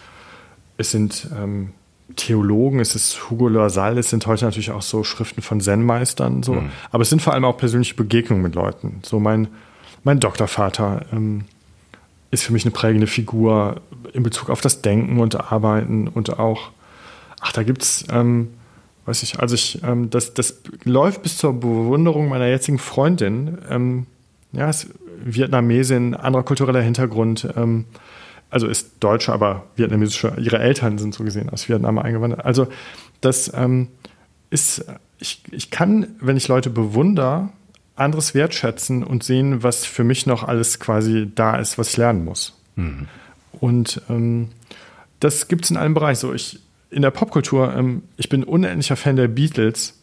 [0.77, 1.73] Es sind ähm,
[2.15, 6.55] Theologen, es ist Hugo Loisal, es sind heute natürlich auch so Schriften von Zen-Meistern, so.
[6.55, 6.71] Mhm.
[6.93, 9.01] aber es sind vor allem auch persönliche Begegnungen mit Leuten.
[9.03, 9.49] So mein,
[10.05, 11.45] mein Doktorvater ähm,
[12.31, 13.81] ist für mich eine prägende Figur
[14.13, 16.71] in Bezug auf das Denken und Arbeiten und auch,
[17.41, 18.51] ach, da gibt's, ähm,
[19.07, 24.07] weiß ich, also ich, ähm, das, das läuft bis zur Bewunderung meiner jetzigen Freundin, ähm,
[24.53, 24.89] ja, ist
[25.25, 27.85] Vietnamesin, anderer kultureller Hintergrund, ähm,
[28.51, 32.45] also ist Deutsche, aber vietnamesische, ihre Eltern sind so gesehen aus Vietnam eingewandert.
[32.45, 32.69] Also
[33.21, 33.89] das ähm,
[34.51, 34.85] ist,
[35.19, 37.51] ich, ich kann, wenn ich Leute bewundere,
[37.97, 42.25] anderes wertschätzen und sehen, was für mich noch alles quasi da ist, was ich lernen
[42.25, 42.55] muss.
[42.77, 43.09] Mhm.
[43.53, 44.49] Und ähm,
[45.21, 46.21] das gibt es in allen Bereichen.
[46.21, 49.99] So, ich, in der Popkultur, ähm, ich bin unendlicher Fan der Beatles,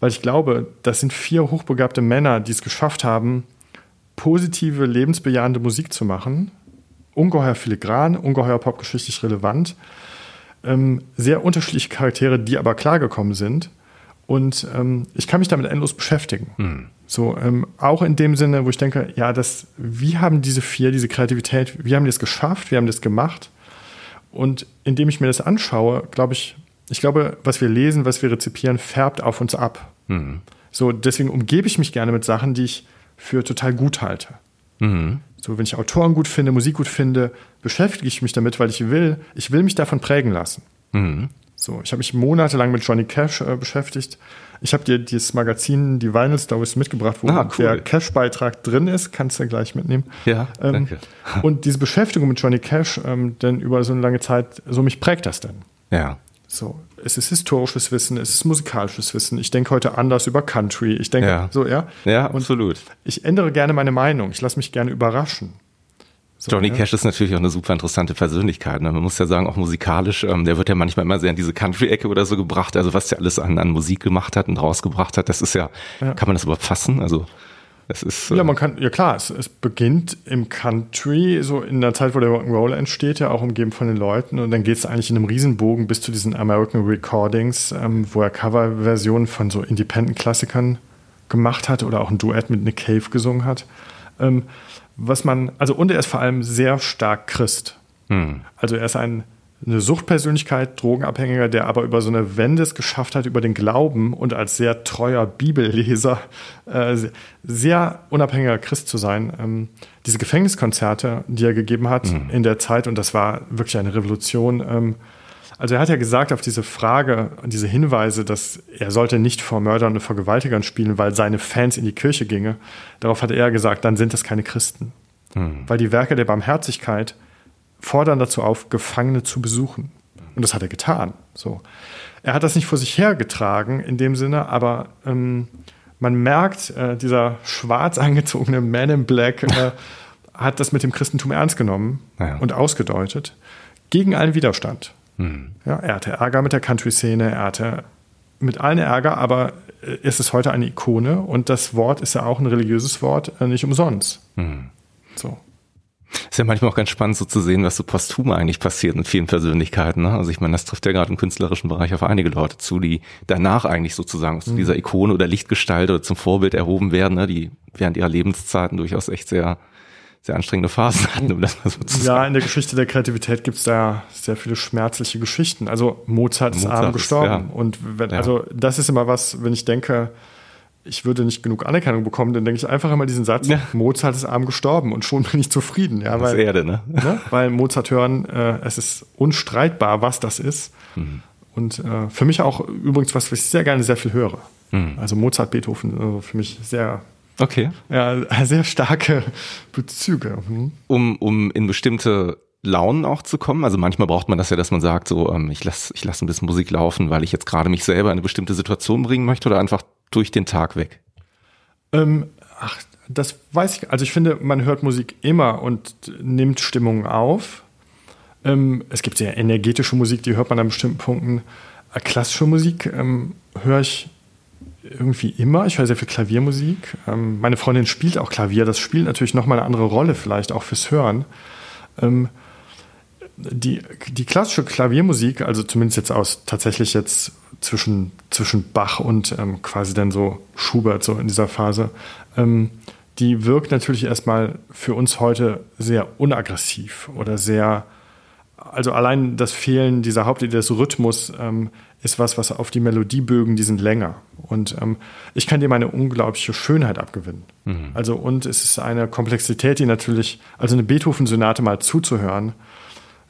[0.00, 3.44] weil ich glaube, das sind vier hochbegabte Männer, die es geschafft haben,
[4.16, 6.50] positive, lebensbejahende Musik zu machen.
[7.14, 9.76] Ungeheuer filigran, ungeheuer popgeschichtlich relevant.
[10.64, 13.70] Ähm, sehr unterschiedliche Charaktere, die aber klargekommen sind.
[14.26, 16.52] Und ähm, ich kann mich damit endlos beschäftigen.
[16.56, 16.86] Mhm.
[17.06, 20.92] So, ähm, auch in dem Sinne, wo ich denke, ja, das, wie haben diese vier,
[20.92, 23.50] diese Kreativität, wie haben die es geschafft, wie haben die es gemacht?
[24.30, 26.56] Und indem ich mir das anschaue, glaube ich,
[26.88, 29.92] ich glaube, was wir lesen, was wir rezipieren, färbt auf uns ab.
[30.08, 30.40] Mhm.
[30.70, 32.86] So, deswegen umgebe ich mich gerne mit Sachen, die ich
[33.18, 34.28] für total gut halte.
[34.78, 35.20] Mhm.
[35.44, 37.32] So, wenn ich Autoren gut finde, Musik gut finde,
[37.62, 40.62] beschäftige ich mich damit, weil ich will, ich will mich davon prägen lassen.
[40.92, 41.30] Mhm.
[41.56, 44.18] So, ich habe mich monatelang mit Johnny Cash äh, beschäftigt.
[44.60, 47.64] Ich habe dir dieses Magazin, die Vinyl Stories mitgebracht, wo ah, cool.
[47.64, 49.10] der Cash-Beitrag drin ist.
[49.10, 50.04] Kannst du gleich mitnehmen.
[50.24, 50.98] Ja, ähm, danke.
[51.42, 55.00] Und diese Beschäftigung mit Johnny Cash, ähm, denn über so eine lange Zeit, so mich
[55.00, 55.56] prägt das denn.
[55.90, 56.18] Ja.
[56.54, 59.38] So, es ist historisches Wissen, es ist musikalisches Wissen.
[59.38, 60.92] Ich denke heute anders über Country.
[60.92, 61.48] Ich denke ja.
[61.50, 61.88] so, ja.
[62.04, 62.76] Ja, absolut.
[62.76, 64.32] Und ich ändere gerne meine Meinung.
[64.32, 65.54] Ich lasse mich gerne überraschen.
[66.36, 66.74] So, Johnny ja.
[66.74, 68.82] Cash ist natürlich auch eine super interessante Persönlichkeit.
[68.82, 68.92] Ne?
[68.92, 71.54] Man muss ja sagen, auch musikalisch, ähm, der wird ja manchmal immer sehr in diese
[71.54, 72.76] Country-Ecke oder so gebracht.
[72.76, 75.70] Also was der alles an, an Musik gemacht hat und rausgebracht hat, das ist ja,
[76.02, 76.12] ja.
[76.12, 77.00] kann man das überhaupt fassen?
[77.00, 77.24] Also
[77.88, 78.30] es ist.
[78.30, 82.14] Äh ja, man kann, ja klar, es, es beginnt im Country, so in der Zeit,
[82.14, 84.38] wo der Rock'n'Roll entsteht, ja auch umgeben von den Leuten.
[84.38, 88.22] Und dann geht es eigentlich in einem Riesenbogen bis zu diesen American Recordings, ähm, wo
[88.22, 90.78] er Coverversionen von so Independent-Klassikern
[91.28, 93.66] gemacht hat oder auch ein Duett mit Nick Cave gesungen hat.
[94.20, 94.44] Ähm,
[94.96, 97.78] was man, also und er ist vor allem sehr stark Christ.
[98.08, 98.42] Hm.
[98.56, 99.24] Also er ist ein,
[99.64, 104.12] eine Suchtpersönlichkeit, Drogenabhängiger, der aber über so eine Wende es geschafft hat, über den Glauben
[104.12, 106.20] und als sehr treuer Bibelleser
[106.66, 106.96] äh,
[107.44, 109.32] sehr unabhängiger Christ zu sein.
[109.38, 109.68] Ähm,
[110.06, 112.30] diese Gefängniskonzerte, die er gegeben hat hm.
[112.30, 114.94] in der Zeit, und das war wirklich eine Revolution, ähm,
[115.58, 119.60] also er hat ja gesagt auf diese Frage, diese Hinweise, dass er sollte nicht vor
[119.60, 122.56] Mördern und Vergewaltigern spielen, weil seine Fans in die Kirche ginge.
[122.98, 124.92] Darauf hat er gesagt, dann sind das keine Christen.
[125.34, 125.62] Hm.
[125.68, 127.14] Weil die Werke der Barmherzigkeit
[127.82, 129.92] fordern dazu auf, Gefangene zu besuchen.
[130.34, 131.12] Und das hat er getan.
[131.34, 131.60] So.
[132.22, 135.48] Er hat das nicht vor sich hergetragen in dem Sinne, aber ähm,
[135.98, 139.72] man merkt, äh, dieser schwarz angezogene Man in Black äh,
[140.34, 142.38] hat das mit dem Christentum ernst genommen ja.
[142.38, 143.36] und ausgedeutet
[143.90, 144.94] gegen allen Widerstand.
[145.18, 145.50] Mhm.
[145.66, 147.84] Ja, er hatte Ärger mit der Country-Szene, er hatte
[148.38, 149.52] mit allen Ärger, aber
[150.02, 153.46] es ist heute eine Ikone und das Wort ist ja auch ein religiöses Wort, äh,
[153.46, 154.20] nicht umsonst.
[154.36, 154.70] Mhm.
[155.16, 155.36] So.
[156.30, 159.06] Ist ja manchmal auch ganz spannend so zu sehen, was so posthum eigentlich passiert mit
[159.06, 160.02] vielen Persönlichkeiten.
[160.02, 160.10] Ne?
[160.10, 163.00] Also ich meine, das trifft ja gerade im künstlerischen Bereich auf einige Leute zu, die
[163.26, 164.56] danach eigentlich sozusagen zu mhm.
[164.56, 167.26] dieser Ikone oder Lichtgestalt oder zum Vorbild erhoben werden, ne?
[167.26, 169.58] die während ihrer Lebenszeiten durchaus echt sehr
[170.24, 172.06] sehr anstrengende Phasen hatten, um das mal so zu sagen.
[172.06, 175.66] Ja, in der Geschichte der Kreativität gibt es da sehr viele schmerzliche Geschichten.
[175.66, 177.46] Also Mozart ist Mozart arm gestorben.
[177.46, 177.54] Ist, ja.
[177.56, 178.18] Und wenn, ja.
[178.18, 180.12] also das ist immer was, wenn ich denke,
[180.84, 183.60] ich würde nicht genug Anerkennung bekommen, dann denke ich einfach immer diesen Satz, ja.
[183.72, 186.00] Mozart ist arm gestorben und schon bin ich zufrieden.
[186.00, 186.82] Ja, weil, das Erde, ne?
[186.86, 187.20] ne?
[187.30, 190.72] Weil Mozart hören, äh, es ist unstreitbar, was das ist.
[190.96, 191.22] Mhm.
[191.54, 194.38] Und äh, für mich auch übrigens was, was ich sehr gerne sehr viel höre.
[194.70, 194.94] Mhm.
[194.96, 197.02] Also Mozart, Beethoven, also für mich sehr
[197.38, 197.70] Okay.
[197.88, 199.24] Ja, sehr starke
[199.72, 200.38] Bezüge.
[200.48, 200.72] Mhm.
[200.86, 203.64] Um, um in bestimmte Launen auch zu kommen.
[203.64, 206.22] Also manchmal braucht man das ja, dass man sagt, so ähm, ich lasse ich lass
[206.22, 209.24] ein bisschen Musik laufen, weil ich jetzt gerade mich selber in eine bestimmte Situation bringen
[209.24, 209.82] möchte oder einfach
[210.14, 211.00] durch den Tag weg.
[211.92, 212.28] Ähm,
[212.60, 213.90] ach, das weiß ich.
[213.90, 217.62] Also ich finde, man hört Musik immer und nimmt Stimmungen auf.
[218.44, 221.42] Ähm, es gibt sehr energetische Musik, die hört man an bestimmten Punkten.
[221.94, 224.08] Äh, klassische Musik ähm, höre ich
[224.82, 225.66] irgendwie immer.
[225.66, 226.96] Ich höre sehr viel Klaviermusik.
[227.06, 228.64] Ähm, meine Freundin spielt auch Klavier.
[228.64, 231.24] Das spielt natürlich nochmal eine andere Rolle, vielleicht auch fürs Hören.
[233.50, 239.62] Die, die klassische Klaviermusik, also zumindest jetzt aus tatsächlich jetzt zwischen, zwischen Bach und ähm,
[239.62, 241.90] quasi dann so Schubert, so in dieser Phase,
[242.36, 242.70] ähm,
[243.18, 247.84] die wirkt natürlich erstmal für uns heute sehr unaggressiv oder sehr,
[248.56, 251.70] also allein das Fehlen dieser Hauptidee des Rhythmus ähm,
[252.02, 254.16] ist was, was auf die Melodiebögen, die sind länger.
[254.38, 254.96] Und ähm,
[255.34, 257.44] ich kann dem eine unglaubliche Schönheit abgewinnen.
[257.64, 257.90] Mhm.
[257.94, 262.54] Also, und es ist eine Komplexität, die natürlich, also eine Beethoven-Sonate mal zuzuhören,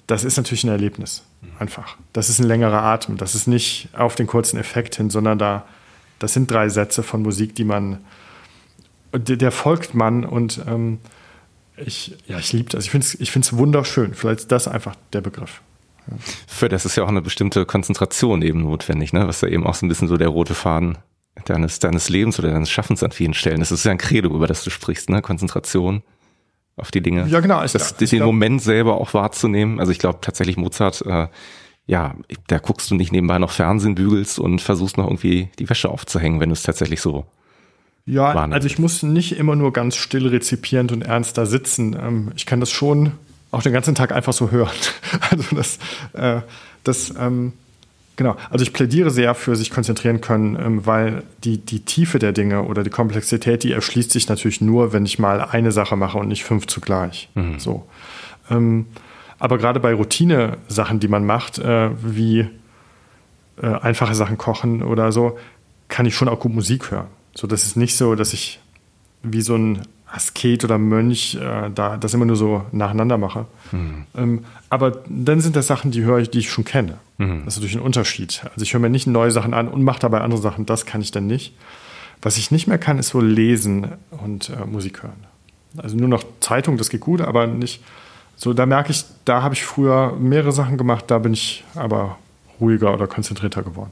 [0.07, 1.24] das ist natürlich ein Erlebnis.
[1.59, 1.96] Einfach.
[2.12, 3.16] Das ist ein längerer Atem.
[3.16, 5.64] Das ist nicht auf den kurzen Effekt hin, sondern da,
[6.18, 7.98] das sind drei Sätze von Musik, die man,
[9.12, 10.98] der, der folgt man und ähm,
[11.76, 12.84] ich, ja, ich liebe das.
[12.84, 14.14] Ich finde es ich wunderschön.
[14.14, 15.62] Vielleicht ist das einfach der Begriff.
[16.46, 19.26] Für das ist ja auch eine bestimmte Konzentration eben notwendig, ne?
[19.26, 20.98] was ja eben auch so ein bisschen so der rote Faden
[21.44, 23.70] deines, deines Lebens oder deines Schaffens an vielen Stellen ist.
[23.70, 25.22] Das ist ja ein Credo, über das du sprichst, ne?
[25.22, 26.03] Konzentration.
[26.77, 27.27] Auf die Dinge.
[27.29, 27.62] Ja, genau.
[27.64, 29.81] Ich das, glaub, den glaub, Moment selber auch wahrzunehmen.
[29.81, 31.29] Also ich glaube tatsächlich Mozart, äh,
[31.87, 32.14] ja,
[32.47, 36.41] da guckst du nicht nebenbei noch Fernsehen bügelst und versuchst noch irgendwie die Wäsche aufzuhängen,
[36.41, 37.27] wenn du es tatsächlich so
[38.07, 38.55] ja, wahrnimmst.
[38.55, 41.95] also ich muss nicht immer nur ganz still rezipierend und ernst da sitzen.
[41.95, 43.12] Ähm, ich kann das schon
[43.51, 44.70] auch den ganzen Tag einfach so hören.
[45.31, 45.79] Also das,
[46.14, 46.41] äh,
[46.85, 47.53] das ähm,
[48.17, 52.33] Genau, also ich plädiere sehr für sich konzentrieren können, ähm, weil die, die Tiefe der
[52.33, 56.19] Dinge oder die Komplexität, die erschließt sich natürlich nur, wenn ich mal eine Sache mache
[56.19, 57.31] und nicht fünf zugleich.
[57.35, 57.59] Mhm.
[57.59, 57.87] So.
[58.51, 58.87] Ähm,
[59.39, 62.49] aber gerade bei Routine-Sachen, die man macht, äh, wie
[63.61, 65.39] äh, einfache Sachen kochen oder so,
[65.89, 67.07] kann ich schon auch gut Musik hören.
[67.35, 68.61] So, das ist nicht so, dass ich
[69.23, 69.83] wie so ein
[70.13, 73.47] Asket oder Mönch äh, da das immer nur so nacheinander mache.
[73.73, 74.05] Mhm.
[74.15, 76.99] Ähm, aber dann sind das Sachen, die höre ich, die ich schon kenne.
[77.23, 77.45] Mhm.
[77.45, 78.43] Das ist natürlich ein Unterschied.
[78.53, 80.66] Also ich höre mir nicht neue Sachen an und mache dabei andere Sachen.
[80.66, 81.55] Das kann ich dann nicht.
[82.20, 83.93] Was ich nicht mehr kann, ist so lesen
[84.23, 85.27] und äh, Musik hören.
[85.77, 87.83] Also nur noch Zeitung, das geht gut, aber nicht.
[88.37, 92.18] So, da merke ich, da habe ich früher mehrere Sachen gemacht, da bin ich aber
[92.61, 93.91] ruhiger oder konzentrierter geworden.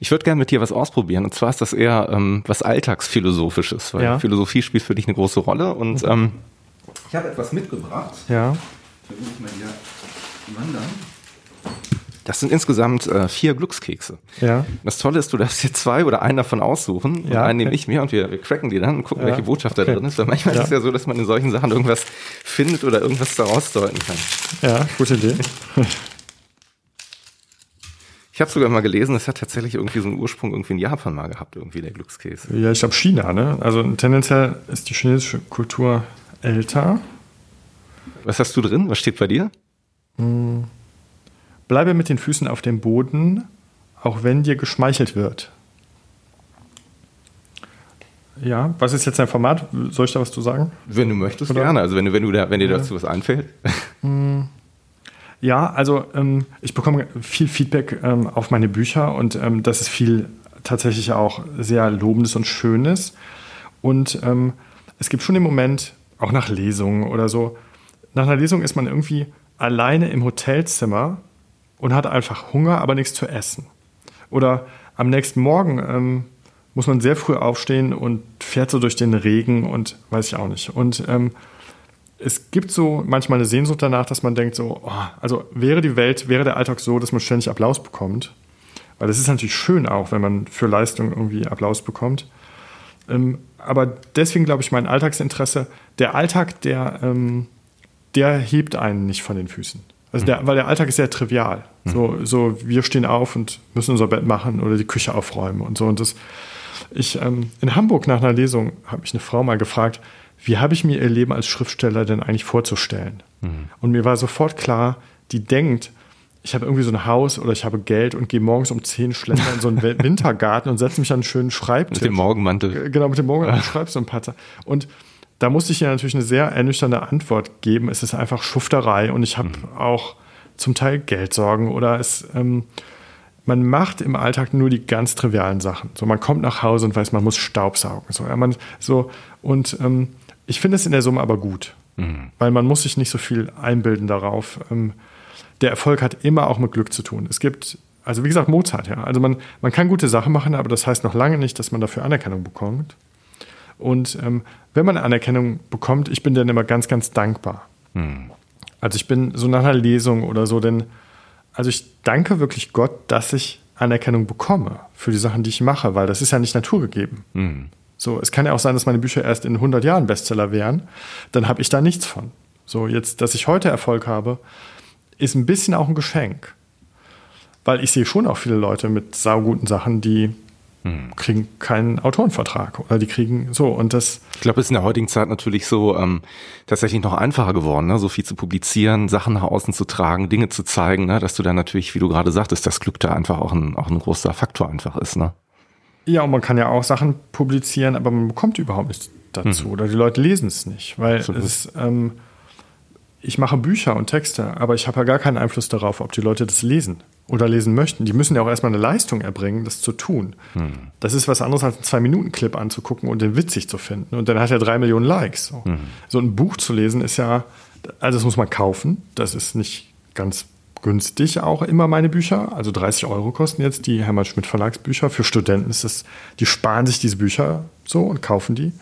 [0.00, 1.24] Ich würde gerne mit dir was ausprobieren.
[1.24, 4.18] Und zwar ist das eher ähm, was Alltagsphilosophisches, weil ja.
[4.18, 5.74] Philosophie spielt für dich eine große Rolle.
[5.74, 6.32] Und ähm,
[7.08, 8.14] ich habe etwas mitgebracht.
[8.28, 8.56] Ja.
[9.10, 11.17] Ich mal hier wandern.
[12.28, 14.18] Das sind insgesamt äh, vier Glückskekse.
[14.42, 14.66] Ja.
[14.84, 17.22] Das Tolle ist, du darfst hier zwei oder einen davon aussuchen.
[17.22, 19.30] Und ja, einen nehme ich mir und wir, wir cracken die dann und gucken, ja.
[19.30, 19.86] welche Botschaft okay.
[19.86, 20.18] da drin ist.
[20.18, 20.60] Weil manchmal ja.
[20.60, 22.04] ist es ja so, dass man in solchen Sachen irgendwas
[22.44, 24.16] findet oder irgendwas daraus deuten kann.
[24.60, 25.36] Ja, gute Idee.
[28.30, 31.12] Ich habe sogar mal gelesen, es hat tatsächlich irgendwie so einen Ursprung irgendwie in Japan
[31.12, 32.56] mal gehabt, irgendwie der Glückskäse.
[32.56, 33.58] Ja, ich glaube China, ne?
[33.58, 36.04] Also tendenziell ist die chinesische Kultur
[36.40, 37.00] älter.
[38.22, 38.88] Was hast du drin?
[38.88, 39.50] Was steht bei dir?
[40.18, 40.66] Hm.
[41.68, 43.44] Bleibe mit den Füßen auf dem Boden,
[44.02, 45.50] auch wenn dir geschmeichelt wird.
[48.42, 49.66] Ja, was ist jetzt dein Format?
[49.90, 50.72] Soll ich da was zu sagen?
[50.86, 51.62] Wenn du möchtest, Oder?
[51.62, 51.80] gerne.
[51.80, 53.46] Also wenn, du, wenn, du da, wenn dir dazu was einfällt.
[55.40, 59.88] Ja, also ähm, ich bekomme viel Feedback ähm, auf meine Bücher und ähm, das ist
[59.88, 60.28] viel
[60.64, 63.14] tatsächlich auch sehr Lobendes und Schönes.
[63.80, 64.52] Und ähm,
[64.98, 67.56] es gibt schon den Moment, auch nach Lesungen oder so,
[68.14, 69.26] nach einer Lesung ist man irgendwie
[69.58, 71.18] alleine im Hotelzimmer
[71.78, 73.66] und hat einfach Hunger, aber nichts zu essen.
[74.30, 74.66] Oder
[74.96, 76.24] am nächsten Morgen ähm,
[76.74, 80.48] muss man sehr früh aufstehen und fährt so durch den Regen und weiß ich auch
[80.48, 80.70] nicht.
[80.70, 81.32] Und ähm,
[82.18, 85.96] es gibt so manchmal eine Sehnsucht danach, dass man denkt, so, oh, also wäre die
[85.96, 88.34] Welt, wäre der Alltag so, dass man ständig Applaus bekommt.
[88.98, 92.26] Weil das ist natürlich schön auch, wenn man für Leistung irgendwie Applaus bekommt.
[93.08, 95.68] Ähm, aber deswegen glaube ich, mein Alltagsinteresse,
[95.98, 97.46] der Alltag, der, ähm,
[98.14, 99.80] der hebt einen nicht von den Füßen.
[100.12, 101.64] Also der, weil der Alltag ist sehr trivial.
[101.84, 101.90] Mhm.
[101.90, 105.76] So, so, wir stehen auf und müssen unser Bett machen oder die Küche aufräumen und
[105.76, 105.86] so.
[105.86, 106.14] Und das,
[106.90, 110.00] ich, ähm, in Hamburg nach einer Lesung habe mich eine Frau mal gefragt,
[110.44, 113.22] wie habe ich mir ihr Leben als Schriftsteller denn eigentlich vorzustellen?
[113.40, 113.68] Mhm.
[113.80, 114.96] Und mir war sofort klar,
[115.32, 115.90] die denkt,
[116.42, 119.12] ich habe irgendwie so ein Haus oder ich habe Geld und gehe morgens um 10
[119.12, 122.00] Schlender in so einen Wintergarten und setze mich an einen schönen Schreibtisch.
[122.00, 122.90] Mit dem Morgenmantel.
[122.90, 124.22] Genau, mit dem Morgenmantel schreibst du ein paar
[124.64, 124.88] Und
[125.38, 127.88] da musste ich ihr natürlich eine sehr ernüchternde Antwort geben.
[127.88, 129.76] Es ist einfach Schufterei und ich habe mhm.
[129.76, 130.16] auch
[130.56, 132.64] zum Teil Geldsorgen oder es, ähm,
[133.44, 135.90] man macht im Alltag nur die ganz trivialen Sachen.
[135.94, 138.12] So, man kommt nach Hause und weiß, man muss Staubsaugen.
[138.12, 139.10] So, ja, man, so
[139.40, 140.08] und ähm,
[140.46, 142.32] ich finde es in der Summe aber gut, mhm.
[142.38, 144.58] weil man muss sich nicht so viel einbilden darauf.
[144.70, 144.92] Ähm,
[145.60, 147.26] der Erfolg hat immer auch mit Glück zu tun.
[147.30, 149.04] Es gibt, also wie gesagt, Mozart, ja.
[149.04, 151.80] Also man, man kann gute Sachen machen, aber das heißt noch lange nicht, dass man
[151.80, 152.96] dafür Anerkennung bekommt.
[153.78, 154.42] Und ähm,
[154.74, 157.68] wenn man Anerkennung bekommt, ich bin dann immer ganz, ganz dankbar.
[157.94, 158.30] Mhm.
[158.80, 160.84] Also ich bin so nach einer Lesung oder so, denn
[161.52, 165.94] also ich danke wirklich Gott, dass ich Anerkennung bekomme für die Sachen, die ich mache,
[165.94, 167.24] weil das ist ja nicht naturgegeben.
[167.32, 167.66] Mhm.
[167.96, 170.82] So, es kann ja auch sein, dass meine Bücher erst in 100 Jahren Bestseller wären.
[171.32, 172.30] Dann habe ich da nichts von.
[172.64, 174.38] So, jetzt, dass ich heute Erfolg habe,
[175.18, 176.54] ist ein bisschen auch ein Geschenk.
[177.64, 180.34] Weil ich sehe schon auch viele Leute mit sauguten Sachen, die
[180.84, 181.14] hm.
[181.16, 184.20] kriegen keinen Autorenvertrag oder die kriegen so und das.
[184.34, 186.22] Ich glaube, es ist in der heutigen Zeit natürlich so ähm,
[186.66, 187.98] tatsächlich noch einfacher geworden, ne?
[187.98, 191.18] so viel zu publizieren, Sachen nach außen zu tragen, Dinge zu zeigen, ne?
[191.18, 193.90] dass du dann natürlich, wie du gerade sagtest, das Glück da einfach auch ein, auch
[193.90, 195.16] ein großer Faktor einfach ist.
[195.16, 195.32] Ne?
[196.06, 199.66] Ja, und man kann ja auch Sachen publizieren, aber man bekommt überhaupt nichts dazu.
[199.66, 199.72] Mhm.
[199.72, 200.98] Oder die Leute lesen es nicht.
[200.98, 202.12] Weil es, ähm,
[203.20, 206.20] ich mache Bücher und Texte, aber ich habe ja gar keinen Einfluss darauf, ob die
[206.20, 208.04] Leute das lesen oder lesen möchten.
[208.04, 210.34] Die müssen ja auch erstmal eine Leistung erbringen, das zu tun.
[210.54, 210.72] Mhm.
[210.98, 214.16] Das ist was anderes als einen Zwei-Minuten-Clip anzugucken und den witzig zu finden.
[214.16, 215.46] Und dann hat er drei Millionen Likes.
[215.46, 215.62] So.
[215.64, 215.78] Mhm.
[216.08, 217.44] so ein Buch zu lesen ist ja,
[218.00, 219.02] also das muss man kaufen.
[219.14, 220.46] Das ist nicht ganz
[220.82, 222.54] günstig auch immer meine Bücher.
[222.56, 225.10] Also 30 Euro kosten jetzt die Hermann Schmidt Verlagsbücher.
[225.10, 226.04] Für Studenten ist es,
[226.40, 228.72] die sparen sich diese Bücher so und kaufen die.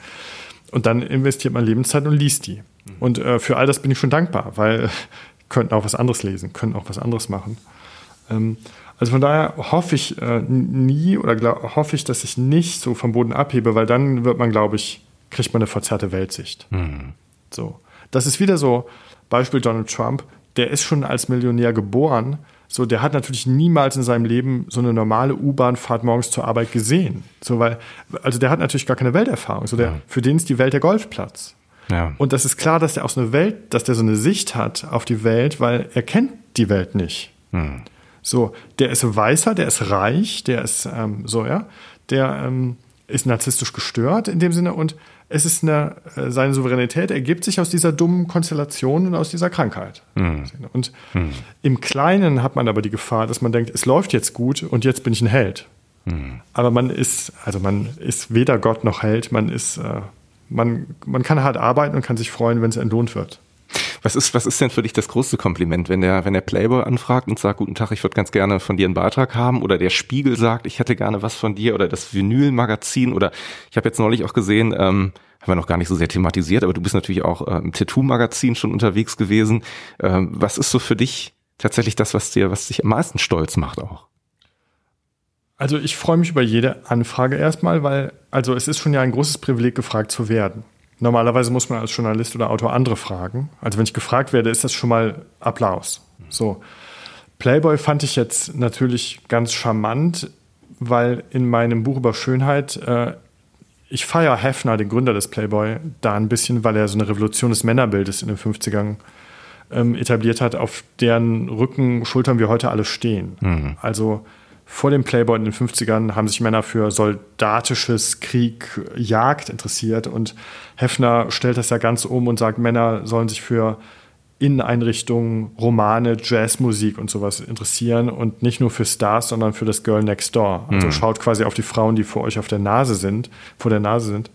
[0.72, 2.62] Und dann investiert man Lebenszeit und liest die.
[3.01, 4.90] Und äh, für all das bin ich schon dankbar, weil
[5.49, 7.57] könnten auch was anderes lesen, könnten auch was anderes machen.
[8.31, 8.57] Ähm,
[8.99, 12.95] also von daher hoffe ich äh, nie oder glaub, hoffe ich, dass ich nicht so
[12.95, 16.66] vom Boden abhebe, weil dann wird man, glaube ich, kriegt man eine verzerrte Weltsicht.
[16.70, 17.12] Mhm.
[17.51, 17.79] So.
[18.11, 18.89] Das ist wieder so,
[19.29, 20.24] Beispiel Donald Trump,
[20.57, 24.81] der ist schon als Millionär geboren, so, der hat natürlich niemals in seinem Leben so
[24.81, 27.22] eine normale U-Bahn-Fahrt morgens zur Arbeit gesehen.
[27.41, 27.79] So, weil,
[28.22, 29.66] also der hat natürlich gar keine Welterfahrung.
[29.66, 30.01] So, der, ja.
[30.09, 31.55] für den ist die Welt der Golfplatz.
[31.91, 32.12] Ja.
[32.18, 34.87] Und das ist klar, dass der aus einer Welt, dass der so eine Sicht hat
[34.91, 37.31] auf die Welt, weil er kennt die Welt nicht.
[37.53, 37.83] Mhm.
[38.27, 41.66] So, der ist weißer, der ist reich, der ist ähm, so, ja,
[42.11, 44.97] der ähm, ist narzisstisch gestört in dem Sinne und
[45.29, 49.49] es ist eine, äh, seine Souveränität ergibt sich aus dieser dummen Konstellation und aus dieser
[49.49, 50.03] Krankheit.
[50.16, 50.43] Mhm.
[50.72, 51.31] Und mhm.
[51.62, 54.85] im Kleinen hat man aber die Gefahr, dass man denkt, es läuft jetzt gut und
[54.85, 55.68] jetzt bin ich ein Held.
[56.05, 56.41] Mhm.
[56.53, 60.01] Aber man ist, also man ist weder Gott noch Held, man ist, äh,
[60.49, 63.39] man, man kann hart arbeiten und kann sich freuen, wenn es entlohnt wird.
[64.07, 66.84] Was ist, was ist denn für dich das größte Kompliment, wenn der, wenn der Playboy
[66.84, 69.78] anfragt und sagt, guten Tag, ich würde ganz gerne von dir einen Beitrag haben oder
[69.78, 73.32] der Spiegel sagt, ich hätte gerne was von dir oder das Vinyl-Magazin oder
[73.68, 76.62] ich habe jetzt neulich auch gesehen, ähm, haben wir noch gar nicht so sehr thematisiert,
[76.62, 79.64] aber du bist natürlich auch äh, im Tattoo-Magazin schon unterwegs gewesen.
[80.00, 83.57] Ähm, was ist so für dich tatsächlich das, was dir, was dich am meisten stolz
[83.57, 84.07] macht auch?
[85.57, 89.11] Also ich freue mich über jede Anfrage erstmal, weil, also es ist schon ja ein
[89.11, 90.62] großes Privileg, gefragt zu werden.
[90.99, 93.51] Normalerweise muss man als Journalist oder Autor andere fragen.
[93.61, 96.01] Also wenn ich gefragt werde, ist das schon mal Applaus.
[96.28, 96.62] So.
[97.38, 100.30] Playboy fand ich jetzt natürlich ganz charmant,
[100.80, 103.12] weil in meinem Buch über Schönheit, äh,
[103.88, 107.51] ich feiere Hefner, den Gründer des Playboy, da ein bisschen, weil er so eine Revolution
[107.51, 108.97] des Männerbildes in den 50ern
[109.70, 113.36] ähm, etabliert hat, auf deren Rücken, Schultern wir heute alle stehen.
[113.40, 113.76] Mhm.
[113.80, 114.24] Also
[114.68, 120.34] vor dem Playboy in den 50ern haben sich Männer für soldatisches Krieg, Jagd interessiert und
[120.74, 123.78] Hefner stellt das ja ganz um und sagt, Männer sollen sich für
[124.38, 130.02] Inneneinrichtungen, Romane, Jazzmusik und sowas interessieren und nicht nur für Stars, sondern für das Girl
[130.02, 130.66] Next Door.
[130.68, 130.92] Also mhm.
[130.92, 134.08] schaut quasi auf die Frauen, die vor euch auf der Nase sind, vor der Nase
[134.08, 134.30] sind.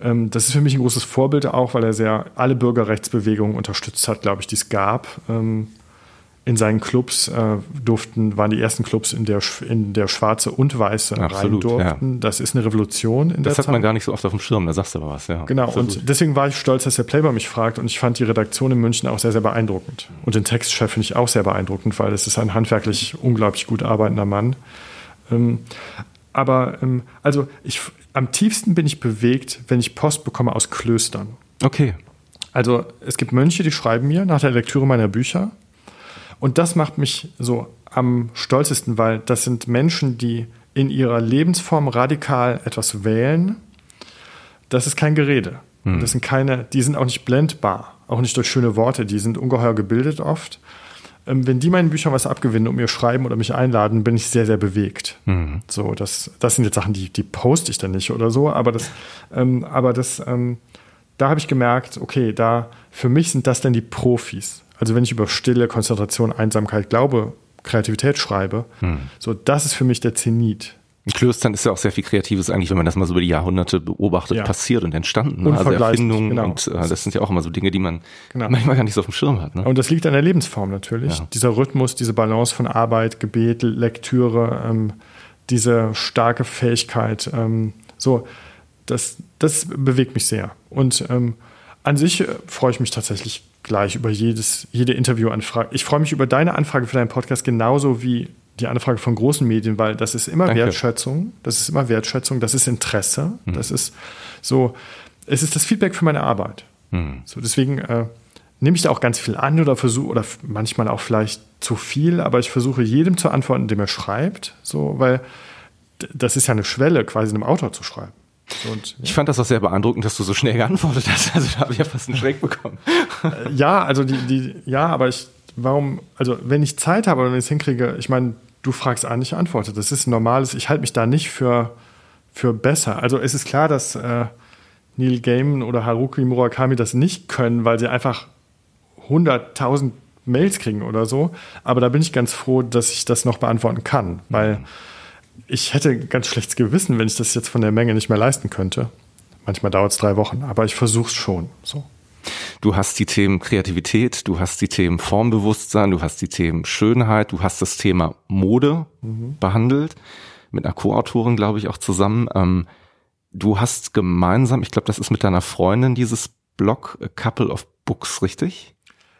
[0.00, 4.08] Ähm, das ist für mich ein großes Vorbild auch, weil er sehr alle Bürgerrechtsbewegungen unterstützt
[4.08, 5.06] hat, glaube ich, die es gab.
[6.46, 10.78] In seinen Clubs äh, durften, waren die ersten Clubs, in der, in der Schwarze und
[10.78, 12.12] Weiße Absolut, rein durften.
[12.14, 12.18] Ja.
[12.20, 14.66] Das ist eine Revolution in das hat man gar nicht so oft auf dem Schirm,
[14.66, 15.44] da sagst du aber was, ja.
[15.46, 15.96] Genau, Absolut.
[15.96, 18.72] und deswegen war ich stolz, dass der Playboy mich fragt und ich fand die Redaktion
[18.72, 20.10] in München auch sehr, sehr beeindruckend.
[20.26, 23.82] Und den Textchef finde ich auch sehr beeindruckend, weil es ist ein handwerklich unglaublich gut
[23.82, 24.54] arbeitender Mann.
[25.30, 25.60] Ähm,
[26.34, 27.80] aber ähm, also ich,
[28.12, 31.28] am tiefsten bin ich bewegt, wenn ich Post bekomme aus Klöstern.
[31.62, 31.94] Okay.
[32.52, 35.50] Also es gibt Mönche, die schreiben mir nach der Lektüre meiner Bücher
[36.44, 41.88] und das macht mich so am stolzesten, weil das sind Menschen, die in ihrer Lebensform
[41.88, 43.56] radikal etwas wählen.
[44.68, 45.60] Das ist kein Gerede.
[45.84, 46.00] Hm.
[46.00, 49.38] Das sind keine, die sind auch nicht blendbar, auch nicht durch schöne Worte, die sind
[49.38, 50.60] ungeheuer gebildet oft.
[51.26, 54.26] Ähm, wenn die meinen Büchern was abgewinnen und mir schreiben oder mich einladen, bin ich
[54.26, 55.16] sehr, sehr bewegt.
[55.24, 55.62] Mhm.
[55.66, 58.70] So, das, das sind jetzt Sachen, die, die poste ich dann nicht oder so, aber
[58.70, 58.90] das,
[59.34, 60.58] ähm, aber das, ähm,
[61.16, 64.63] da habe ich gemerkt, okay, da, für mich sind das dann die Profis.
[64.78, 68.98] Also wenn ich über Stille, Konzentration, Einsamkeit, Glaube, Kreativität schreibe, hm.
[69.18, 70.76] so das ist für mich der Zenit.
[71.06, 73.20] In Klöstern ist ja auch sehr viel Kreatives eigentlich, wenn man das mal so über
[73.20, 74.42] die Jahrhunderte beobachtet, ja.
[74.42, 75.42] passiert und entstanden.
[75.42, 75.56] Ne?
[75.56, 76.44] Also Erfindungen genau.
[76.44, 78.00] und äh, das sind ja auch immer so Dinge, die man
[78.32, 78.48] genau.
[78.48, 79.54] manchmal gar nicht so auf dem Schirm hat.
[79.54, 79.64] Ne?
[79.64, 81.18] Und das liegt an der Lebensform natürlich.
[81.18, 81.28] Ja.
[81.34, 84.94] Dieser Rhythmus, diese Balance von Arbeit, Gebet, Lektüre, ähm,
[85.50, 88.26] diese starke Fähigkeit, ähm, so,
[88.86, 90.52] das, das bewegt mich sehr.
[90.70, 91.34] Und ähm,
[91.82, 95.70] an sich äh, freue ich mich tatsächlich gleich über jedes, jede Interviewanfrage.
[95.72, 98.28] Ich freue mich über deine Anfrage für deinen Podcast genauso wie
[98.60, 100.62] die Anfrage von großen Medien, weil das ist immer Danke.
[100.62, 103.54] Wertschätzung, das ist immer Wertschätzung, das ist Interesse, mhm.
[103.54, 103.92] das ist
[104.40, 104.76] so,
[105.26, 106.64] es ist das Feedback für meine Arbeit.
[106.92, 107.22] Mhm.
[107.24, 108.04] So, deswegen äh,
[108.60, 112.20] nehme ich da auch ganz viel an oder versuche, oder manchmal auch vielleicht zu viel,
[112.20, 115.20] aber ich versuche jedem zu antworten, dem er schreibt, so, weil
[116.12, 118.12] das ist ja eine Schwelle, quasi einem Autor zu schreiben.
[118.70, 118.96] Und, ja.
[119.02, 121.34] Ich fand das auch sehr beeindruckend, dass du so schnell geantwortet hast.
[121.34, 122.78] Also da habe ich ja fast einen Schreck bekommen.
[123.22, 127.28] Äh, ja, also die, die, ja, aber ich, warum, also wenn ich Zeit habe und
[127.28, 129.72] wenn ich es hinkriege, ich meine, du fragst an, ich antworte.
[129.72, 131.74] Das ist ein normales, ich halte mich da nicht für,
[132.32, 133.02] für besser.
[133.02, 134.26] Also es ist klar, dass äh,
[134.96, 138.26] Neil Gaiman oder Haruki Murakami das nicht können, weil sie einfach
[139.08, 139.92] 100.000
[140.26, 141.34] Mails kriegen oder so.
[141.64, 144.64] Aber da bin ich ganz froh, dass ich das noch beantworten kann, weil mhm
[145.46, 148.50] ich hätte ganz schlechtes Gewissen, wenn ich das jetzt von der Menge nicht mehr leisten
[148.50, 148.90] könnte.
[149.46, 151.50] Manchmal dauert es drei Wochen, aber ich versuche es schon.
[151.62, 151.84] So.
[152.60, 157.32] Du hast die Themen Kreativität, du hast die Themen Formbewusstsein, du hast die Themen Schönheit,
[157.32, 159.36] du hast das Thema Mode mhm.
[159.38, 159.96] behandelt,
[160.50, 162.28] mit einer Co-Autorin, glaube ich, auch zusammen.
[162.34, 162.66] Ähm,
[163.32, 167.66] du hast gemeinsam, ich glaube, das ist mit deiner Freundin, dieses Blog A Couple of
[167.84, 168.73] Books, richtig?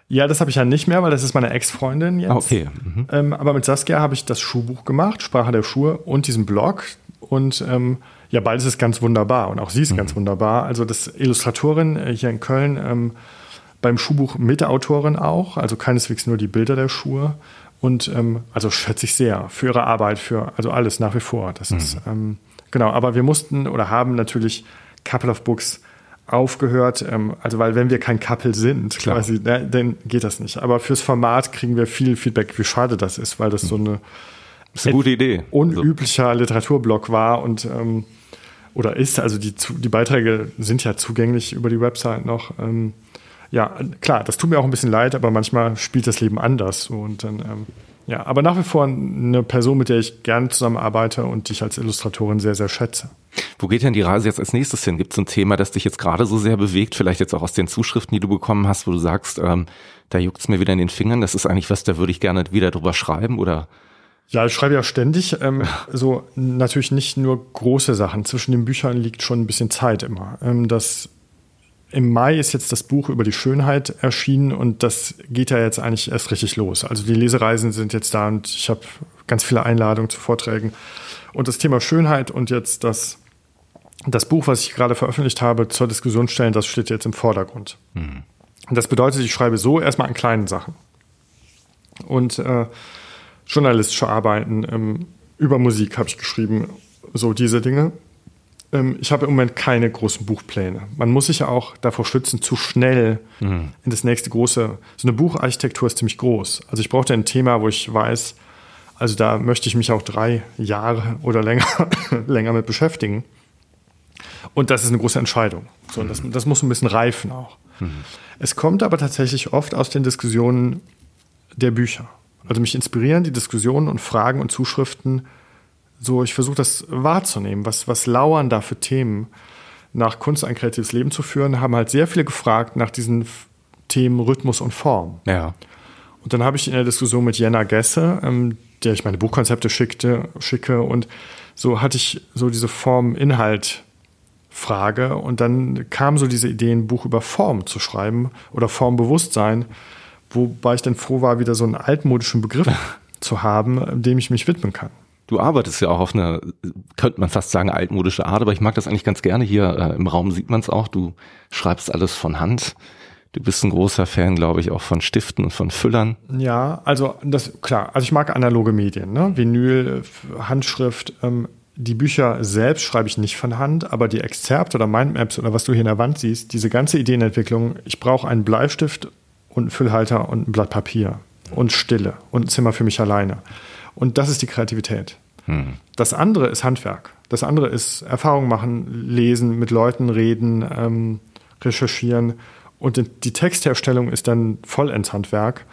[0.09, 2.31] Ja, das habe ich ja nicht mehr, weil das ist meine Ex-Freundin jetzt.
[2.31, 2.69] Ah, okay.
[2.83, 3.07] Mhm.
[3.11, 6.85] Ähm, aber mit Saskia habe ich das Schuhbuch gemacht, Sprache der Schuhe und diesen Blog.
[7.21, 7.99] Und ähm,
[8.31, 9.97] ja, beides ist ganz wunderbar und auch sie ist mhm.
[9.97, 10.65] ganz wunderbar.
[10.65, 13.13] Also das Illustratorin äh, hier in Köln, ähm,
[13.81, 17.35] beim Schuhbuch Mitautorin auch, also keineswegs nur die Bilder der Schuhe.
[17.81, 21.53] Und ähm, also schätze ich sehr für ihre Arbeit, für also alles nach wie vor.
[21.53, 21.77] Das mhm.
[21.77, 22.39] ist ähm,
[22.71, 24.65] genau, aber wir mussten oder haben natürlich
[25.05, 25.81] Couple of Books
[26.27, 29.17] aufgehört, ähm, also weil wenn wir kein Couple sind, Klar.
[29.17, 30.59] quasi, ne, dann geht das nicht.
[30.59, 34.01] Aber fürs Format kriegen wir viel Feedback, wie schade das ist, weil das so eine,
[34.73, 35.43] das eine gute Idee.
[35.51, 36.39] unüblicher so.
[36.39, 38.05] Literaturblock war und ähm,
[38.73, 42.59] oder ist, also die, die Beiträge sind ja zugänglich über die Website noch.
[42.59, 42.93] Ähm,
[43.51, 46.85] ja, klar, das tut mir auch ein bisschen leid, aber manchmal spielt das Leben anders.
[46.85, 47.67] So, und dann, ähm,
[48.07, 51.63] ja, aber nach wie vor eine Person, mit der ich gerne zusammenarbeite und die ich
[51.63, 53.11] als Illustratorin sehr, sehr schätze.
[53.59, 54.99] Wo geht denn die Reise jetzt als nächstes hin?
[54.99, 56.95] Gibt es ein Thema, das dich jetzt gerade so sehr bewegt?
[56.95, 59.67] Vielleicht jetzt auch aus den Zuschriften, die du bekommen hast, wo du sagst, ähm,
[60.11, 61.21] da juckt's mir wieder in den Fingern.
[61.21, 63.69] Das ist eigentlich was, da würde ich gerne wieder drüber schreiben oder?
[64.29, 65.41] Ja, ich schreibe ja ständig.
[65.41, 68.25] Ähm, so natürlich nicht nur große Sachen.
[68.25, 70.39] Zwischen den Büchern liegt schon ein bisschen Zeit immer.
[70.43, 71.09] Ähm, das
[71.95, 75.79] im Mai ist jetzt das Buch über die Schönheit erschienen und das geht ja jetzt
[75.79, 76.85] eigentlich erst richtig los.
[76.85, 78.81] Also die Lesereisen sind jetzt da und ich habe
[79.29, 80.73] ganz viele Einladungen zu Vorträgen.
[81.35, 83.19] Und das Thema Schönheit und jetzt das,
[84.07, 87.79] das Buch, was ich gerade veröffentlicht habe, zur Diskussion stellen, das steht jetzt im Vordergrund.
[87.95, 88.25] Mhm.
[88.71, 90.75] Das bedeutet, ich schreibe so erstmal an kleinen Sachen.
[92.07, 92.67] Und äh,
[93.47, 95.07] journalistische Arbeiten ähm,
[95.39, 96.71] über Musik habe ich geschrieben,
[97.13, 97.93] so diese Dinge.
[98.75, 100.83] Ähm, ich habe im Moment keine großen Buchpläne.
[100.97, 103.71] Man muss sich ja auch davor schützen, zu schnell mhm.
[103.85, 104.79] in das nächste große.
[104.97, 106.63] So eine Bucharchitektur ist ziemlich groß.
[106.69, 108.35] Also ich brauchte ein Thema, wo ich weiß,
[108.99, 111.67] also da möchte ich mich auch drei Jahre oder länger,
[112.27, 113.25] länger mit beschäftigen.
[114.53, 115.67] Und das ist eine große Entscheidung.
[115.93, 116.09] So, mhm.
[116.09, 117.57] das, das, muss ein bisschen reifen auch.
[117.81, 118.05] Mhm.
[118.41, 120.81] Es kommt aber tatsächlich oft aus den Diskussionen
[121.57, 122.09] der Bücher.
[122.47, 125.27] Also mich inspirieren die Diskussionen und Fragen und Zuschriften
[126.05, 127.67] so, ich versuche das wahrzunehmen.
[127.67, 129.29] Was, was lauern da für Themen?
[129.93, 133.27] Nach Kunst ein kreatives Leben zu führen, haben halt sehr viele gefragt nach diesen
[133.89, 135.21] Themen Rhythmus und Form.
[135.27, 135.55] Ja.
[136.23, 139.71] Und dann habe ich in der Diskussion mit Jenna Gesse, ähm, der ich meine Buchkonzepte
[139.71, 141.07] schickte, schicke, und
[141.55, 145.17] so hatte ich so diese Form-Inhalt-Frage.
[145.17, 149.67] Und dann kam so diese Idee, ein Buch über Form zu schreiben oder Formbewusstsein,
[150.31, 152.67] wobei ich dann froh war, wieder so einen altmodischen Begriff
[153.21, 154.91] zu haben, dem ich mich widmen kann.
[155.27, 156.41] Du arbeitest ja auch auf eine,
[156.97, 159.45] könnte man fast sagen, altmodische Art, aber ich mag das eigentlich ganz gerne.
[159.45, 160.89] Hier äh, im Raum sieht man es auch.
[160.89, 161.15] Du
[161.51, 162.75] schreibst alles von Hand.
[163.33, 166.17] Du bist ein großer Fan, glaube ich, auch von Stiften und von Füllern.
[166.39, 167.91] Ja, also das klar.
[167.95, 169.33] Also ich mag analoge Medien, ne?
[169.37, 170.03] Vinyl,
[170.39, 171.15] Handschrift.
[171.23, 175.53] Ähm, die Bücher selbst schreibe ich nicht von Hand, aber die Exzerpte oder Mindmaps oder
[175.53, 177.77] was du hier in der Wand siehst, diese ganze Ideenentwicklung.
[177.85, 179.09] Ich brauche einen Bleistift
[179.49, 181.19] und einen Füllhalter und ein Blatt Papier
[181.51, 183.39] und Stille und ein Zimmer für mich alleine.
[183.95, 185.19] Und das ist die Kreativität.
[185.47, 185.75] Hm.
[185.97, 187.13] Das andere ist Handwerk.
[187.29, 191.21] Das andere ist Erfahrung machen, lesen, mit Leuten reden, ähm,
[191.63, 192.35] recherchieren.
[192.79, 195.65] Und die Textherstellung ist dann vollends Handwerk.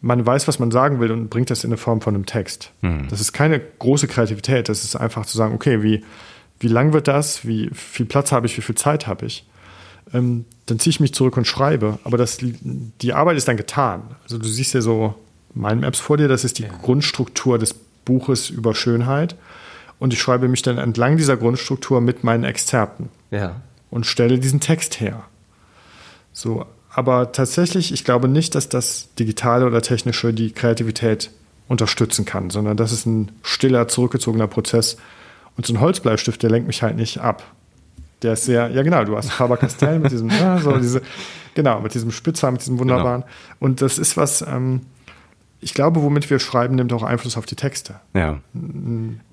[0.00, 2.72] Man weiß, was man sagen will und bringt das in der Form von einem Text.
[2.82, 3.06] Hm.
[3.08, 4.68] Das ist keine große Kreativität.
[4.68, 6.04] Das ist einfach zu sagen, okay, wie,
[6.60, 7.46] wie lang wird das?
[7.46, 8.56] Wie viel Platz habe ich?
[8.56, 9.46] Wie viel Zeit habe ich?
[10.12, 11.98] Ähm, dann ziehe ich mich zurück und schreibe.
[12.04, 14.02] Aber das, die Arbeit ist dann getan.
[14.24, 15.14] Also du siehst ja so
[15.54, 16.28] Mindmaps vor dir.
[16.28, 16.68] Das ist die ja.
[16.82, 19.36] Grundstruktur des Buches über Schönheit.
[19.98, 23.08] Und ich schreibe mich dann entlang dieser Grundstruktur mit meinen Exzerpten.
[23.30, 23.60] Ja.
[23.90, 25.22] Und stelle diesen Text her.
[26.32, 31.30] So, aber tatsächlich, ich glaube nicht, dass das Digitale oder Technische die Kreativität
[31.68, 34.96] unterstützen kann, sondern das ist ein stiller, zurückgezogener Prozess.
[35.56, 37.42] Und so ein Holzbleistift, der lenkt mich halt nicht ab.
[38.22, 41.02] Der ist sehr, ja genau, du hast Faber-Castell mit diesem, ja, so diese,
[41.54, 43.22] genau, mit diesem Spitzer, mit diesem wunderbaren.
[43.22, 43.32] Genau.
[43.60, 44.82] Und das ist was, ähm,
[45.62, 48.00] ich glaube, womit wir schreiben, nimmt auch Einfluss auf die Texte.
[48.14, 48.40] Ja.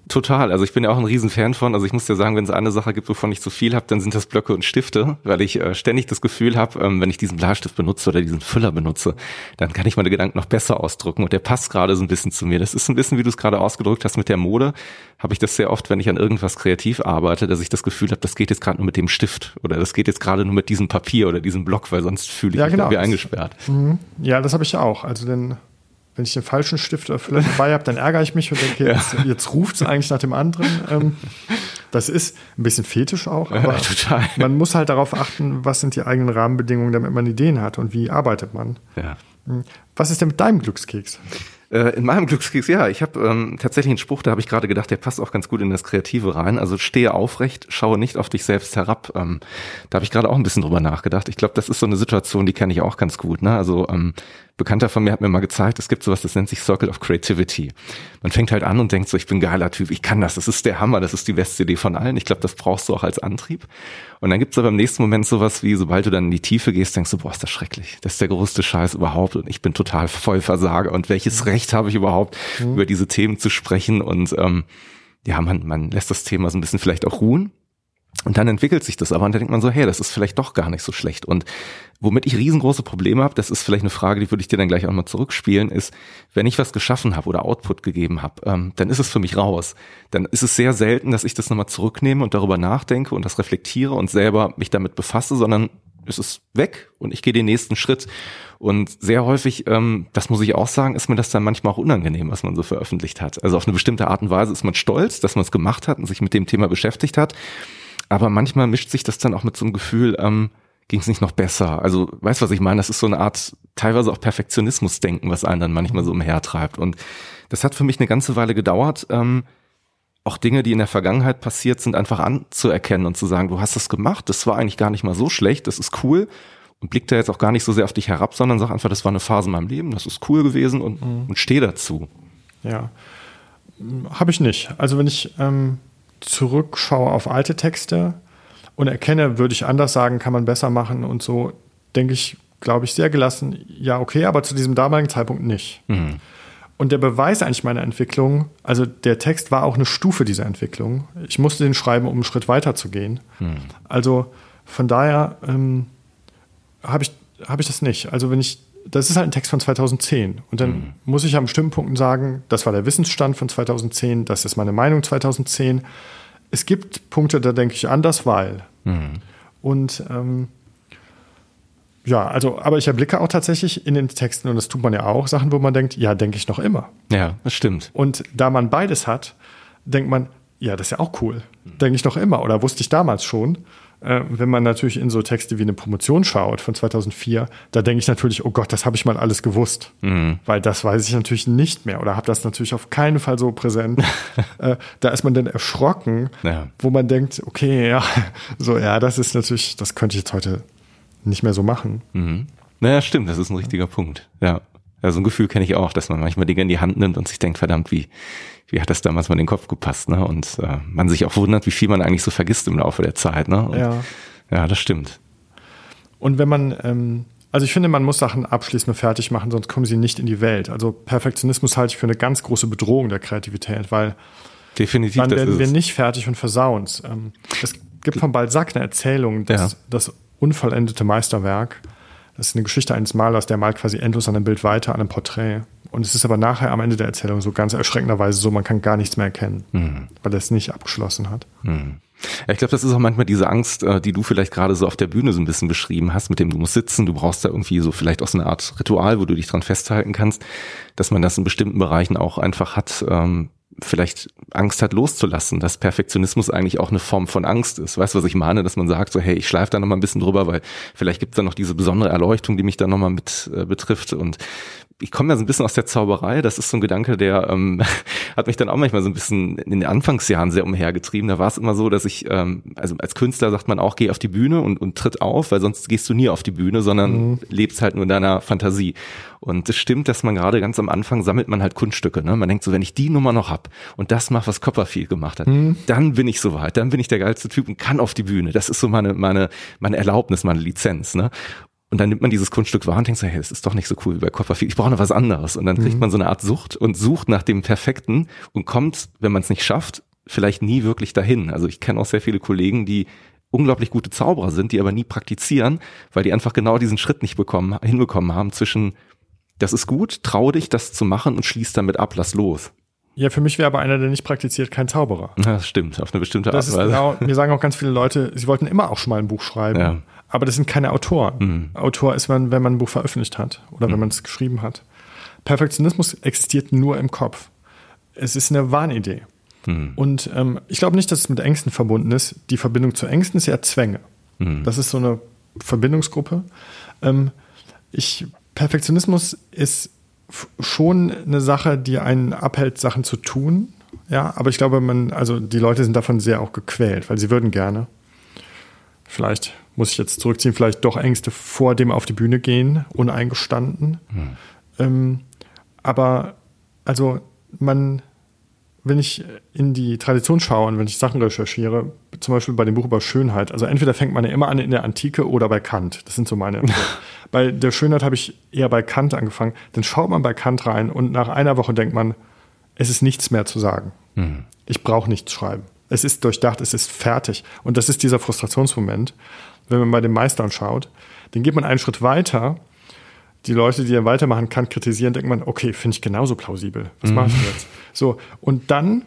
[0.09, 0.51] Total.
[0.51, 1.73] Also ich bin ja auch ein Riesenfan von.
[1.73, 3.85] Also ich muss dir sagen, wenn es eine Sache gibt, wovon ich zu viel habe,
[3.87, 7.09] dann sind das Blöcke und Stifte, weil ich äh, ständig das Gefühl habe, ähm, wenn
[7.09, 9.15] ich diesen Bleistift benutze oder diesen Füller benutze,
[9.57, 11.23] dann kann ich meine Gedanken noch besser ausdrücken.
[11.23, 12.59] Und der passt gerade so ein bisschen zu mir.
[12.59, 14.73] Das ist ein bisschen, wie du es gerade ausgedrückt hast mit der Mode,
[15.19, 18.09] habe ich das sehr oft, wenn ich an irgendwas kreativ arbeite, dass ich das Gefühl
[18.09, 20.53] habe, das geht jetzt gerade nur mit dem Stift oder das geht jetzt gerade nur
[20.53, 22.85] mit diesem Papier oder diesem Block, weil sonst fühle ich ja, mich genau.
[22.85, 23.55] irgendwie eingesperrt.
[23.67, 23.99] Mhm.
[24.21, 25.03] Ja, das habe ich auch.
[25.03, 25.57] Also denn
[26.19, 29.13] wenn ich den falschen Stift Füller dabei habe, dann ärgere ich mich und denke, jetzt,
[29.13, 29.23] ja.
[29.23, 30.67] jetzt ruft es eigentlich nach dem anderen.
[30.91, 31.15] Ähm,
[31.91, 35.95] das ist ein bisschen fetisch auch, aber ja, man muss halt darauf achten, was sind
[35.95, 38.75] die eigenen Rahmenbedingungen, damit man Ideen hat und wie arbeitet man.
[38.97, 39.15] Ja.
[39.47, 39.63] Hm.
[39.95, 41.21] Was ist denn mit deinem Glückskeks?
[41.71, 44.67] Äh, in meinem Glückskeks, ja, ich habe ähm, tatsächlich einen Spruch, da habe ich gerade
[44.67, 46.59] gedacht, der passt auch ganz gut in das Kreative rein.
[46.59, 49.13] Also stehe aufrecht, schaue nicht auf dich selbst herab.
[49.15, 49.39] Ähm,
[49.89, 51.29] da habe ich gerade auch ein bisschen drüber nachgedacht.
[51.29, 53.41] Ich glaube, das ist so eine Situation, die kenne ich auch ganz gut.
[53.41, 53.55] Ne?
[53.55, 54.13] Also ähm,
[54.59, 56.99] Bekannter von mir hat mir mal gezeigt, es gibt sowas, das nennt sich Circle of
[56.99, 57.71] Creativity.
[58.21, 60.47] Man fängt halt an und denkt so, ich bin geiler Typ, ich kann das, das
[60.47, 62.17] ist der Hammer, das ist die beste Idee von allen.
[62.17, 63.65] Ich glaube, das brauchst du auch als Antrieb.
[64.19, 66.41] Und dann gibt es aber im nächsten Moment sowas wie, sobald du dann in die
[66.41, 67.97] Tiefe gehst, denkst du, boah, ist das schrecklich.
[68.01, 71.73] Das ist der größte Scheiß überhaupt und ich bin total voll Versager und welches Recht
[71.73, 72.73] habe ich überhaupt, mhm.
[72.73, 74.65] über diese Themen zu sprechen und ähm,
[75.25, 77.51] ja, man, man lässt das Thema so ein bisschen vielleicht auch ruhen
[78.25, 80.37] und dann entwickelt sich das aber und dann denkt man so, hey, das ist vielleicht
[80.37, 81.25] doch gar nicht so schlecht.
[81.25, 81.45] Und
[81.99, 84.69] womit ich riesengroße Probleme habe, das ist vielleicht eine Frage, die würde ich dir dann
[84.69, 85.93] gleich auch mal zurückspielen, ist,
[86.33, 89.35] wenn ich was geschaffen habe oder Output gegeben habe, ähm, dann ist es für mich
[89.35, 89.75] raus.
[90.11, 93.37] Dann ist es sehr selten, dass ich das nochmal zurücknehme und darüber nachdenke und das
[93.37, 95.69] reflektiere und selber mich damit befasse, sondern
[96.05, 98.07] es ist weg und ich gehe den nächsten Schritt.
[98.57, 101.77] Und sehr häufig, ähm, das muss ich auch sagen, ist mir das dann manchmal auch
[101.77, 103.43] unangenehm, was man so veröffentlicht hat.
[103.43, 105.99] Also auf eine bestimmte Art und Weise ist man stolz, dass man es gemacht hat
[105.99, 107.33] und sich mit dem Thema beschäftigt hat.
[108.07, 110.49] Aber manchmal mischt sich das dann auch mit so einem Gefühl, ähm,
[110.89, 111.81] ging es nicht noch besser?
[111.81, 112.77] Also, weißt du, was ich meine?
[112.77, 116.77] Das ist so eine Art, teilweise auch Perfektionismus-Denken, was einen dann manchmal so umhertreibt.
[116.77, 116.97] Und
[117.47, 119.43] das hat für mich eine ganze Weile gedauert, ähm,
[120.25, 123.75] auch Dinge, die in der Vergangenheit passiert sind, einfach anzuerkennen und zu sagen, du hast
[123.75, 126.27] das gemacht, das war eigentlich gar nicht mal so schlecht, das ist cool
[126.81, 128.89] und blickt da jetzt auch gar nicht so sehr auf dich herab, sondern sag einfach,
[128.89, 131.25] das war eine Phase in meinem Leben, das ist cool gewesen und, mhm.
[131.29, 132.07] und steh dazu.
[132.63, 132.89] Ja,
[134.11, 134.73] habe ich nicht.
[134.77, 135.77] Also wenn ich ähm,
[136.19, 138.15] zurückschaue auf alte Texte
[138.79, 141.51] und erkenne, würde ich anders sagen, kann man besser machen und so,
[141.97, 145.81] denke ich, glaube ich, sehr gelassen, ja, okay, aber zu diesem damaligen Zeitpunkt nicht.
[145.89, 146.21] Mhm.
[146.77, 151.09] Und der Beweis eigentlich meiner Entwicklung, also der Text war auch eine Stufe dieser Entwicklung.
[151.27, 153.19] Ich musste den schreiben, um einen Schritt weiter zu gehen.
[153.39, 153.57] Mhm.
[153.89, 154.31] Also
[154.63, 155.87] von daher ähm,
[156.81, 157.11] habe ich,
[157.45, 158.13] hab ich das nicht.
[158.13, 160.93] Also wenn ich, das ist halt ein Text von 2010 und dann mhm.
[161.03, 164.71] muss ich an bestimmten Punkten sagen, das war der Wissensstand von 2010, das ist meine
[164.71, 165.81] Meinung 2010
[166.51, 168.63] es gibt Punkte, da denke ich anders, weil.
[168.83, 169.13] Mhm.
[169.61, 170.47] Und ähm,
[172.05, 175.03] ja, also, aber ich erblicke auch tatsächlich in den Texten, und das tut man ja
[175.05, 176.89] auch, Sachen, wo man denkt, ja, denke ich noch immer.
[177.11, 177.91] Ja, das stimmt.
[177.93, 179.35] Und da man beides hat,
[179.85, 180.27] denkt man,
[180.59, 181.41] ja, das ist ja auch cool.
[181.63, 183.59] Denke ich noch immer oder wusste ich damals schon.
[184.01, 187.99] Äh, wenn man natürlich in so Texte wie eine Promotion schaut von 2004, da denke
[187.99, 189.91] ich natürlich, oh Gott, das habe ich mal alles gewusst.
[190.01, 190.39] Mhm.
[190.45, 193.51] Weil das weiß ich natürlich nicht mehr oder habe das natürlich auf keinen Fall so
[193.51, 194.01] präsent.
[194.59, 196.67] äh, da ist man dann erschrocken, ja.
[196.79, 198.03] wo man denkt, okay, ja,
[198.57, 200.63] so, ja, das ist natürlich, das könnte ich jetzt heute
[201.25, 202.01] nicht mehr so machen.
[202.13, 202.47] Mhm.
[202.79, 204.29] Naja, stimmt, das ist ein richtiger Punkt.
[204.41, 204.61] Ja.
[205.01, 207.17] Ja, so ein Gefühl kenne ich auch, dass man manchmal Dinge in die Hand nimmt
[207.17, 208.09] und sich denkt, verdammt, wie,
[208.69, 210.25] wie hat das damals mal in den Kopf gepasst, ne?
[210.25, 213.15] Und äh, man sich auch wundert, wie viel man eigentlich so vergisst im Laufe der
[213.15, 213.67] Zeit, ne?
[213.67, 214.03] Und, ja.
[214.51, 215.19] Ja, das stimmt.
[216.17, 219.67] Und wenn man, ähm, also ich finde, man muss Sachen abschließend und fertig machen, sonst
[219.67, 220.69] kommen sie nicht in die Welt.
[220.69, 224.15] Also Perfektionismus halte ich für eine ganz große Bedrohung der Kreativität, weil
[224.77, 226.85] Definitiv, dann werden wir nicht fertig und versauen.
[227.03, 229.77] Ähm, es gibt von Balzac eine Erzählung, dass ja.
[229.89, 231.81] das unvollendete Meisterwerk
[232.39, 235.01] das ist eine Geschichte eines Malers, der malt quasi endlos an einem Bild weiter, an
[235.01, 235.63] einem Porträt.
[235.91, 238.81] Und es ist aber nachher am Ende der Erzählung so ganz erschreckenderweise so, man kann
[238.81, 240.07] gar nichts mehr erkennen, mhm.
[240.21, 241.47] weil er es nicht abgeschlossen hat.
[241.63, 241.97] Mhm.
[242.47, 244.85] Ja, ich glaube, das ist auch manchmal diese Angst, äh, die du vielleicht gerade so
[244.85, 247.45] auf der Bühne so ein bisschen beschrieben hast, mit dem du musst sitzen, du brauchst
[247.45, 250.43] da irgendwie so vielleicht auch so eine Art Ritual, wo du dich dran festhalten kannst,
[250.95, 253.49] dass man das in bestimmten Bereichen auch einfach hat, ähm,
[253.83, 257.97] vielleicht Angst hat loszulassen, dass Perfektionismus eigentlich auch eine Form von Angst ist.
[257.97, 258.63] Weißt du, was ich meine?
[258.63, 260.61] Dass man sagt so, hey, ich schleife da noch mal ein bisschen drüber, weil
[260.95, 263.65] vielleicht gibt es da noch diese besondere Erleuchtung, die mich da noch mal mit äh,
[263.65, 264.37] betrifft und
[265.01, 266.41] ich komme ja so ein bisschen aus der Zauberei.
[266.41, 267.81] Das ist so ein Gedanke, der ähm,
[268.37, 271.29] hat mich dann auch manchmal so ein bisschen in den Anfangsjahren sehr umhergetrieben.
[271.29, 274.09] Da war es immer so, dass ich, ähm, also als Künstler sagt man auch, geh
[274.09, 276.81] auf die Bühne und, und tritt auf, weil sonst gehst du nie auf die Bühne,
[276.81, 277.39] sondern mhm.
[277.47, 278.93] lebst halt nur in deiner Fantasie.
[279.39, 282.21] Und es stimmt, dass man gerade ganz am Anfang sammelt man halt Kunststücke.
[282.21, 282.35] Ne?
[282.35, 285.39] Man denkt so, wenn ich die Nummer noch hab und das macht, was Copperfield gemacht
[285.39, 285.75] hat, mhm.
[285.85, 288.51] dann bin ich soweit, dann bin ich der geilste Typ und kann auf die Bühne.
[288.51, 291.15] Das ist so meine, meine, meine Erlaubnis, meine Lizenz.
[291.15, 291.29] Ne?
[291.91, 293.87] Und dann nimmt man dieses Kunststück wahr und denkt so, hey, das ist doch nicht
[293.87, 294.71] so cool wie bei Copperfield.
[294.71, 295.57] Ich brauche noch was anderes.
[295.57, 295.99] Und dann kriegt mhm.
[295.99, 299.49] man so eine Art Sucht und sucht nach dem Perfekten und kommt, wenn man es
[299.49, 301.49] nicht schafft, vielleicht nie wirklich dahin.
[301.49, 303.07] Also ich kenne auch sehr viele Kollegen, die
[303.51, 305.79] unglaublich gute Zauberer sind, die aber nie praktizieren,
[306.13, 308.93] weil die einfach genau diesen Schritt nicht bekommen, hinbekommen haben zwischen,
[309.57, 312.71] das ist gut, trau dich, das zu machen und schließ damit ab, lass los.
[313.19, 315.31] Ja, für mich wäre aber einer, der nicht praktiziert, kein Zauberer.
[315.35, 316.91] Das stimmt, auf eine bestimmte Art das ist Weise.
[316.91, 319.41] Genau, mir sagen auch ganz viele Leute, sie wollten immer auch schon mal ein Buch
[319.41, 319.79] schreiben.
[319.79, 319.97] Ja
[320.29, 321.33] aber das sind keine Autoren.
[321.39, 321.69] Mhm.
[321.73, 323.93] Autor ist man, wenn man ein Buch veröffentlicht hat oder mhm.
[323.93, 324.83] wenn man es geschrieben hat.
[325.43, 327.49] Perfektionismus existiert nur im Kopf.
[328.13, 329.23] Es ist eine Wahnidee.
[329.65, 329.93] Mhm.
[329.95, 332.35] Und ähm, ich glaube nicht, dass es mit Ängsten verbunden ist.
[332.49, 333.99] Die Verbindung zu Ängsten ist ja Zwänge.
[334.37, 334.63] Mhm.
[334.63, 335.19] Das ist so eine
[335.59, 336.43] Verbindungsgruppe.
[337.01, 337.31] Ähm,
[337.91, 339.89] ich, Perfektionismus ist
[340.59, 343.73] schon eine Sache, die einen abhält, Sachen zu tun.
[344.09, 347.29] Ja, aber ich glaube, man, also die Leute sind davon sehr auch gequält, weil sie
[347.29, 347.87] würden gerne.
[349.05, 353.99] Vielleicht muss ich jetzt zurückziehen, vielleicht doch Ängste vor dem auf die Bühne gehen, uneingestanden.
[354.09, 354.29] Hm.
[354.77, 355.19] Ähm,
[355.81, 356.35] aber
[356.85, 357.21] also
[357.57, 358.01] man,
[358.83, 359.23] wenn ich
[359.53, 363.01] in die Tradition schaue und wenn ich Sachen recherchiere, zum Beispiel bei dem Buch über
[363.01, 366.07] Schönheit, also entweder fängt man ja immer an in der Antike oder bei Kant.
[366.07, 366.61] Das sind so meine.
[367.31, 369.53] bei der Schönheit habe ich eher bei Kant angefangen.
[369.73, 372.15] Dann schaut man bei Kant rein und nach einer Woche denkt man,
[372.75, 373.91] es ist nichts mehr zu sagen.
[374.15, 374.45] Mhm.
[374.65, 375.63] Ich brauche nichts schreiben.
[375.89, 377.43] Es ist durchdacht, es ist fertig.
[377.63, 379.13] Und das ist dieser Frustrationsmoment.
[379.67, 380.89] Wenn man bei den Meistern schaut,
[381.31, 382.57] dann geht man einen Schritt weiter.
[383.45, 386.91] Die Leute, die dann weitermachen, kann kritisieren, denkt man, okay, finde ich genauso plausibel.
[387.01, 387.15] Was mhm.
[387.15, 387.67] mache ich denn jetzt?
[387.93, 389.03] So, und dann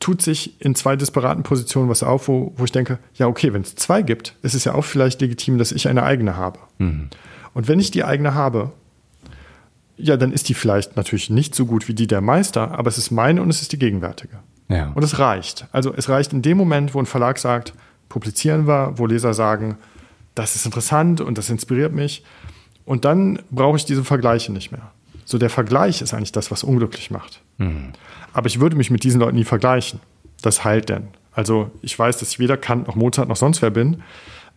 [0.00, 3.62] tut sich in zwei disparaten Positionen was auf, wo, wo ich denke, ja, okay, wenn
[3.62, 6.58] es zwei gibt, ist es ja auch vielleicht legitim, dass ich eine eigene habe.
[6.78, 7.08] Mhm.
[7.54, 8.72] Und wenn ich die eigene habe,
[9.96, 12.98] ja, dann ist die vielleicht natürlich nicht so gut wie die der Meister, aber es
[12.98, 14.38] ist meine und es ist die gegenwärtige.
[14.68, 14.92] Ja.
[14.94, 15.66] Und es reicht.
[15.72, 17.74] Also es reicht in dem Moment, wo ein Verlag sagt,
[18.08, 19.76] publizieren wir, wo Leser sagen,
[20.34, 22.22] das ist interessant und das inspiriert mich.
[22.88, 24.90] Und dann brauche ich diese Vergleiche nicht mehr.
[25.26, 27.42] So der Vergleich ist eigentlich das, was unglücklich macht.
[27.58, 27.92] Mhm.
[28.32, 30.00] Aber ich würde mich mit diesen Leuten nie vergleichen.
[30.40, 31.08] Das heilt denn.
[31.32, 34.02] Also ich weiß, dass ich weder Kant noch Mozart noch sonst wer bin.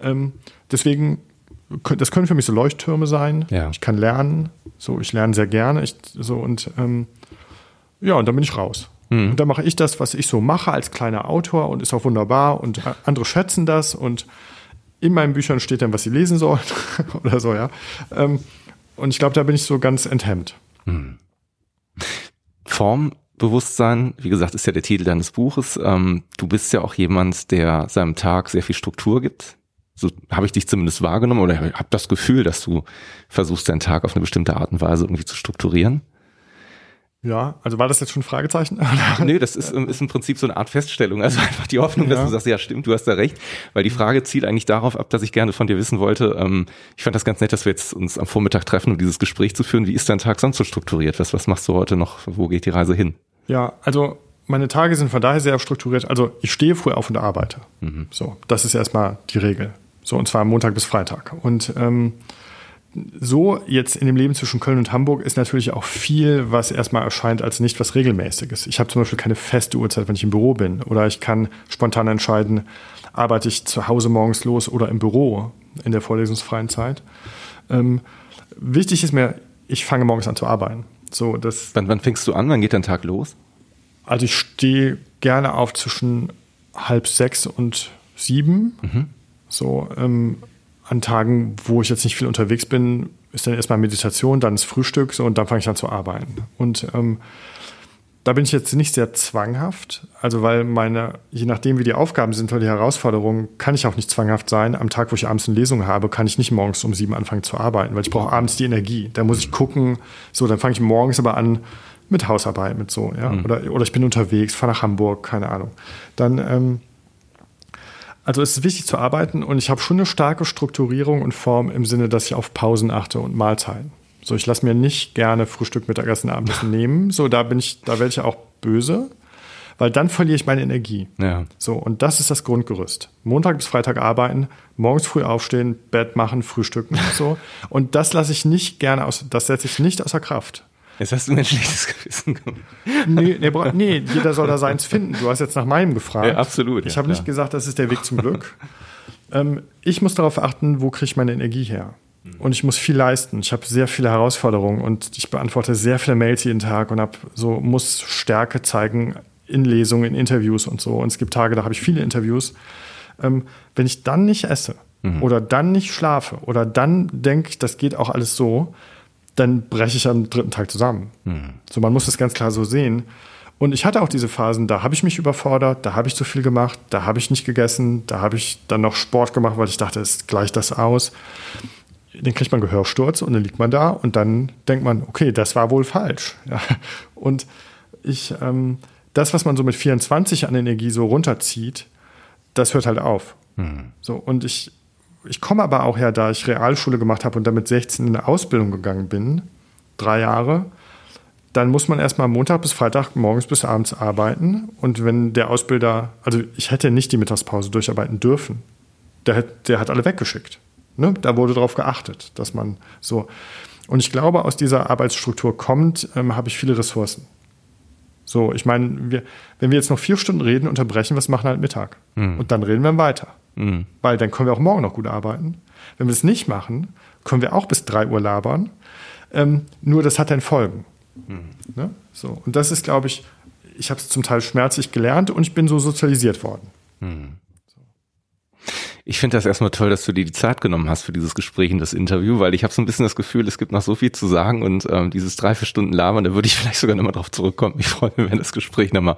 [0.01, 0.31] Ähm,
[0.71, 1.17] deswegen,
[1.97, 3.45] das können für mich so Leuchttürme sein.
[3.49, 3.69] Ja.
[3.69, 4.47] Ich kann lernen.
[4.77, 5.83] So, ich lerne sehr gerne.
[5.83, 7.07] Ich, so und ähm,
[7.99, 8.89] ja, und dann bin ich raus.
[9.09, 9.31] Mhm.
[9.31, 12.05] Und dann mache ich das, was ich so mache als kleiner Autor und ist auch
[12.05, 14.25] wunderbar und andere schätzen das und
[15.01, 16.61] in meinen Büchern steht dann, was sie lesen sollen
[17.23, 17.69] oder so, ja.
[18.11, 18.39] Ähm,
[18.95, 20.55] und ich glaube, da bin ich so ganz enthemmt.
[20.85, 21.17] Mhm.
[22.65, 25.77] Formbewusstsein, wie gesagt, ist ja der Titel deines Buches.
[25.83, 29.57] Ähm, du bist ja auch jemand, der seinem Tag sehr viel Struktur gibt.
[29.95, 32.83] So habe ich dich zumindest wahrgenommen oder habe das Gefühl, dass du
[33.27, 36.01] versuchst, deinen Tag auf eine bestimmte Art und Weise irgendwie zu strukturieren.
[37.23, 38.79] Ja, also war das jetzt schon ein Fragezeichen?
[39.23, 41.21] Nö, das ist, ist im Prinzip so eine Art Feststellung.
[41.21, 42.25] Also einfach die Hoffnung, dass ja.
[42.25, 43.37] du sagst, ja stimmt, du hast da recht.
[43.73, 46.35] Weil die Frage zielt eigentlich darauf ab, dass ich gerne von dir wissen wollte.
[46.39, 46.65] Ähm,
[46.97, 49.55] ich fand das ganz nett, dass wir jetzt uns am Vormittag treffen, um dieses Gespräch
[49.55, 49.85] zu führen.
[49.85, 51.19] Wie ist dein Tag sonst so strukturiert?
[51.19, 52.19] Was, was machst du heute noch?
[52.25, 53.13] Wo geht die Reise hin?
[53.47, 54.17] Ja, also
[54.47, 56.09] meine Tage sind von daher sehr strukturiert.
[56.09, 57.61] Also ich stehe früh auf und arbeite.
[57.81, 58.07] Mhm.
[58.09, 59.73] So, das ist erstmal die Regel.
[60.03, 61.33] So, und zwar Montag bis Freitag.
[61.43, 62.13] Und ähm,
[63.19, 67.03] so jetzt in dem Leben zwischen Köln und Hamburg ist natürlich auch viel, was erstmal
[67.03, 68.67] erscheint als nicht was Regelmäßiges.
[68.67, 70.83] Ich habe zum Beispiel keine feste Uhrzeit, wenn ich im Büro bin.
[70.83, 72.67] Oder ich kann spontan entscheiden,
[73.13, 75.51] arbeite ich zu Hause morgens los oder im Büro
[75.85, 77.01] in der vorlesungsfreien Zeit.
[77.69, 78.01] Ähm,
[78.57, 79.35] wichtig ist mir,
[79.67, 80.83] ich fange morgens an zu arbeiten.
[81.11, 82.49] So, das wann, wann fängst du an?
[82.49, 83.35] Wann geht dein Tag los?
[84.03, 86.33] Also ich stehe gerne auf zwischen
[86.75, 88.77] halb sechs und sieben.
[88.81, 89.09] Mhm.
[89.47, 90.37] So, ähm,
[90.91, 94.65] an Tagen, wo ich jetzt nicht viel unterwegs bin, ist dann erstmal Meditation, dann das
[94.65, 96.43] Frühstück so, und dann fange ich an zu arbeiten.
[96.57, 97.19] Und ähm,
[98.25, 102.33] da bin ich jetzt nicht sehr zwanghaft, also weil meine, je nachdem wie die Aufgaben
[102.33, 104.75] sind oder die Herausforderungen, kann ich auch nicht zwanghaft sein.
[104.75, 107.43] Am Tag, wo ich abends eine Lesung habe, kann ich nicht morgens um sieben anfangen
[107.43, 109.09] zu arbeiten, weil ich brauche abends die Energie.
[109.13, 109.97] Da muss ich gucken,
[110.33, 111.59] so, dann fange ich morgens aber an
[112.09, 113.29] mit Hausarbeit, mit so, ja.
[113.29, 113.45] Mhm.
[113.45, 115.71] Oder, oder ich bin unterwegs, fahre nach Hamburg, keine Ahnung.
[116.17, 116.81] Dann ähm,
[118.23, 121.69] also es ist wichtig zu arbeiten und ich habe schon eine starke Strukturierung und Form
[121.71, 123.91] im Sinne, dass ich auf Pausen achte und Mahlzeiten.
[124.23, 127.09] So, ich lasse mir nicht gerne Frühstück, Mittagessen, Abendessen nehmen.
[127.09, 129.09] So, da bin ich, da werde ich auch böse,
[129.79, 131.07] weil dann verliere ich meine Energie.
[131.17, 131.45] Ja.
[131.57, 133.09] So, und das ist das Grundgerüst.
[133.23, 137.37] Montag bis Freitag arbeiten, morgens früh aufstehen, Bett machen, frühstücken und so.
[137.69, 140.63] Und das lasse ich nicht gerne aus, das setze ich nicht außer Kraft.
[141.01, 142.61] Jetzt hast du mir ein schlechtes Gewissen gemacht.
[143.07, 145.15] Nee, nee, nee, jeder soll da seins finden.
[145.19, 146.27] Du hast jetzt nach meinem gefragt.
[146.27, 146.85] Ja, absolut.
[146.85, 148.55] Ich ja, habe nicht gesagt, das ist der Weg zum Glück.
[149.31, 151.95] ähm, ich muss darauf achten, wo kriege ich meine Energie her.
[152.37, 153.39] Und ich muss viel leisten.
[153.39, 157.17] Ich habe sehr viele Herausforderungen und ich beantworte sehr viele Mails jeden Tag und hab
[157.33, 159.15] so muss Stärke zeigen
[159.47, 160.97] in Lesungen, in Interviews und so.
[160.97, 162.53] Und es gibt Tage, da habe ich viele Interviews.
[163.23, 165.23] Ähm, wenn ich dann nicht esse mhm.
[165.23, 168.75] oder dann nicht schlafe oder dann denke, das geht auch alles so,
[169.35, 171.11] dann breche ich am dritten Tag zusammen.
[171.23, 171.53] Mhm.
[171.71, 173.03] So, man muss das ganz klar so sehen.
[173.57, 176.23] Und ich hatte auch diese Phasen, da habe ich mich überfordert, da habe ich zu
[176.23, 179.67] viel gemacht, da habe ich nicht gegessen, da habe ich dann noch Sport gemacht, weil
[179.67, 181.11] ich dachte, es gleicht das aus.
[182.19, 185.55] Dann kriegt man Gehörsturz und dann liegt man da und dann denkt man, okay, das
[185.55, 186.35] war wohl falsch.
[186.49, 186.59] Ja.
[187.13, 187.45] Und
[188.01, 188.79] ich, ähm,
[189.13, 191.85] das, was man so mit 24 an Energie so runterzieht,
[192.55, 193.35] das hört halt auf.
[193.57, 193.91] Mhm.
[194.01, 194.71] So, und ich,
[195.25, 198.27] ich komme aber auch her, da ich Realschule gemacht habe und damit 16 in eine
[198.27, 199.43] Ausbildung gegangen bin,
[199.97, 200.65] drei Jahre,
[201.53, 204.69] dann muss man erstmal Montag bis Freitag morgens bis abends arbeiten.
[204.79, 208.63] Und wenn der Ausbilder, also ich hätte nicht die Mittagspause durcharbeiten dürfen,
[209.25, 210.59] der hat, der hat alle weggeschickt.
[210.97, 211.13] Ne?
[211.21, 213.27] Da wurde darauf geachtet, dass man so.
[213.87, 217.27] Und ich glaube, aus dieser Arbeitsstruktur kommt, ähm, habe ich viele Ressourcen.
[218.23, 219.23] So, ich meine, wir,
[219.59, 221.97] wenn wir jetzt noch vier Stunden reden, unterbrechen wir es, machen halt Mittag.
[222.15, 222.39] Mhm.
[222.39, 223.27] Und dann reden wir weiter.
[223.55, 223.85] Mhm.
[224.01, 225.61] Weil dann können wir auch morgen noch gut arbeiten.
[225.97, 228.69] Wenn wir es nicht machen, können wir auch bis drei Uhr labern.
[229.33, 230.85] Ähm, nur das hat dann Folgen.
[231.27, 231.49] Mhm.
[231.75, 231.89] Ne?
[232.13, 232.41] So.
[232.45, 233.25] Und das ist, glaube ich,
[233.77, 236.67] ich habe es zum Teil schmerzlich gelernt und ich bin so sozialisiert worden.
[236.99, 237.29] Mhm.
[239.03, 241.71] Ich finde das erstmal toll, dass du dir die Zeit genommen hast für dieses Gespräch
[241.71, 243.95] und das Interview, weil ich habe so ein bisschen das Gefühl, es gibt noch so
[243.95, 246.95] viel zu sagen und ähm, dieses drei, vier Stunden Labern, da würde ich vielleicht sogar
[246.95, 247.75] nochmal drauf zurückkommen.
[247.79, 249.17] Ich freue mich, wenn das Gespräch nochmal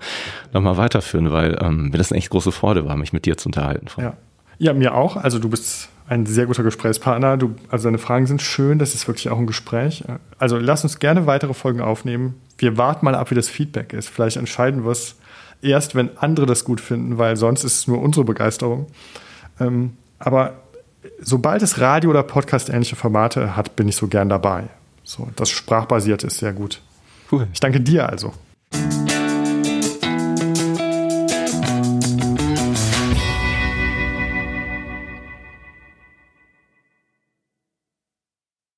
[0.53, 3.38] noch mal weiterführen, weil ähm, mir das eine echt große Freude war, mich mit dir
[3.38, 3.88] zu unterhalten.
[3.97, 4.14] Ja.
[4.57, 5.18] ja, mir auch.
[5.18, 7.38] Also du bist ein sehr guter Gesprächspartner.
[7.38, 10.03] Du, also deine Fragen sind schön, das ist wirklich auch ein Gespräch.
[10.38, 12.35] Also lass uns gerne weitere Folgen aufnehmen.
[12.57, 14.10] Wir warten mal ab, wie das Feedback ist.
[14.10, 15.15] Vielleicht entscheiden wir es
[15.61, 18.88] erst, wenn andere das gut finden, weil sonst ist es nur unsere Begeisterung.
[19.59, 20.55] Ähm, aber
[21.19, 24.63] sobald es Radio- oder Podcast-ähnliche Formate hat, bin ich so gern dabei.
[25.03, 26.81] So, das Sprachbasierte ist sehr gut.
[27.31, 27.47] Cool.
[27.53, 28.34] Ich danke dir also.